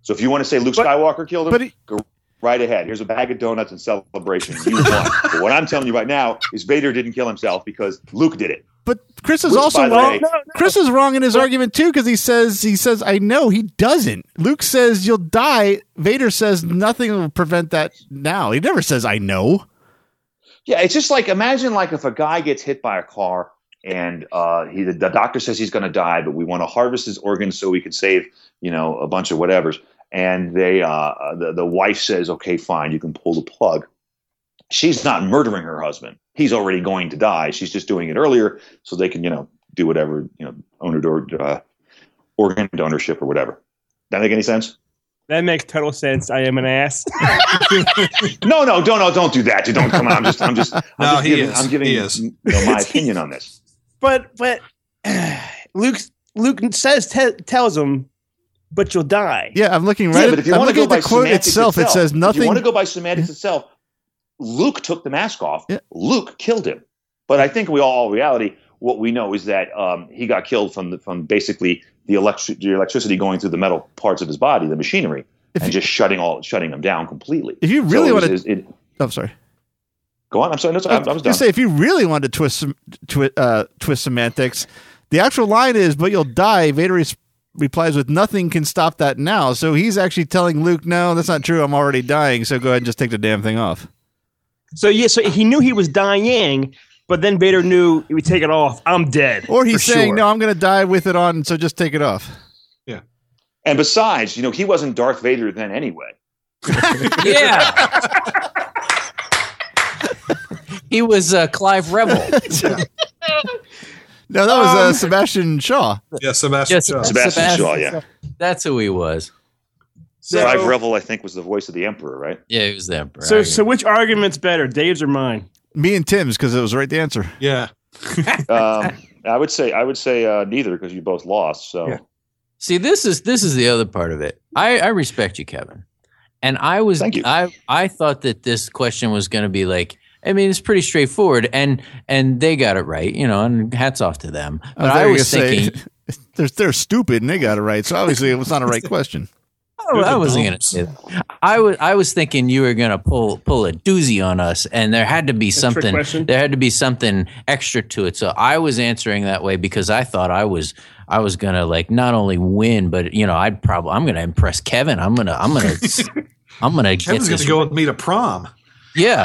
So 0.00 0.14
if 0.14 0.22
you 0.22 0.30
want 0.30 0.40
to 0.40 0.48
say 0.48 0.60
Luke 0.60 0.76
But- 0.76 0.86
Skywalker 0.86 1.28
killed 1.28 1.48
him, 1.48 1.50
but 1.50 1.60
he- 1.60 1.74
go 1.84 1.98
right 2.40 2.60
ahead. 2.62 2.86
Here's 2.86 3.02
a 3.02 3.04
bag 3.04 3.30
of 3.30 3.38
donuts 3.38 3.70
and 3.70 3.78
celebration. 3.78 4.56
You 4.64 4.76
won. 4.82 4.84
but 5.24 5.42
what 5.42 5.52
I'm 5.52 5.66
telling 5.66 5.86
you 5.86 5.92
right 5.92 6.06
now 6.06 6.38
is 6.54 6.62
Vader 6.64 6.90
didn't 6.90 7.12
kill 7.12 7.28
himself 7.28 7.66
because 7.66 8.00
Luke 8.12 8.38
did 8.38 8.50
it. 8.50 8.64
But 8.84 8.98
Chris 9.22 9.44
is 9.44 9.52
Which, 9.52 9.60
also 9.60 9.88
wrong. 9.88 10.18
No, 10.20 10.28
no. 10.28 10.42
Chris 10.56 10.76
is 10.76 10.90
wrong 10.90 11.14
in 11.14 11.22
his 11.22 11.36
argument 11.36 11.72
too 11.72 11.92
because 11.92 12.06
he 12.06 12.16
says 12.16 12.62
he 12.62 12.76
says 12.76 13.02
I 13.02 13.18
know 13.18 13.48
he 13.48 13.62
doesn't. 13.62 14.26
Luke 14.38 14.62
says 14.62 15.06
you'll 15.06 15.18
die. 15.18 15.82
Vader 15.96 16.30
says 16.30 16.64
nothing 16.64 17.10
will 17.12 17.28
prevent 17.28 17.70
that 17.70 17.92
now. 18.10 18.50
He 18.50 18.60
never 18.60 18.82
says 18.82 19.04
I 19.04 19.18
know. 19.18 19.66
Yeah, 20.64 20.80
it's 20.80 20.94
just 20.94 21.10
like 21.10 21.28
imagine 21.28 21.74
like 21.74 21.92
if 21.92 22.04
a 22.04 22.10
guy 22.10 22.40
gets 22.40 22.62
hit 22.62 22.82
by 22.82 22.98
a 22.98 23.02
car 23.02 23.50
and 23.84 24.26
uh, 24.32 24.66
he 24.66 24.82
the, 24.82 24.92
the 24.92 25.08
doctor 25.08 25.40
says 25.40 25.58
he's 25.58 25.70
going 25.70 25.82
to 25.82 25.88
die, 25.90 26.22
but 26.22 26.32
we 26.32 26.44
want 26.44 26.62
to 26.62 26.66
harvest 26.66 27.06
his 27.06 27.18
organs 27.18 27.58
so 27.58 27.70
we 27.70 27.80
can 27.80 27.92
save 27.92 28.26
you 28.60 28.70
know 28.70 28.98
a 28.98 29.06
bunch 29.06 29.30
of 29.30 29.38
whatevers. 29.38 29.78
And 30.10 30.54
they 30.54 30.82
uh, 30.82 31.34
the 31.36 31.52
the 31.52 31.66
wife 31.66 31.98
says, 31.98 32.28
okay, 32.30 32.56
fine, 32.56 32.92
you 32.92 32.98
can 32.98 33.12
pull 33.12 33.34
the 33.34 33.42
plug. 33.42 33.86
She's 34.72 35.04
not 35.04 35.22
murdering 35.24 35.62
her 35.64 35.80
husband. 35.80 36.16
He's 36.34 36.52
already 36.52 36.80
going 36.80 37.10
to 37.10 37.16
die. 37.16 37.50
She's 37.50 37.70
just 37.70 37.86
doing 37.88 38.08
it 38.08 38.16
earlier 38.16 38.58
so 38.82 38.96
they 38.96 39.08
can 39.08 39.22
you 39.22 39.30
know 39.30 39.48
do 39.74 39.86
whatever 39.86 40.28
you 40.38 40.46
know 40.46 40.54
owner 40.80 41.00
door 41.00 41.26
uh, 41.38 41.60
organ 42.36 42.68
donorship 42.70 43.20
or 43.22 43.26
whatever. 43.26 43.62
That 44.10 44.20
make 44.20 44.32
any 44.32 44.42
sense? 44.42 44.78
That 45.28 45.42
makes 45.42 45.64
total 45.64 45.92
sense. 45.92 46.30
I 46.30 46.40
am 46.40 46.58
an 46.58 46.64
ass. 46.66 47.04
No, 48.44 48.64
no, 48.64 48.82
don't, 48.82 48.98
no, 48.98 49.12
don't 49.14 49.32
do 49.32 49.42
that. 49.44 49.66
You 49.66 49.72
don't 49.72 49.90
come 49.90 50.06
on. 50.06 50.12
I'm 50.12 50.24
just, 50.24 50.42
I'm 50.42 50.54
just, 50.54 50.74
I'm 50.74 50.82
No, 50.98 51.06
just 51.12 51.22
he 51.24 51.28
giving, 51.30 51.44
is. 51.50 51.58
I'm 51.60 51.70
giving 51.70 51.86
He 51.88 51.96
is. 51.96 52.18
you 52.20 52.34
know, 52.44 52.66
my 52.66 52.80
opinion 52.88 53.16
on 53.16 53.30
this. 53.30 53.60
but 54.00 54.36
but 54.36 54.60
Luke 55.74 55.96
Luke 56.34 56.60
says 56.72 57.06
te- 57.08 57.32
tells 57.46 57.76
him, 57.76 58.08
"But 58.72 58.94
you'll 58.94 59.04
die." 59.04 59.52
Yeah, 59.54 59.74
I'm 59.74 59.84
looking 59.84 60.12
Yeah, 60.12 60.20
right. 60.20 60.30
but 60.30 60.38
if 60.40 60.46
you 60.46 60.52
at, 60.52 60.56
I'm 60.56 60.66
want 60.66 60.74
to 60.74 60.80
looking 60.80 60.88
go 60.88 60.94
at 60.94 60.96
by 60.96 61.00
the 61.02 61.08
quote 61.08 61.22
semantics 61.24 61.46
itself. 61.48 61.78
It 61.78 61.88
says 61.90 62.10
if 62.10 62.14
you 62.16 62.20
nothing. 62.20 62.46
want 62.46 62.58
to 62.58 62.64
go 62.64 62.72
by 62.72 62.84
semantics 62.84 63.30
itself, 63.30 63.64
Luke 64.38 64.80
took 64.82 65.04
the 65.04 65.10
mask 65.10 65.42
off. 65.42 65.64
Yeah. 65.68 65.78
Luke 65.92 66.38
killed 66.38 66.66
him. 66.66 66.82
But 67.28 67.40
I 67.40 67.48
think 67.48 67.68
we 67.68 67.80
all, 67.80 68.10
reality, 68.10 68.54
what 68.80 68.98
we 68.98 69.12
know 69.12 69.32
is 69.34 69.44
that 69.44 69.72
um, 69.78 70.08
he 70.10 70.26
got 70.26 70.44
killed 70.44 70.74
from 70.74 70.90
the, 70.90 70.98
from 70.98 71.22
basically 71.24 71.82
the, 72.06 72.14
electric, 72.14 72.58
the 72.58 72.72
electricity 72.72 73.16
going 73.16 73.38
through 73.38 73.50
the 73.50 73.56
metal 73.56 73.88
parts 73.96 74.20
of 74.22 74.28
his 74.28 74.36
body, 74.36 74.66
the 74.66 74.76
machinery, 74.76 75.24
If 75.54 75.62
and 75.62 75.72
you- 75.72 75.80
just 75.80 75.90
shutting 75.92 76.18
all 76.18 76.42
shutting 76.42 76.72
him 76.72 76.80
down 76.80 77.06
completely. 77.06 77.56
If 77.62 77.70
you 77.70 77.82
really 77.82 78.12
was 78.12 78.28
want 78.28 78.42
to, 78.42 78.50
it- 78.52 78.66
oh, 79.00 79.08
sorry. 79.08 79.30
go 80.30 80.42
on. 80.42 80.50
I'm 80.52 80.58
sorry. 80.58 80.74
No, 80.74 80.80
sorry, 80.80 80.96
I, 80.96 80.98
I 80.98 81.12
was 81.12 81.22
done. 81.22 81.30
Just 81.30 81.38
say 81.38 81.48
if 81.48 81.56
you 81.58 81.68
really 81.68 82.04
wanted 82.06 82.32
to 82.32 82.36
twist 82.36 82.58
some, 82.58 82.74
twi- 83.06 83.30
uh, 83.36 83.64
twist 83.78 84.02
semantics, 84.02 84.66
the 85.10 85.20
actual 85.20 85.46
line 85.46 85.76
is 85.76 85.94
"But 85.94 86.10
you'll 86.10 86.24
die." 86.24 86.72
Vader 86.72 86.94
res- 86.94 87.16
replies 87.54 87.94
with, 87.96 88.10
"Nothing 88.10 88.50
can 88.50 88.64
stop 88.64 88.98
that 88.98 89.16
now." 89.16 89.52
So 89.52 89.74
he's 89.74 89.96
actually 89.96 90.24
telling 90.26 90.64
Luke, 90.64 90.84
"No, 90.84 91.14
that's 91.14 91.28
not 91.28 91.44
true. 91.44 91.62
I'm 91.62 91.72
already 91.74 92.02
dying. 92.02 92.44
So 92.44 92.58
go 92.58 92.70
ahead 92.70 92.78
and 92.78 92.86
just 92.86 92.98
take 92.98 93.10
the 93.10 93.18
damn 93.18 93.42
thing 93.42 93.58
off." 93.58 93.86
So 94.74 94.88
yeah, 94.88 95.06
so 95.06 95.22
he 95.28 95.44
knew 95.44 95.60
he 95.60 95.72
was 95.72 95.88
dying, 95.88 96.74
but 97.08 97.20
then 97.20 97.38
Vader 97.38 97.62
knew 97.62 98.02
he 98.08 98.14
would 98.14 98.24
take 98.24 98.42
it 98.42 98.50
off. 98.50 98.80
I'm 98.86 99.10
dead. 99.10 99.46
Or 99.48 99.64
he's 99.64 99.82
saying, 99.84 100.08
sure. 100.10 100.16
"No, 100.16 100.28
I'm 100.28 100.38
going 100.38 100.52
to 100.52 100.58
die 100.58 100.84
with 100.84 101.06
it 101.06 101.16
on. 101.16 101.44
So 101.44 101.56
just 101.56 101.76
take 101.76 101.94
it 101.94 102.02
off." 102.02 102.28
Yeah. 102.86 103.00
And 103.64 103.76
besides, 103.76 104.36
you 104.36 104.42
know, 104.42 104.50
he 104.50 104.64
wasn't 104.64 104.94
Darth 104.96 105.20
Vader 105.22 105.52
then 105.52 105.70
anyway. 105.72 106.12
Yeah. 107.24 107.70
he 110.90 111.02
was 111.02 111.32
uh, 111.34 111.46
Clive 111.48 111.92
Revill. 111.92 112.16
No, 114.28 114.46
that 114.46 114.58
was 114.58 114.68
Um, 114.68 114.76
uh, 114.78 114.92
Sebastian 114.94 115.58
Shaw. 115.58 115.98
Yeah, 116.22 116.32
Sebastian. 116.32 116.76
Yes, 116.76 116.86
Shaw. 116.86 117.02
Sebastian 117.02 117.56
Shaw, 117.58 117.74
yeah. 117.74 118.00
That's 118.38 118.64
who 118.64 118.78
he 118.78 118.88
was. 118.88 119.30
So, 120.24 120.40
Clive 120.40 120.64
Revill, 120.64 120.94
I 120.94 121.00
think, 121.00 121.24
was 121.24 121.34
the 121.34 121.42
voice 121.42 121.68
of 121.68 121.74
the 121.74 121.84
Emperor, 121.84 122.16
right? 122.16 122.40
Yeah, 122.48 122.68
he 122.68 122.74
was 122.74 122.86
the 122.86 122.96
emperor. 122.96 123.24
so, 123.24 123.42
so 123.42 123.64
which 123.64 123.84
argument's 123.84 124.38
better, 124.38 124.68
Dave's 124.68 125.02
or 125.02 125.08
mine? 125.08 125.50
Me 125.74 125.96
and 125.96 126.06
Tim's 126.06 126.36
because 126.36 126.54
it 126.54 126.60
was 126.60 126.70
the 126.70 126.78
right 126.78 126.88
the 126.88 127.00
answer. 127.00 127.28
Yeah. 127.40 127.68
Um, 128.48 128.96
I 129.24 129.36
would 129.36 129.50
say 129.50 129.72
I 129.72 129.84
would 129.84 129.98
say 129.98 130.24
uh, 130.24 130.44
neither 130.44 130.70
because 130.72 130.92
you 130.92 131.02
both 131.02 131.24
lost. 131.24 131.70
So 131.70 131.88
Yeah. 131.88 131.98
See, 132.58 132.78
this 132.78 133.04
is 133.04 133.22
this 133.22 133.42
is 133.42 133.54
the 133.56 133.68
other 133.68 133.84
part 133.84 134.12
of 134.12 134.20
it. 134.20 134.40
I, 134.54 134.78
I 134.78 134.88
respect 134.88 135.38
you, 135.38 135.44
Kevin, 135.44 135.84
and 136.40 136.56
I 136.58 136.82
was 136.82 137.00
Thank 137.00 137.16
you. 137.16 137.22
I 137.24 137.52
I 137.68 137.88
thought 137.88 138.22
that 138.22 138.44
this 138.44 138.68
question 138.68 139.10
was 139.10 139.28
going 139.28 139.42
to 139.42 139.48
be 139.48 139.66
like. 139.66 139.98
I 140.24 140.32
mean, 140.34 140.48
it's 140.50 140.60
pretty 140.60 140.82
straightforward, 140.82 141.48
and 141.52 141.82
and 142.06 142.40
they 142.40 142.54
got 142.54 142.76
it 142.76 142.82
right, 142.82 143.12
you 143.12 143.26
know. 143.26 143.44
And 143.44 143.74
hats 143.74 144.00
off 144.00 144.18
to 144.18 144.30
them. 144.30 144.60
But 144.76 144.90
I 144.90 145.06
was, 145.06 145.28
thinking, 145.28 145.80
they're 146.36 146.46
they're 146.46 146.72
stupid 146.72 147.22
and 147.22 147.28
they 147.28 147.40
got 147.40 147.58
it 147.58 147.62
right. 147.62 147.84
So 147.84 147.96
obviously 147.96 148.30
it 148.30 148.36
was 148.36 148.48
not 148.48 148.62
a 148.62 148.66
right 148.66 148.84
question. 148.84 149.28
I, 149.94 150.12
I 150.12 150.16
wasn't 150.16 150.46
going 150.46 150.58
to 150.58 150.64
say 150.64 150.82
that. 150.82 151.26
I 151.42 151.58
was 151.60 151.76
I 151.80 151.94
was 151.94 152.12
thinking 152.12 152.48
you 152.48 152.62
were 152.62 152.74
going 152.74 152.90
to 152.90 152.98
pull 152.98 153.38
pull 153.38 153.66
a 153.66 153.72
doozy 153.72 154.24
on 154.24 154.40
us, 154.40 154.66
and 154.66 154.92
there 154.94 155.04
had 155.04 155.26
to 155.28 155.32
be 155.34 155.50
trick 155.50 155.60
something. 156.04 156.26
There 156.26 156.38
had 156.38 156.52
to 156.52 156.56
be 156.56 156.70
something 156.70 157.26
extra 157.48 157.82
to 157.82 158.06
it. 158.06 158.16
So 158.16 158.28
I 158.36 158.58
was 158.58 158.78
answering 158.78 159.24
that 159.24 159.42
way 159.42 159.56
because 159.56 159.90
I 159.90 160.04
thought 160.04 160.30
I 160.30 160.44
was 160.44 160.74
I 161.08 161.18
was 161.20 161.36
going 161.36 161.54
to 161.54 161.64
like 161.66 161.90
not 161.90 162.14
only 162.14 162.38
win, 162.38 162.90
but 162.90 163.12
you 163.12 163.26
know 163.26 163.34
I'd 163.34 163.62
probably 163.62 163.92
I'm 163.92 164.04
going 164.04 164.14
to 164.14 164.22
impress 164.22 164.60
Kevin. 164.60 164.98
I'm 164.98 165.14
gonna 165.14 165.36
I'm 165.38 165.52
gonna 165.52 165.74
I'm 166.62 166.74
gonna 166.74 166.96
Kevin's 166.96 167.28
gonna 167.28 167.44
go 167.44 167.60
with 167.60 167.72
me 167.72 167.84
to 167.86 167.94
prom. 167.94 168.48
Yeah, 168.94 169.24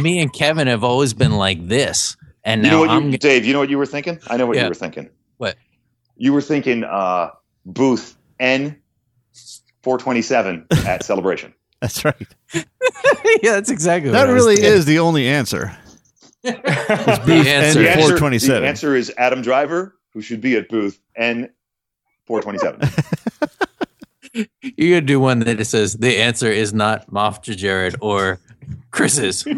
me 0.00 0.20
and 0.20 0.32
Kevin 0.32 0.66
have 0.66 0.82
always 0.84 1.14
been 1.14 1.32
like 1.32 1.68
this, 1.68 2.16
and 2.44 2.62
you 2.64 2.70
now 2.70 2.74
know 2.76 2.80
what, 2.80 2.90
I'm 2.90 3.10
you, 3.12 3.18
Dave? 3.18 3.44
You 3.44 3.52
know 3.52 3.60
what 3.60 3.70
you 3.70 3.78
were 3.78 3.86
thinking? 3.86 4.18
I 4.26 4.36
know 4.36 4.46
what 4.46 4.56
Yeah. 4.56 4.64
you 4.64 4.68
were 4.68 4.74
thinking. 4.74 5.10
What? 5.36 5.56
You 6.16 6.32
were 6.32 6.42
thinking 6.42 6.84
uh, 6.84 7.30
booth 7.64 8.16
N 8.40 8.79
four 9.82 9.98
twenty 9.98 10.22
seven 10.22 10.66
at 10.86 11.04
Celebration. 11.04 11.52
That's 11.80 12.04
right. 12.04 12.14
yeah, 13.42 13.52
that's 13.52 13.70
exactly 13.70 14.10
That 14.10 14.26
what 14.26 14.30
I 14.30 14.32
was 14.34 14.44
really 14.44 14.60
is 14.62 14.84
the 14.84 14.98
only 14.98 15.26
answer. 15.26 15.74
the 16.42 16.52
booth 17.24 17.46
answer. 17.46 17.80
N 17.80 17.96
427. 17.96 18.62
the 18.62 18.68
answer 18.68 18.94
is 18.94 19.10
Adam 19.16 19.40
Driver, 19.40 19.96
who 20.12 20.20
should 20.20 20.42
be 20.42 20.56
at 20.56 20.68
booth 20.68 21.00
N 21.16 21.48
four 22.26 22.42
twenty 22.42 22.58
seven. 22.58 22.86
You 24.62 24.94
gotta 24.94 25.00
do 25.06 25.18
one 25.18 25.38
that 25.40 25.58
it 25.58 25.64
says 25.64 25.94
the 25.94 26.18
answer 26.18 26.50
is 26.50 26.74
not 26.74 27.10
Moff 27.10 27.42
Jerjerrod 27.42 27.96
or 28.02 28.40
Chris's. 28.90 29.46
I 29.46 29.52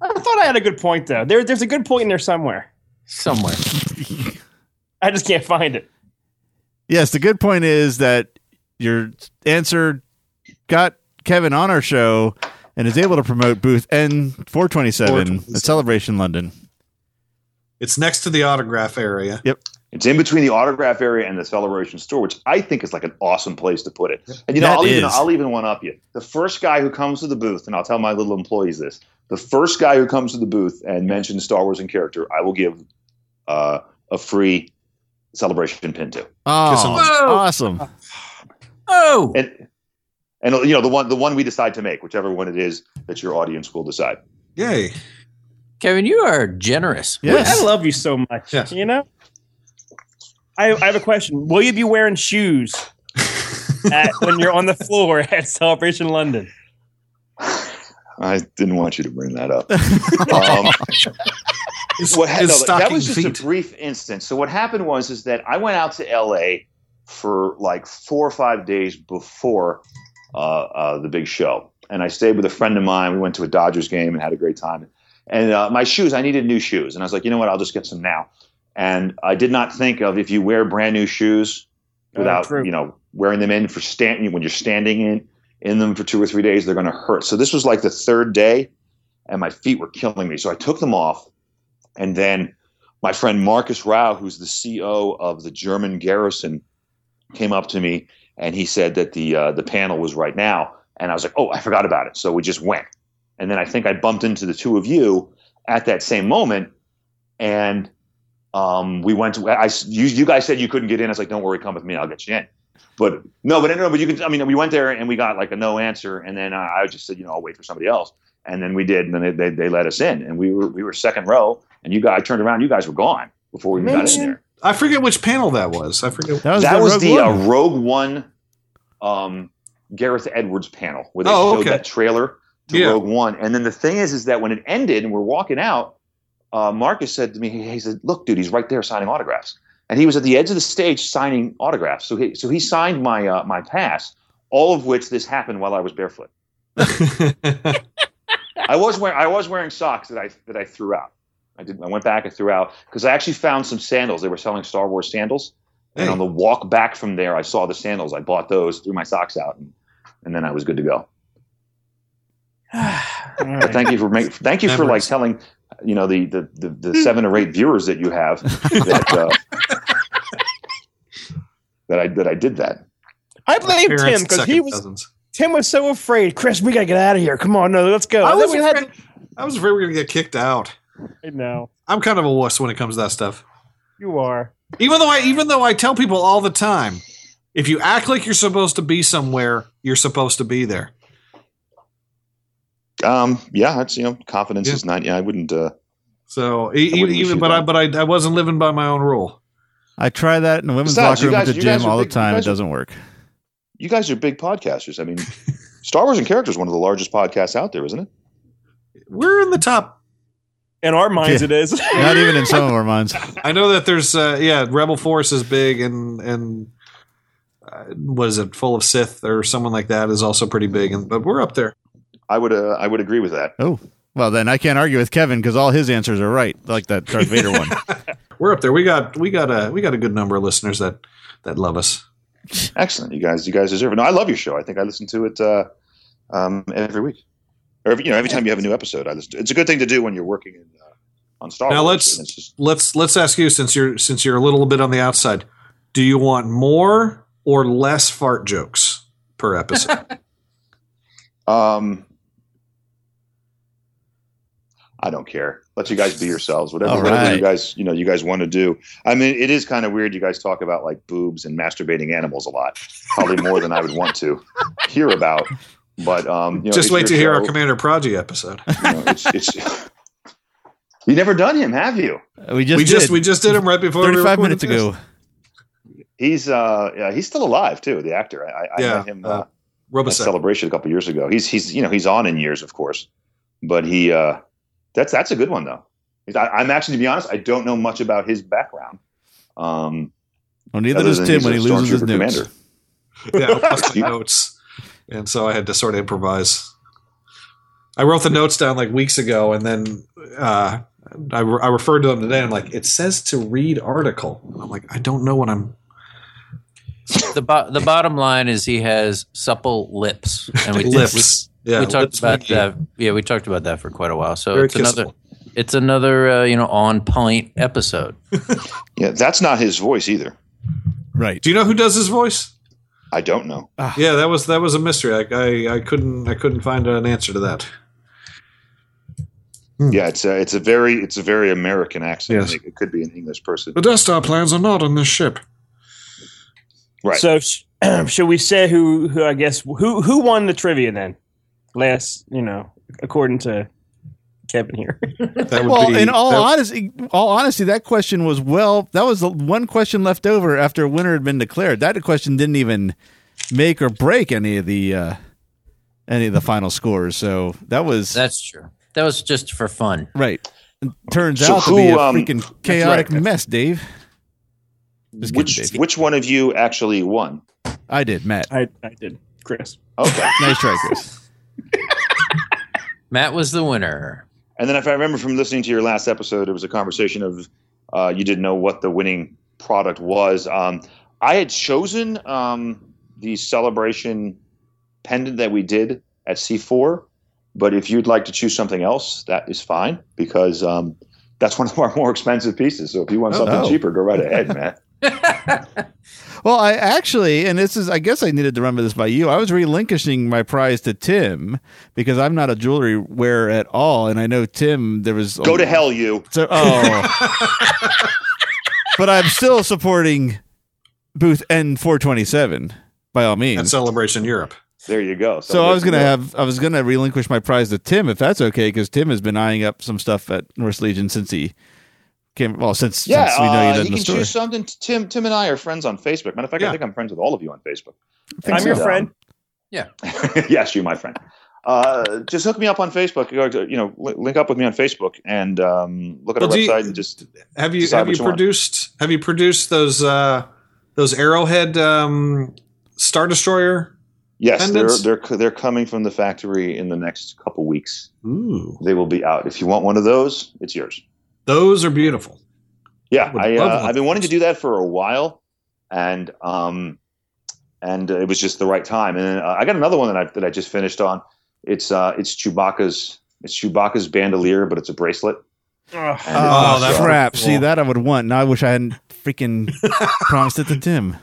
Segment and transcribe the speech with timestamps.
[0.00, 1.24] thought I had a good point though.
[1.24, 2.72] There, there's a good point in there somewhere.
[3.04, 3.54] Somewhere.
[5.02, 5.90] I just can't find it.
[6.90, 8.38] Yes, the good point is that
[8.80, 9.12] your
[9.46, 10.02] answer
[10.66, 12.34] got Kevin on our show
[12.76, 15.54] and is able to promote booth N427 427.
[15.54, 16.50] at Celebration London.
[17.78, 19.40] It's next to the autograph area.
[19.44, 19.60] Yep.
[19.92, 23.04] It's in between the autograph area and the celebration store, which I think is like
[23.04, 24.22] an awesome place to put it.
[24.48, 25.04] And you know, That I'll even.
[25.04, 25.96] I'll even one up you.
[26.12, 29.00] The first guy who comes to the booth, and I'll tell my little employees this:
[29.28, 32.40] the first guy who comes to the booth and mentions Star Wars in character, I
[32.40, 32.82] will give
[33.48, 34.72] uh, a free
[35.34, 36.26] celebration pin too.
[36.46, 37.34] Oh, Whoa.
[37.34, 37.80] awesome.
[38.92, 39.68] Oh, And
[40.42, 42.82] and you know the one the one we decide to make, whichever one it is
[43.06, 44.16] that your audience will decide.
[44.56, 44.90] Yay.
[45.78, 47.20] Kevin, you are generous.
[47.22, 47.60] Yes.
[47.60, 48.52] I love you so much.
[48.52, 48.72] Yes.
[48.72, 49.06] You know.
[50.58, 51.46] I, I have a question.
[51.46, 52.74] Will you be wearing shoes
[53.92, 56.50] at, when you're on the floor at Celebration London?
[57.38, 59.70] I didn't want you to bring that up.
[60.32, 60.66] Um,
[62.00, 63.38] His, what his no, that was just feet.
[63.38, 64.26] a brief instance.
[64.26, 66.66] So what happened was is that I went out to L.A.
[67.04, 69.82] for like four or five days before
[70.34, 73.12] uh, uh, the big show, and I stayed with a friend of mine.
[73.12, 74.86] We went to a Dodgers game and had a great time.
[75.26, 77.48] And uh, my shoes, I needed new shoes, and I was like, you know what,
[77.48, 78.28] I'll just get some now.
[78.74, 81.66] And I did not think of if you wear brand new shoes
[82.16, 85.28] Oh, without you know wearing them in for stand when you're standing in
[85.60, 87.22] in them for two or three days, they're going to hurt.
[87.22, 88.70] So this was like the third day,
[89.26, 90.36] and my feet were killing me.
[90.36, 91.28] So I took them off,
[92.00, 92.54] and then
[93.02, 96.62] my friend Marcus Rao, who's the CO of the German garrison,
[97.34, 98.08] came up to me
[98.38, 101.34] and he said that the uh, the panel was right now, and I was like,
[101.36, 102.16] oh, I forgot about it.
[102.16, 102.86] So we just went,
[103.38, 105.30] and then I think I bumped into the two of you
[105.68, 106.72] at that same moment,
[107.38, 107.90] and
[108.54, 109.50] um, we went to.
[109.50, 111.06] I you, you guys said you couldn't get in.
[111.06, 112.46] I was like, don't worry, come with me, I'll get you in.
[112.96, 114.22] But no, but no, but you can.
[114.22, 116.66] I mean, we went there and we got like a no answer, and then uh,
[116.74, 118.10] I just said, you know, I'll wait for somebody else,
[118.46, 120.68] and then we did, and then they, they, they let us in, and we were
[120.68, 123.72] we were second row, and you guys I turned around, you guys were gone before
[123.72, 124.42] we even got in there.
[124.62, 126.02] I forget which panel that was.
[126.02, 126.42] I forget.
[126.42, 127.48] That was that the was Rogue the uh, One.
[127.48, 128.24] Rogue One,
[129.02, 129.50] um,
[129.94, 131.70] Gareth Edwards panel where they Oh, showed okay.
[131.70, 132.36] that trailer
[132.68, 132.88] to Yeah.
[132.88, 135.58] Rogue One, and then the thing is, is that when it ended and we're walking
[135.58, 135.96] out,
[136.52, 139.98] uh, Marcus said to me, he said, "Look, dude, he's right there signing autographs." And
[139.98, 142.04] he was at the edge of the stage signing autographs.
[142.04, 144.14] So he, so he signed my uh, my pass,
[144.50, 146.30] all of which this happened while I was barefoot.
[146.76, 151.12] I was wearing I was wearing socks that I that I threw out.
[151.60, 151.80] I did.
[151.82, 154.22] I went back and threw out because I actually found some sandals.
[154.22, 155.52] They were selling Star Wars sandals,
[155.94, 158.14] and on the walk back from there, I saw the sandals.
[158.14, 159.70] I bought those, threw my socks out, and,
[160.24, 161.06] and then I was good to go.
[163.38, 165.40] But thank you for make, thank you for like telling
[165.82, 169.30] you know the the, the, the seven or eight viewers that you have that uh,
[171.88, 172.84] that I that I did that.
[173.46, 175.10] I blame Parents Tim because he was cousins.
[175.32, 176.34] Tim was so afraid.
[176.34, 177.38] Chris, we gotta get out of here.
[177.38, 178.24] Come on, no, let's go.
[178.24, 178.92] I was we had afraid,
[179.38, 180.76] I was afraid we were gonna get kicked out.
[181.24, 181.70] To- know.
[181.86, 183.44] I'm kind of a wuss when it comes to that stuff.
[183.98, 184.52] you are.
[184.78, 187.00] Even though I even though I tell people all the time,
[187.54, 190.90] if you act like you're supposed to be somewhere, you're supposed to be there.
[193.02, 194.74] Um, yeah, that's you know confidence Yeah.
[194.74, 195.04] is not.
[195.04, 195.52] Yeah, I wouldn't.
[195.52, 195.70] Uh,
[196.26, 198.86] So e- wouldn't even, wish you but I but I, I wasn't living by my
[198.86, 199.42] own rule.
[199.98, 202.04] I try that in the women's Besides, locker room you at the gym all the
[202.04, 202.36] big- you time.
[202.36, 202.92] It doesn't work.
[203.78, 205.00] you guys are big podcasters.
[205.00, 205.18] I mean,
[205.82, 208.08] Star Wars and Characters is one of the largest podcasts out there, isn't it?
[209.08, 209.99] We're in the top.
[210.82, 211.46] In our minds, Yeah.
[211.46, 211.72] it is.
[211.94, 213.14] Not even in some of our minds.
[213.44, 216.72] I know that there's uh, yeah, Rebel Force is big and and
[217.70, 220.92] uh, what is it, Full of Sith or someone like that is also pretty big,
[220.92, 221.74] and but we're up there.
[222.28, 222.52] I would.
[222.52, 223.54] Uh, I would agree with that.
[223.58, 223.78] Oh,
[224.14, 227.04] well, then I can't argue with Kevin because all his answers are right, like that
[227.04, 227.68] Darth Vader one.
[228.38, 228.72] We're up there.
[228.72, 230.98] We got we got a we got a good number of listeners that
[231.42, 232.04] that love us.
[232.74, 233.12] Excellent.
[233.12, 233.46] You guys.
[233.46, 233.96] You guys deserve it.
[233.96, 234.56] No, I love your show.
[234.56, 235.64] I think I listen to it uh,
[236.30, 237.24] um, every week.
[237.84, 239.32] Or every, you know, every time you have a new episode, I listen.
[239.32, 240.90] To, it's a good thing to do when you're working in, uh,
[241.40, 242.18] on Star Now Wars.
[242.18, 245.00] let's- just- Let's let's ask you since you're since you're a little bit on the
[245.00, 245.44] outside.
[245.92, 249.06] Do you want more or less fart jokes
[249.38, 250.06] per episode?
[251.48, 252.06] Um,
[255.00, 255.62] I don't care.
[255.76, 256.72] Let you guys be yourselves.
[256.72, 258.78] Whatever, All whatever you guys, you know, you guys want to do.
[259.06, 260.14] I mean, it is kind of weird.
[260.14, 262.78] You guys talk about like boobs and masturbating animals a lot.
[263.14, 264.40] Probably more than I would want to
[264.88, 265.48] hear about.
[266.04, 267.44] But um, you know, Just wait to hear our.
[267.44, 268.60] Commander Praji episode.
[268.84, 269.90] You know, it's, it's,
[271.06, 272.20] you never done him, have you?
[272.52, 273.12] We just we just did.
[273.12, 274.70] we just did him right before thirty-five recorded minutes this.
[274.70, 274.96] ago.
[276.18, 278.02] He's uh, yeah, he's still alive too.
[278.02, 278.46] The actor.
[278.46, 279.48] I, I, Yeah, met him uh, uh, at
[279.92, 280.12] Robocop.
[280.12, 281.28] celebration a couple years ago.
[281.28, 283.08] He's he's you know he's on in years, of course,
[283.62, 284.38] but he uh,
[284.94, 285.84] that's that's a good one though.
[286.36, 288.98] I, I'm actually to be honest, I don't know much about his background.
[289.56, 290.12] Um,
[290.72, 292.48] Well, neither does Tim when he loses his stormtrooper notes.
[293.34, 294.59] Yeah, I lost my notes.
[295.10, 296.72] And so I had to sort of improvise.
[297.96, 300.04] I wrote the notes down like weeks ago, and then
[300.38, 300.80] uh,
[301.32, 302.36] I, re- I referred to them today.
[302.36, 304.40] And I'm like, it says to read article.
[304.52, 305.76] And I'm like, I don't know what I'm.
[307.34, 311.48] the bo- the bottom line is he has supple lips, and we Lips.
[311.64, 312.54] We, Yeah, we talked lips about Mickey.
[312.54, 312.76] that.
[312.96, 314.36] Yeah, we talked about that for quite a while.
[314.36, 315.06] So Very it's another
[315.56, 318.14] it's another uh, you know on point episode.
[318.96, 320.36] Yeah, that's not his voice either.
[321.14, 321.40] Right.
[321.40, 322.52] Do you know who does his voice?
[323.12, 323.68] I don't know.
[323.78, 323.94] Ah.
[323.98, 325.12] Yeah, that was that was a mystery.
[325.14, 325.26] I,
[325.70, 327.66] I, I couldn't I couldn't find an answer to that.
[329.78, 329.92] Hmm.
[329.92, 332.40] Yeah, it's a it's a very it's a very American accent.
[332.40, 332.52] Yes.
[332.54, 335.08] It, it could be an English person, The Death Star plans are not on this
[335.08, 335.38] ship.
[337.02, 337.18] right?
[337.18, 337.64] So sh-
[338.06, 341.16] should we say who who I guess who who won the trivia then?
[341.74, 342.70] Last, you know,
[343.02, 343.68] according to
[344.52, 344.98] Kevin here.
[345.18, 348.88] That would Well, be, in all that- honesty, all honesty, that question was well.
[348.92, 351.80] That was the one question left over after a winner had been declared.
[351.80, 352.94] That question didn't even
[353.52, 355.14] make or break any of the uh,
[356.08, 357.16] any of the final scores.
[357.16, 358.70] So that was That's true.
[358.94, 360.08] That was just for fun.
[360.14, 360.40] right.
[360.82, 363.22] It turns So out to be who, a um, freaking chaotic right.
[363.22, 363.82] mess, Dave.
[365.18, 365.78] Just kidding, which Dave.
[365.80, 367.42] which one of you actually won?
[367.88, 368.46] I did, Matt.
[368.50, 369.76] I I did, Chris.
[369.98, 371.28] Okay, Nice try, Chris.
[373.10, 374.24] Matt was the winner.
[374.60, 377.22] And then if I remember from listening to your last episode, it was a conversation
[377.22, 377.48] of
[377.92, 380.46] uh, you didn't know what the winning product was.
[380.46, 380.82] Um,
[381.22, 384.38] I had chosen um, the celebration
[385.02, 387.02] pendant that we did at C4,
[387.54, 390.94] but if you'd like to choose something else, that is fine because um,
[391.40, 392.92] that's one of our more expensive pieces.
[392.92, 393.68] So if you want Oh, something no.
[393.68, 394.48] cheaper, go right ahead,
[395.02, 395.94] Matt.
[396.44, 399.28] Well, I actually, and this is, I guess I needed to remember this by you.
[399.28, 401.60] I was relinquishing my prize to Tim
[401.94, 405.02] because I'm not a jewelry wearer at all, and I know Tim.
[405.02, 406.24] There was Go to hell, you.
[406.30, 407.36] So, oh,
[408.98, 410.38] but I'm still supporting
[411.14, 412.72] booth N427
[413.12, 413.70] by all at means.
[413.70, 414.54] Celebration Europe.
[414.86, 415.40] There you go.
[415.40, 418.40] So I was gonna have, I was gonna relinquish my prize to Tim if that's
[418.40, 421.52] okay, because Tim has been eyeing up some stuff at North Legion since he
[422.40, 422.56] came.
[422.58, 424.16] Well, since Yeah, since we know uh, you you did in can the store.
[424.16, 424.64] choose something.
[424.64, 426.34] Tim, Tim and I are friends on Facebook.
[426.36, 426.68] Matter of fact, Yeah.
[426.68, 427.94] I think I'm friends with all of you on Facebook.
[428.46, 428.82] I'm your so.
[428.82, 429.10] friend.
[430.48, 431.16] yes, you're my friend.
[431.64, 433.30] Uh, just hook me up on Facebook.
[433.30, 436.56] Go You know, link up with me on Facebook and um, look at Well, our
[436.56, 437.24] do you- website and just
[437.56, 438.36] Have you have what you you want.
[438.36, 440.46] produced have you produced those uh,
[440.94, 442.54] those Arrowhead um,
[442.96, 443.96] Star Destroyer?
[444.38, 448.08] yes, they're they're they're coming from the factory in the next couple weeks.
[448.26, 449.46] Ooh, They will be out.
[449.46, 451.00] If you want one of those, it's yours.
[451.46, 452.38] Those are beautiful.
[453.10, 455.42] Yeah, Would I uh, I've been wanting to do that for a while,
[455.90, 456.98] and um,
[457.82, 459.16] and uh, it was just the right time.
[459.16, 461.20] And uh, I got another one that I that I just finished on.
[461.64, 465.36] It's uh, it's Chewbacca's it's Chewbacca's bandolier, but it's a bracelet.
[465.92, 467.32] Oh, Oh, that's crap!
[467.32, 467.40] cool.
[467.40, 468.28] See that I would want.
[468.28, 469.72] Now I wish I hadn't freaking
[470.20, 471.16] promised it to Tim.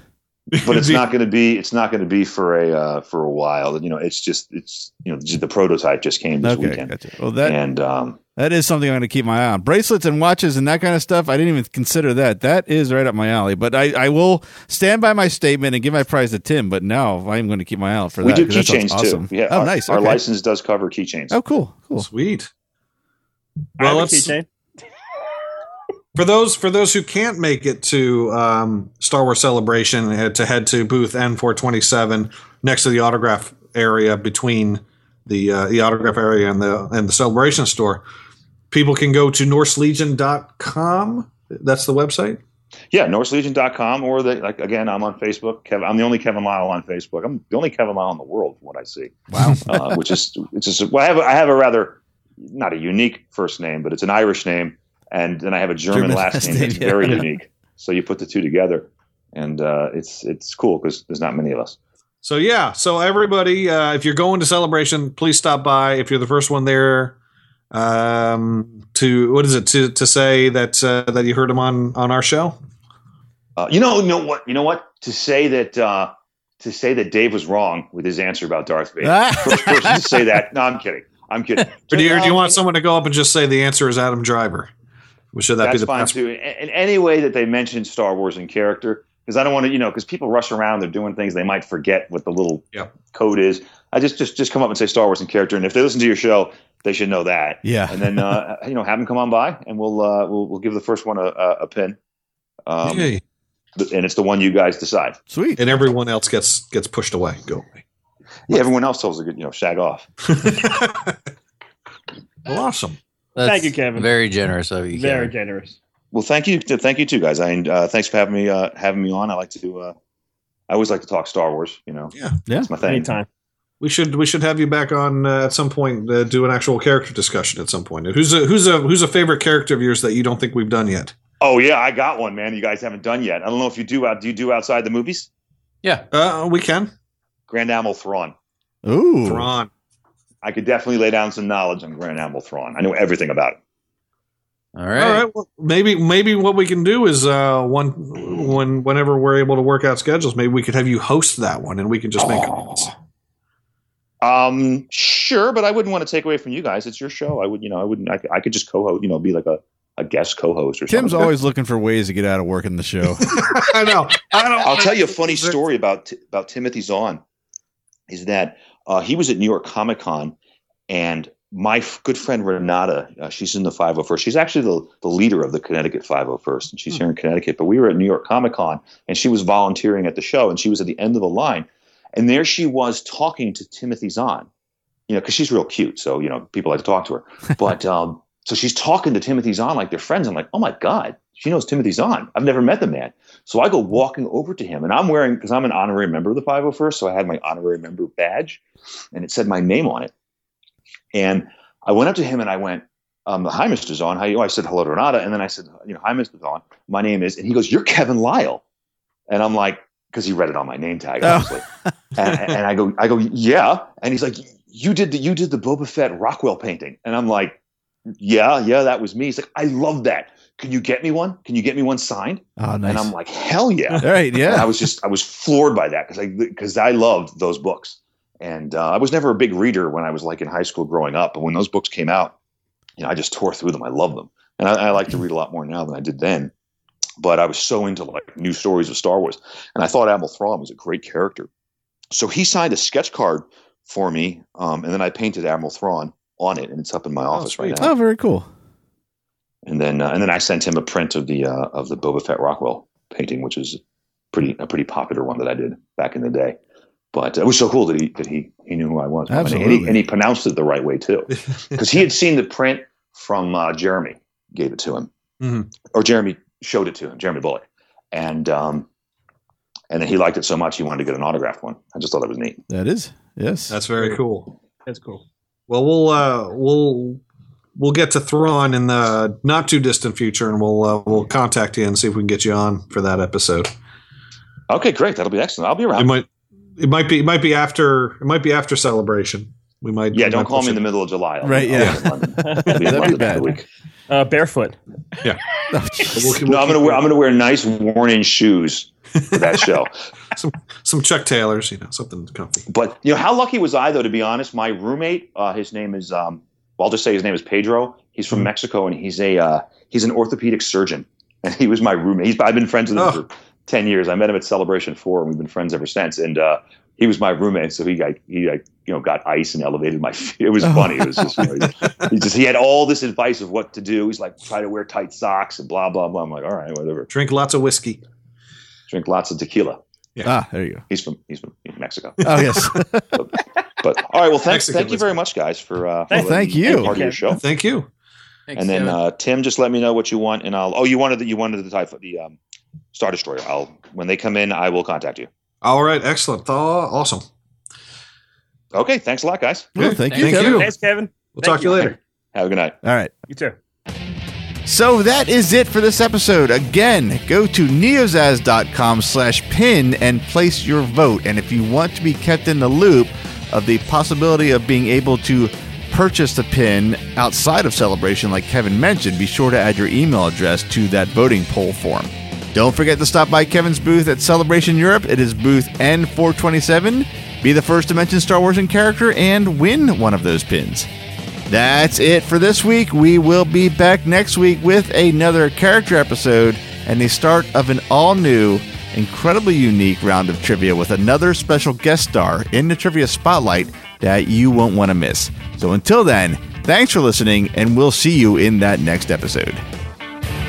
[0.65, 3.23] But it's not going to be it's not going to be for a uh, for
[3.23, 3.81] a while.
[3.81, 7.09] You know, it's just it's you know the prototype just came this Okay, weekend, gotcha.
[7.19, 9.61] Well, that and um, That is something I'm going to keep my eye on.
[9.61, 11.27] Bracelets and watches and that kind of stuff.
[11.27, 12.41] I didn't even consider that.
[12.41, 13.55] That is right up my alley.
[13.55, 16.69] But I, I will stand by my statement and give my prize to Tim.
[16.69, 18.35] But now I'm going to keep my eye out for we that.
[18.37, 19.27] do 'cause that sounds keychains awesome.
[19.27, 19.35] too.
[19.35, 19.89] Yeah, Oh, our, nice.
[19.89, 20.05] Our Okay.
[20.07, 21.29] license does cover keychains.
[21.31, 21.75] Oh, cool.
[21.87, 22.01] Cool.
[22.03, 22.53] Sweet.
[23.79, 24.45] I Well, have let's keychain.
[26.17, 30.47] For those for those who can't make it to um, Star Wars Celebration uh, to
[30.47, 34.79] head to booth N427 next to the autograph area between
[35.27, 38.03] the uh, the autograph area and the and the Celebration store.
[38.71, 41.31] People can go to NorseLegion.com.
[41.51, 42.41] That's the website.
[42.89, 44.89] Yeah, NorseLegion.com or the like again.
[44.89, 45.65] I'm on Facebook.
[45.65, 47.25] Kevin, I'm the only Kevin Liell on Facebook.
[47.25, 49.11] I'm the only Kevin Liell in the world, from what I see.
[49.29, 49.53] Wow.
[49.69, 52.01] uh, which is it's is well, I have a, I have a rather
[52.37, 54.79] not a unique first name, but it's an Irish name,
[55.11, 56.89] and then I have a German, German last, last name that's yeah.
[56.89, 57.15] very Yeah.
[57.21, 57.51] unique.
[57.75, 58.89] So you put the two together,
[59.33, 61.77] and uh, it's it's cool because there's not many of us.
[62.21, 65.95] So yeah, so everybody, uh, if you're going to celebration, please stop by.
[65.95, 67.17] If you're the first one there,
[67.71, 71.95] um, to what is it to to say that uh, that you heard him on
[71.95, 72.57] on our show?
[73.55, 74.47] Uh, you know, you know what?
[74.47, 74.87] You know what?
[75.01, 76.13] To say that uh,
[76.59, 79.31] to say that Dave was wrong with his answer about Darth Vader.
[79.43, 80.53] First person to say that.
[80.53, 81.03] No, I'm kidding.
[81.29, 81.65] I'm kidding.
[81.65, 83.63] Or do you, or do you want someone to go up and just say the
[83.63, 84.69] answer is Adam Driver?
[85.41, 86.25] Should that be That's the fine password?
[86.25, 86.29] too.
[86.31, 89.65] In, in any way that they mention Star Wars in character, because I don't want
[89.65, 92.31] to, you know, because people rush around, they're doing things, they might forget what the
[92.31, 92.93] little Yep.
[93.13, 93.61] code is.
[93.93, 95.81] I just just just come up and say Star Wars in character, and if they
[95.81, 96.51] listen to your show,
[96.83, 97.59] they should know that.
[97.63, 97.91] Yeah.
[97.91, 100.59] And then uh, you know, have them come on by, and we'll uh, we'll we'll
[100.59, 101.97] give the first one a, a, a pin.
[102.65, 103.21] Um, Yay.
[103.93, 105.15] and it's the one you guys decide.
[105.25, 105.59] Sweet.
[105.59, 107.35] And everyone else gets gets pushed away.
[107.45, 107.85] Go away.
[108.49, 110.05] Yeah, everyone else tells a good, you know, shag off.
[112.45, 112.97] well, awesome.
[113.37, 114.01] That's Thank you, Kevin.
[114.01, 114.99] Very generous of you.
[114.99, 115.31] Very Kevin.
[115.31, 115.79] generous.
[116.11, 117.39] Well, thank you, thank you too, guys.
[117.39, 119.29] I uh, thanks for having me uh, having me on.
[119.29, 119.93] I like to, uh,
[120.69, 121.79] I always like to talk Star Wars.
[121.85, 122.31] You know, Yeah.
[122.47, 122.59] Yeah.
[122.59, 122.95] it's my thing.
[122.95, 123.27] Anytime.
[123.79, 126.09] we should we should have you back on uh, at some point.
[126.09, 128.07] Uh, do an actual character discussion at some point.
[128.07, 130.69] Who's a who's a who's a favorite character of yours that you don't think we've
[130.69, 131.13] done yet?
[131.39, 132.55] Oh yeah, I got one, man.
[132.55, 133.43] You guys haven't done yet.
[133.43, 134.07] I don't know if you do.
[134.07, 135.29] Out, do you do outside the movies?
[135.83, 136.05] Yeah.
[136.11, 136.91] Uh, we can.
[137.45, 138.33] Grand Admiral Thrawn.
[138.87, 139.27] Ooh.
[139.27, 139.69] Thrawn.
[140.43, 142.75] I could definitely lay down some knowledge on Grand Admiral Thrawn.
[142.77, 143.59] I know everything about it.
[144.77, 145.01] All right.
[145.03, 145.31] All right.
[145.35, 149.61] Well, maybe maybe what we can do is uh, one when whenever we're able to
[149.61, 152.27] work out schedules, maybe we could have you host that one, and we can just
[152.27, 152.87] make comments.
[154.21, 156.85] Um, sure, but I wouldn't want to take away from you guys.
[156.87, 157.39] It's your show.
[157.41, 158.09] I would, you know, I wouldn't.
[158.09, 159.59] I, could- I could just co-host, you know, be like a,
[159.97, 161.23] a guest co-host or Tim's something.
[161.23, 163.15] always looking for ways to get out of working the show.
[163.73, 164.07] I know.
[164.33, 164.59] I don't.
[164.67, 167.19] I'll tell you a funny story about about Timothy Zahn.
[168.09, 168.57] Is that
[168.87, 170.35] uh, he was at New York Comic Con,
[170.89, 174.19] and my f- good friend Renata, uh, she's in the 501st.
[174.19, 177.57] She's actually the, the leader of the Connecticut 501st, and she's here in Connecticut.
[177.57, 180.49] But we were at New York Comic Con, and she was volunteering at the show,
[180.49, 181.65] and she was at the end of the line,
[182.13, 184.47] and there she was talking to Timothy Zahn,
[185.07, 187.23] you know, because she's real cute, so you know people like to talk to her.
[187.57, 190.27] But um, so she's talking to Timothy Zahn like they're friends.
[190.27, 192.29] I'm like, oh my god, she knows Timothy Zahn.
[192.35, 193.13] I've never met the man.
[193.45, 196.31] So I go walking over to him, and I'm wearing because I'm an honorary member
[196.31, 198.61] of the 501st, so I had my honorary member badge,
[199.13, 200.13] and it said my name on it.
[201.13, 201.47] And
[201.83, 202.83] I went up to him and I went,
[203.27, 203.93] um, "Hi, Mr.
[203.93, 204.17] Zahn.
[204.17, 206.39] How you?" I said hello to Renata, and then I said, "You know, hi, Mr.
[206.39, 206.61] Zahn.
[206.87, 208.63] My name is," and he goes, "You're Kevin Liell,"
[209.29, 209.79] and I'm like,
[210.09, 211.35] because he read it on my name tag, Oh.
[211.35, 211.61] obviously.
[212.17, 214.35] and, and I go, I go, yeah, and he's like,
[214.65, 217.61] "You did the you did the Boba Fett Rockwell painting," and I'm like,
[218.17, 220.31] "Yeah, yeah, that was me." He's like, "I love that.
[220.57, 221.37] Can you get me one?
[221.45, 222.89] Can you get me one signed?" Oh, nice.
[222.89, 225.87] And I'm like, "Hell yeah!" All right, And I was just I was floored by
[225.89, 227.99] that because I because I loved those books,
[228.39, 230.85] and uh, I was never a big reader when I was like in high school
[230.85, 231.33] growing up.
[231.33, 232.39] But when those books came out,
[232.97, 233.83] you know, I just tore through them.
[233.83, 234.29] I love them,
[234.59, 236.51] and I, I like to read a lot more now than I did then.
[237.19, 239.39] But I was so into like new stories of Star Wars,
[239.75, 241.49] and I thought Admiral Thrawn was a great character.
[242.11, 243.43] So he signed a sketch card
[243.85, 247.13] for me, um, and then I painted Admiral Thrawn on it, and it's up in
[247.13, 247.91] my office right now.
[247.91, 248.45] Oh, very cool.
[249.65, 251.97] And then uh, and then I sent him a print of the uh, of the
[251.97, 253.77] Boba Fett Rockwell painting, which is
[254.31, 256.55] pretty a pretty popular one that I did back in the day.
[257.13, 259.35] But it was so cool that he that he he knew who I was, And
[259.35, 259.77] he- And, Absolutely.
[259.79, 261.23] he, and he pronounced it the right way too,
[261.69, 262.81] because he had seen the print
[263.13, 264.15] from uh, Jeremy,
[264.53, 265.73] gave it to him, Mhm.
[265.95, 267.67] or Jeremy showed it to him, Jeremy Bulloch,
[268.11, 268.87] and um,
[269.89, 271.75] and then he liked it so much he wanted to get an autographed one.
[271.95, 272.57] I just thought that was neat.
[272.69, 273.11] That is.
[273.35, 273.69] Yes.
[273.69, 274.61] That's very cool.
[274.85, 275.27] That's cool.
[275.67, 277.19] Well, we'll uh, we'll
[277.77, 281.77] we'll get to Thrawn in the not too distant future, and we'll uh, we'll contact
[281.77, 283.67] you and see if we can get you on for that episode.
[284.69, 285.69] Okay, great, that'll be excellent.
[285.69, 286.07] I'll be It around.
[286.07, 286.27] might
[286.77, 289.53] it might be it might be after it might be after celebration.
[289.81, 291.37] We might yeah, we don't might call me in the middle of July.
[291.37, 291.99] I'll- Right, I'll yeah.
[291.99, 292.11] be in
[292.47, 293.41] I'll be in That'd be bad.
[293.41, 293.67] week.
[294.09, 294.75] Uh, barefoot.
[295.73, 295.85] Oh,
[296.23, 299.59] We'll keep- No, I'm gonna wear I'm gonna wear nice worn in shoes for that
[299.59, 299.85] show.
[300.37, 300.51] some
[300.83, 302.61] some Chuck Taylors, you know, something comfy.
[302.71, 304.01] But you know, how lucky was I though?
[304.01, 306.46] To be honest, my roommate, uh, his name is, um, well,
[306.79, 307.95] I'll just say his name is Pedro.
[308.11, 308.43] He's from Mhm.
[308.43, 311.05] Mexico, and he's a uh, he's an orthopedic surgeon,
[311.43, 312.27] and he was my roommate.
[312.27, 313.11] He's, I've been friends with him Oh.
[313.23, 313.27] for
[313.65, 314.07] ten years.
[314.07, 316.17] I met him at Celebration Four, and we've been friends ever since.
[316.17, 316.59] And uh,
[316.97, 320.01] he was my roommate, so he like he like you know got ice and elevated
[320.01, 320.37] my feet.
[320.47, 320.73] It was Oh.
[320.73, 320.95] funny.
[320.97, 323.73] It was just you know, he, he just he had all this advice of what
[323.73, 324.07] to do.
[324.07, 326.23] He's like try to wear tight socks and blah blah blah.
[326.23, 327.05] I'm like, all right, whatever.
[327.05, 328.01] Drink lots of whiskey.
[328.89, 329.79] Drink lots of tequila.
[330.25, 330.81] Ah, there you go.
[330.89, 332.13] He's from he's from Mexico.
[332.25, 332.69] Oh, yes.
[333.83, 336.29] But all right, well, thanks, Mexican thank you very much, guys, for uh, for Thank-
[336.29, 336.83] letting thank me be you.
[336.83, 337.33] part of your show.
[337.35, 337.91] Thank you.
[338.47, 340.73] Thanks, and then uh, Tim, just let me know what you want, and I'll.
[340.75, 342.39] Oh, you wanted the you wanted the type the um,
[342.93, 343.41] Star Destroyer.
[343.41, 345.27] I'll when they come in, I will contact you.
[345.61, 346.49] All right, excellent.
[346.49, 347.21] Aw, awesome.
[348.73, 349.67] Okay, thanks a lot, guys.
[349.75, 350.53] Well, thank you, Thank Kevin.
[350.53, 350.59] you.
[350.59, 351.09] Thanks, Kevin.
[351.33, 351.99] We'll Thank talk to you later.
[352.33, 352.75] Have a good night.
[352.83, 353.11] All right.
[353.27, 353.53] You too.
[354.65, 356.51] So that is it for this episode.
[356.51, 361.25] Again, go to neozaz.com slash pin and place your vote.
[361.25, 363.07] And if you want to be kept in the loop
[363.51, 365.49] of the possibility of being able to
[365.91, 370.27] purchase the pin outside of Celebration, like Kevin mentioned, be sure to add your email
[370.27, 372.05] address to that voting poll form.
[372.53, 375.05] Don't forget to stop by Kevin's booth at Celebration Europe.
[375.05, 377.05] It is booth N427.
[377.43, 380.87] Be the first to mention Star Wars in character and win one of those pins.
[381.49, 382.93] That's it for this week.
[382.93, 387.79] We will be back next week with another character episode and the start of an
[387.89, 388.59] all new,
[388.97, 393.69] incredibly unique round of trivia with another special guest star in the trivia spotlight
[393.99, 395.31] that you won't want to miss.
[395.57, 399.57] So until then, thanks for listening, and we'll see you in that next episode.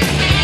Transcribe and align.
Bye. 0.00 0.35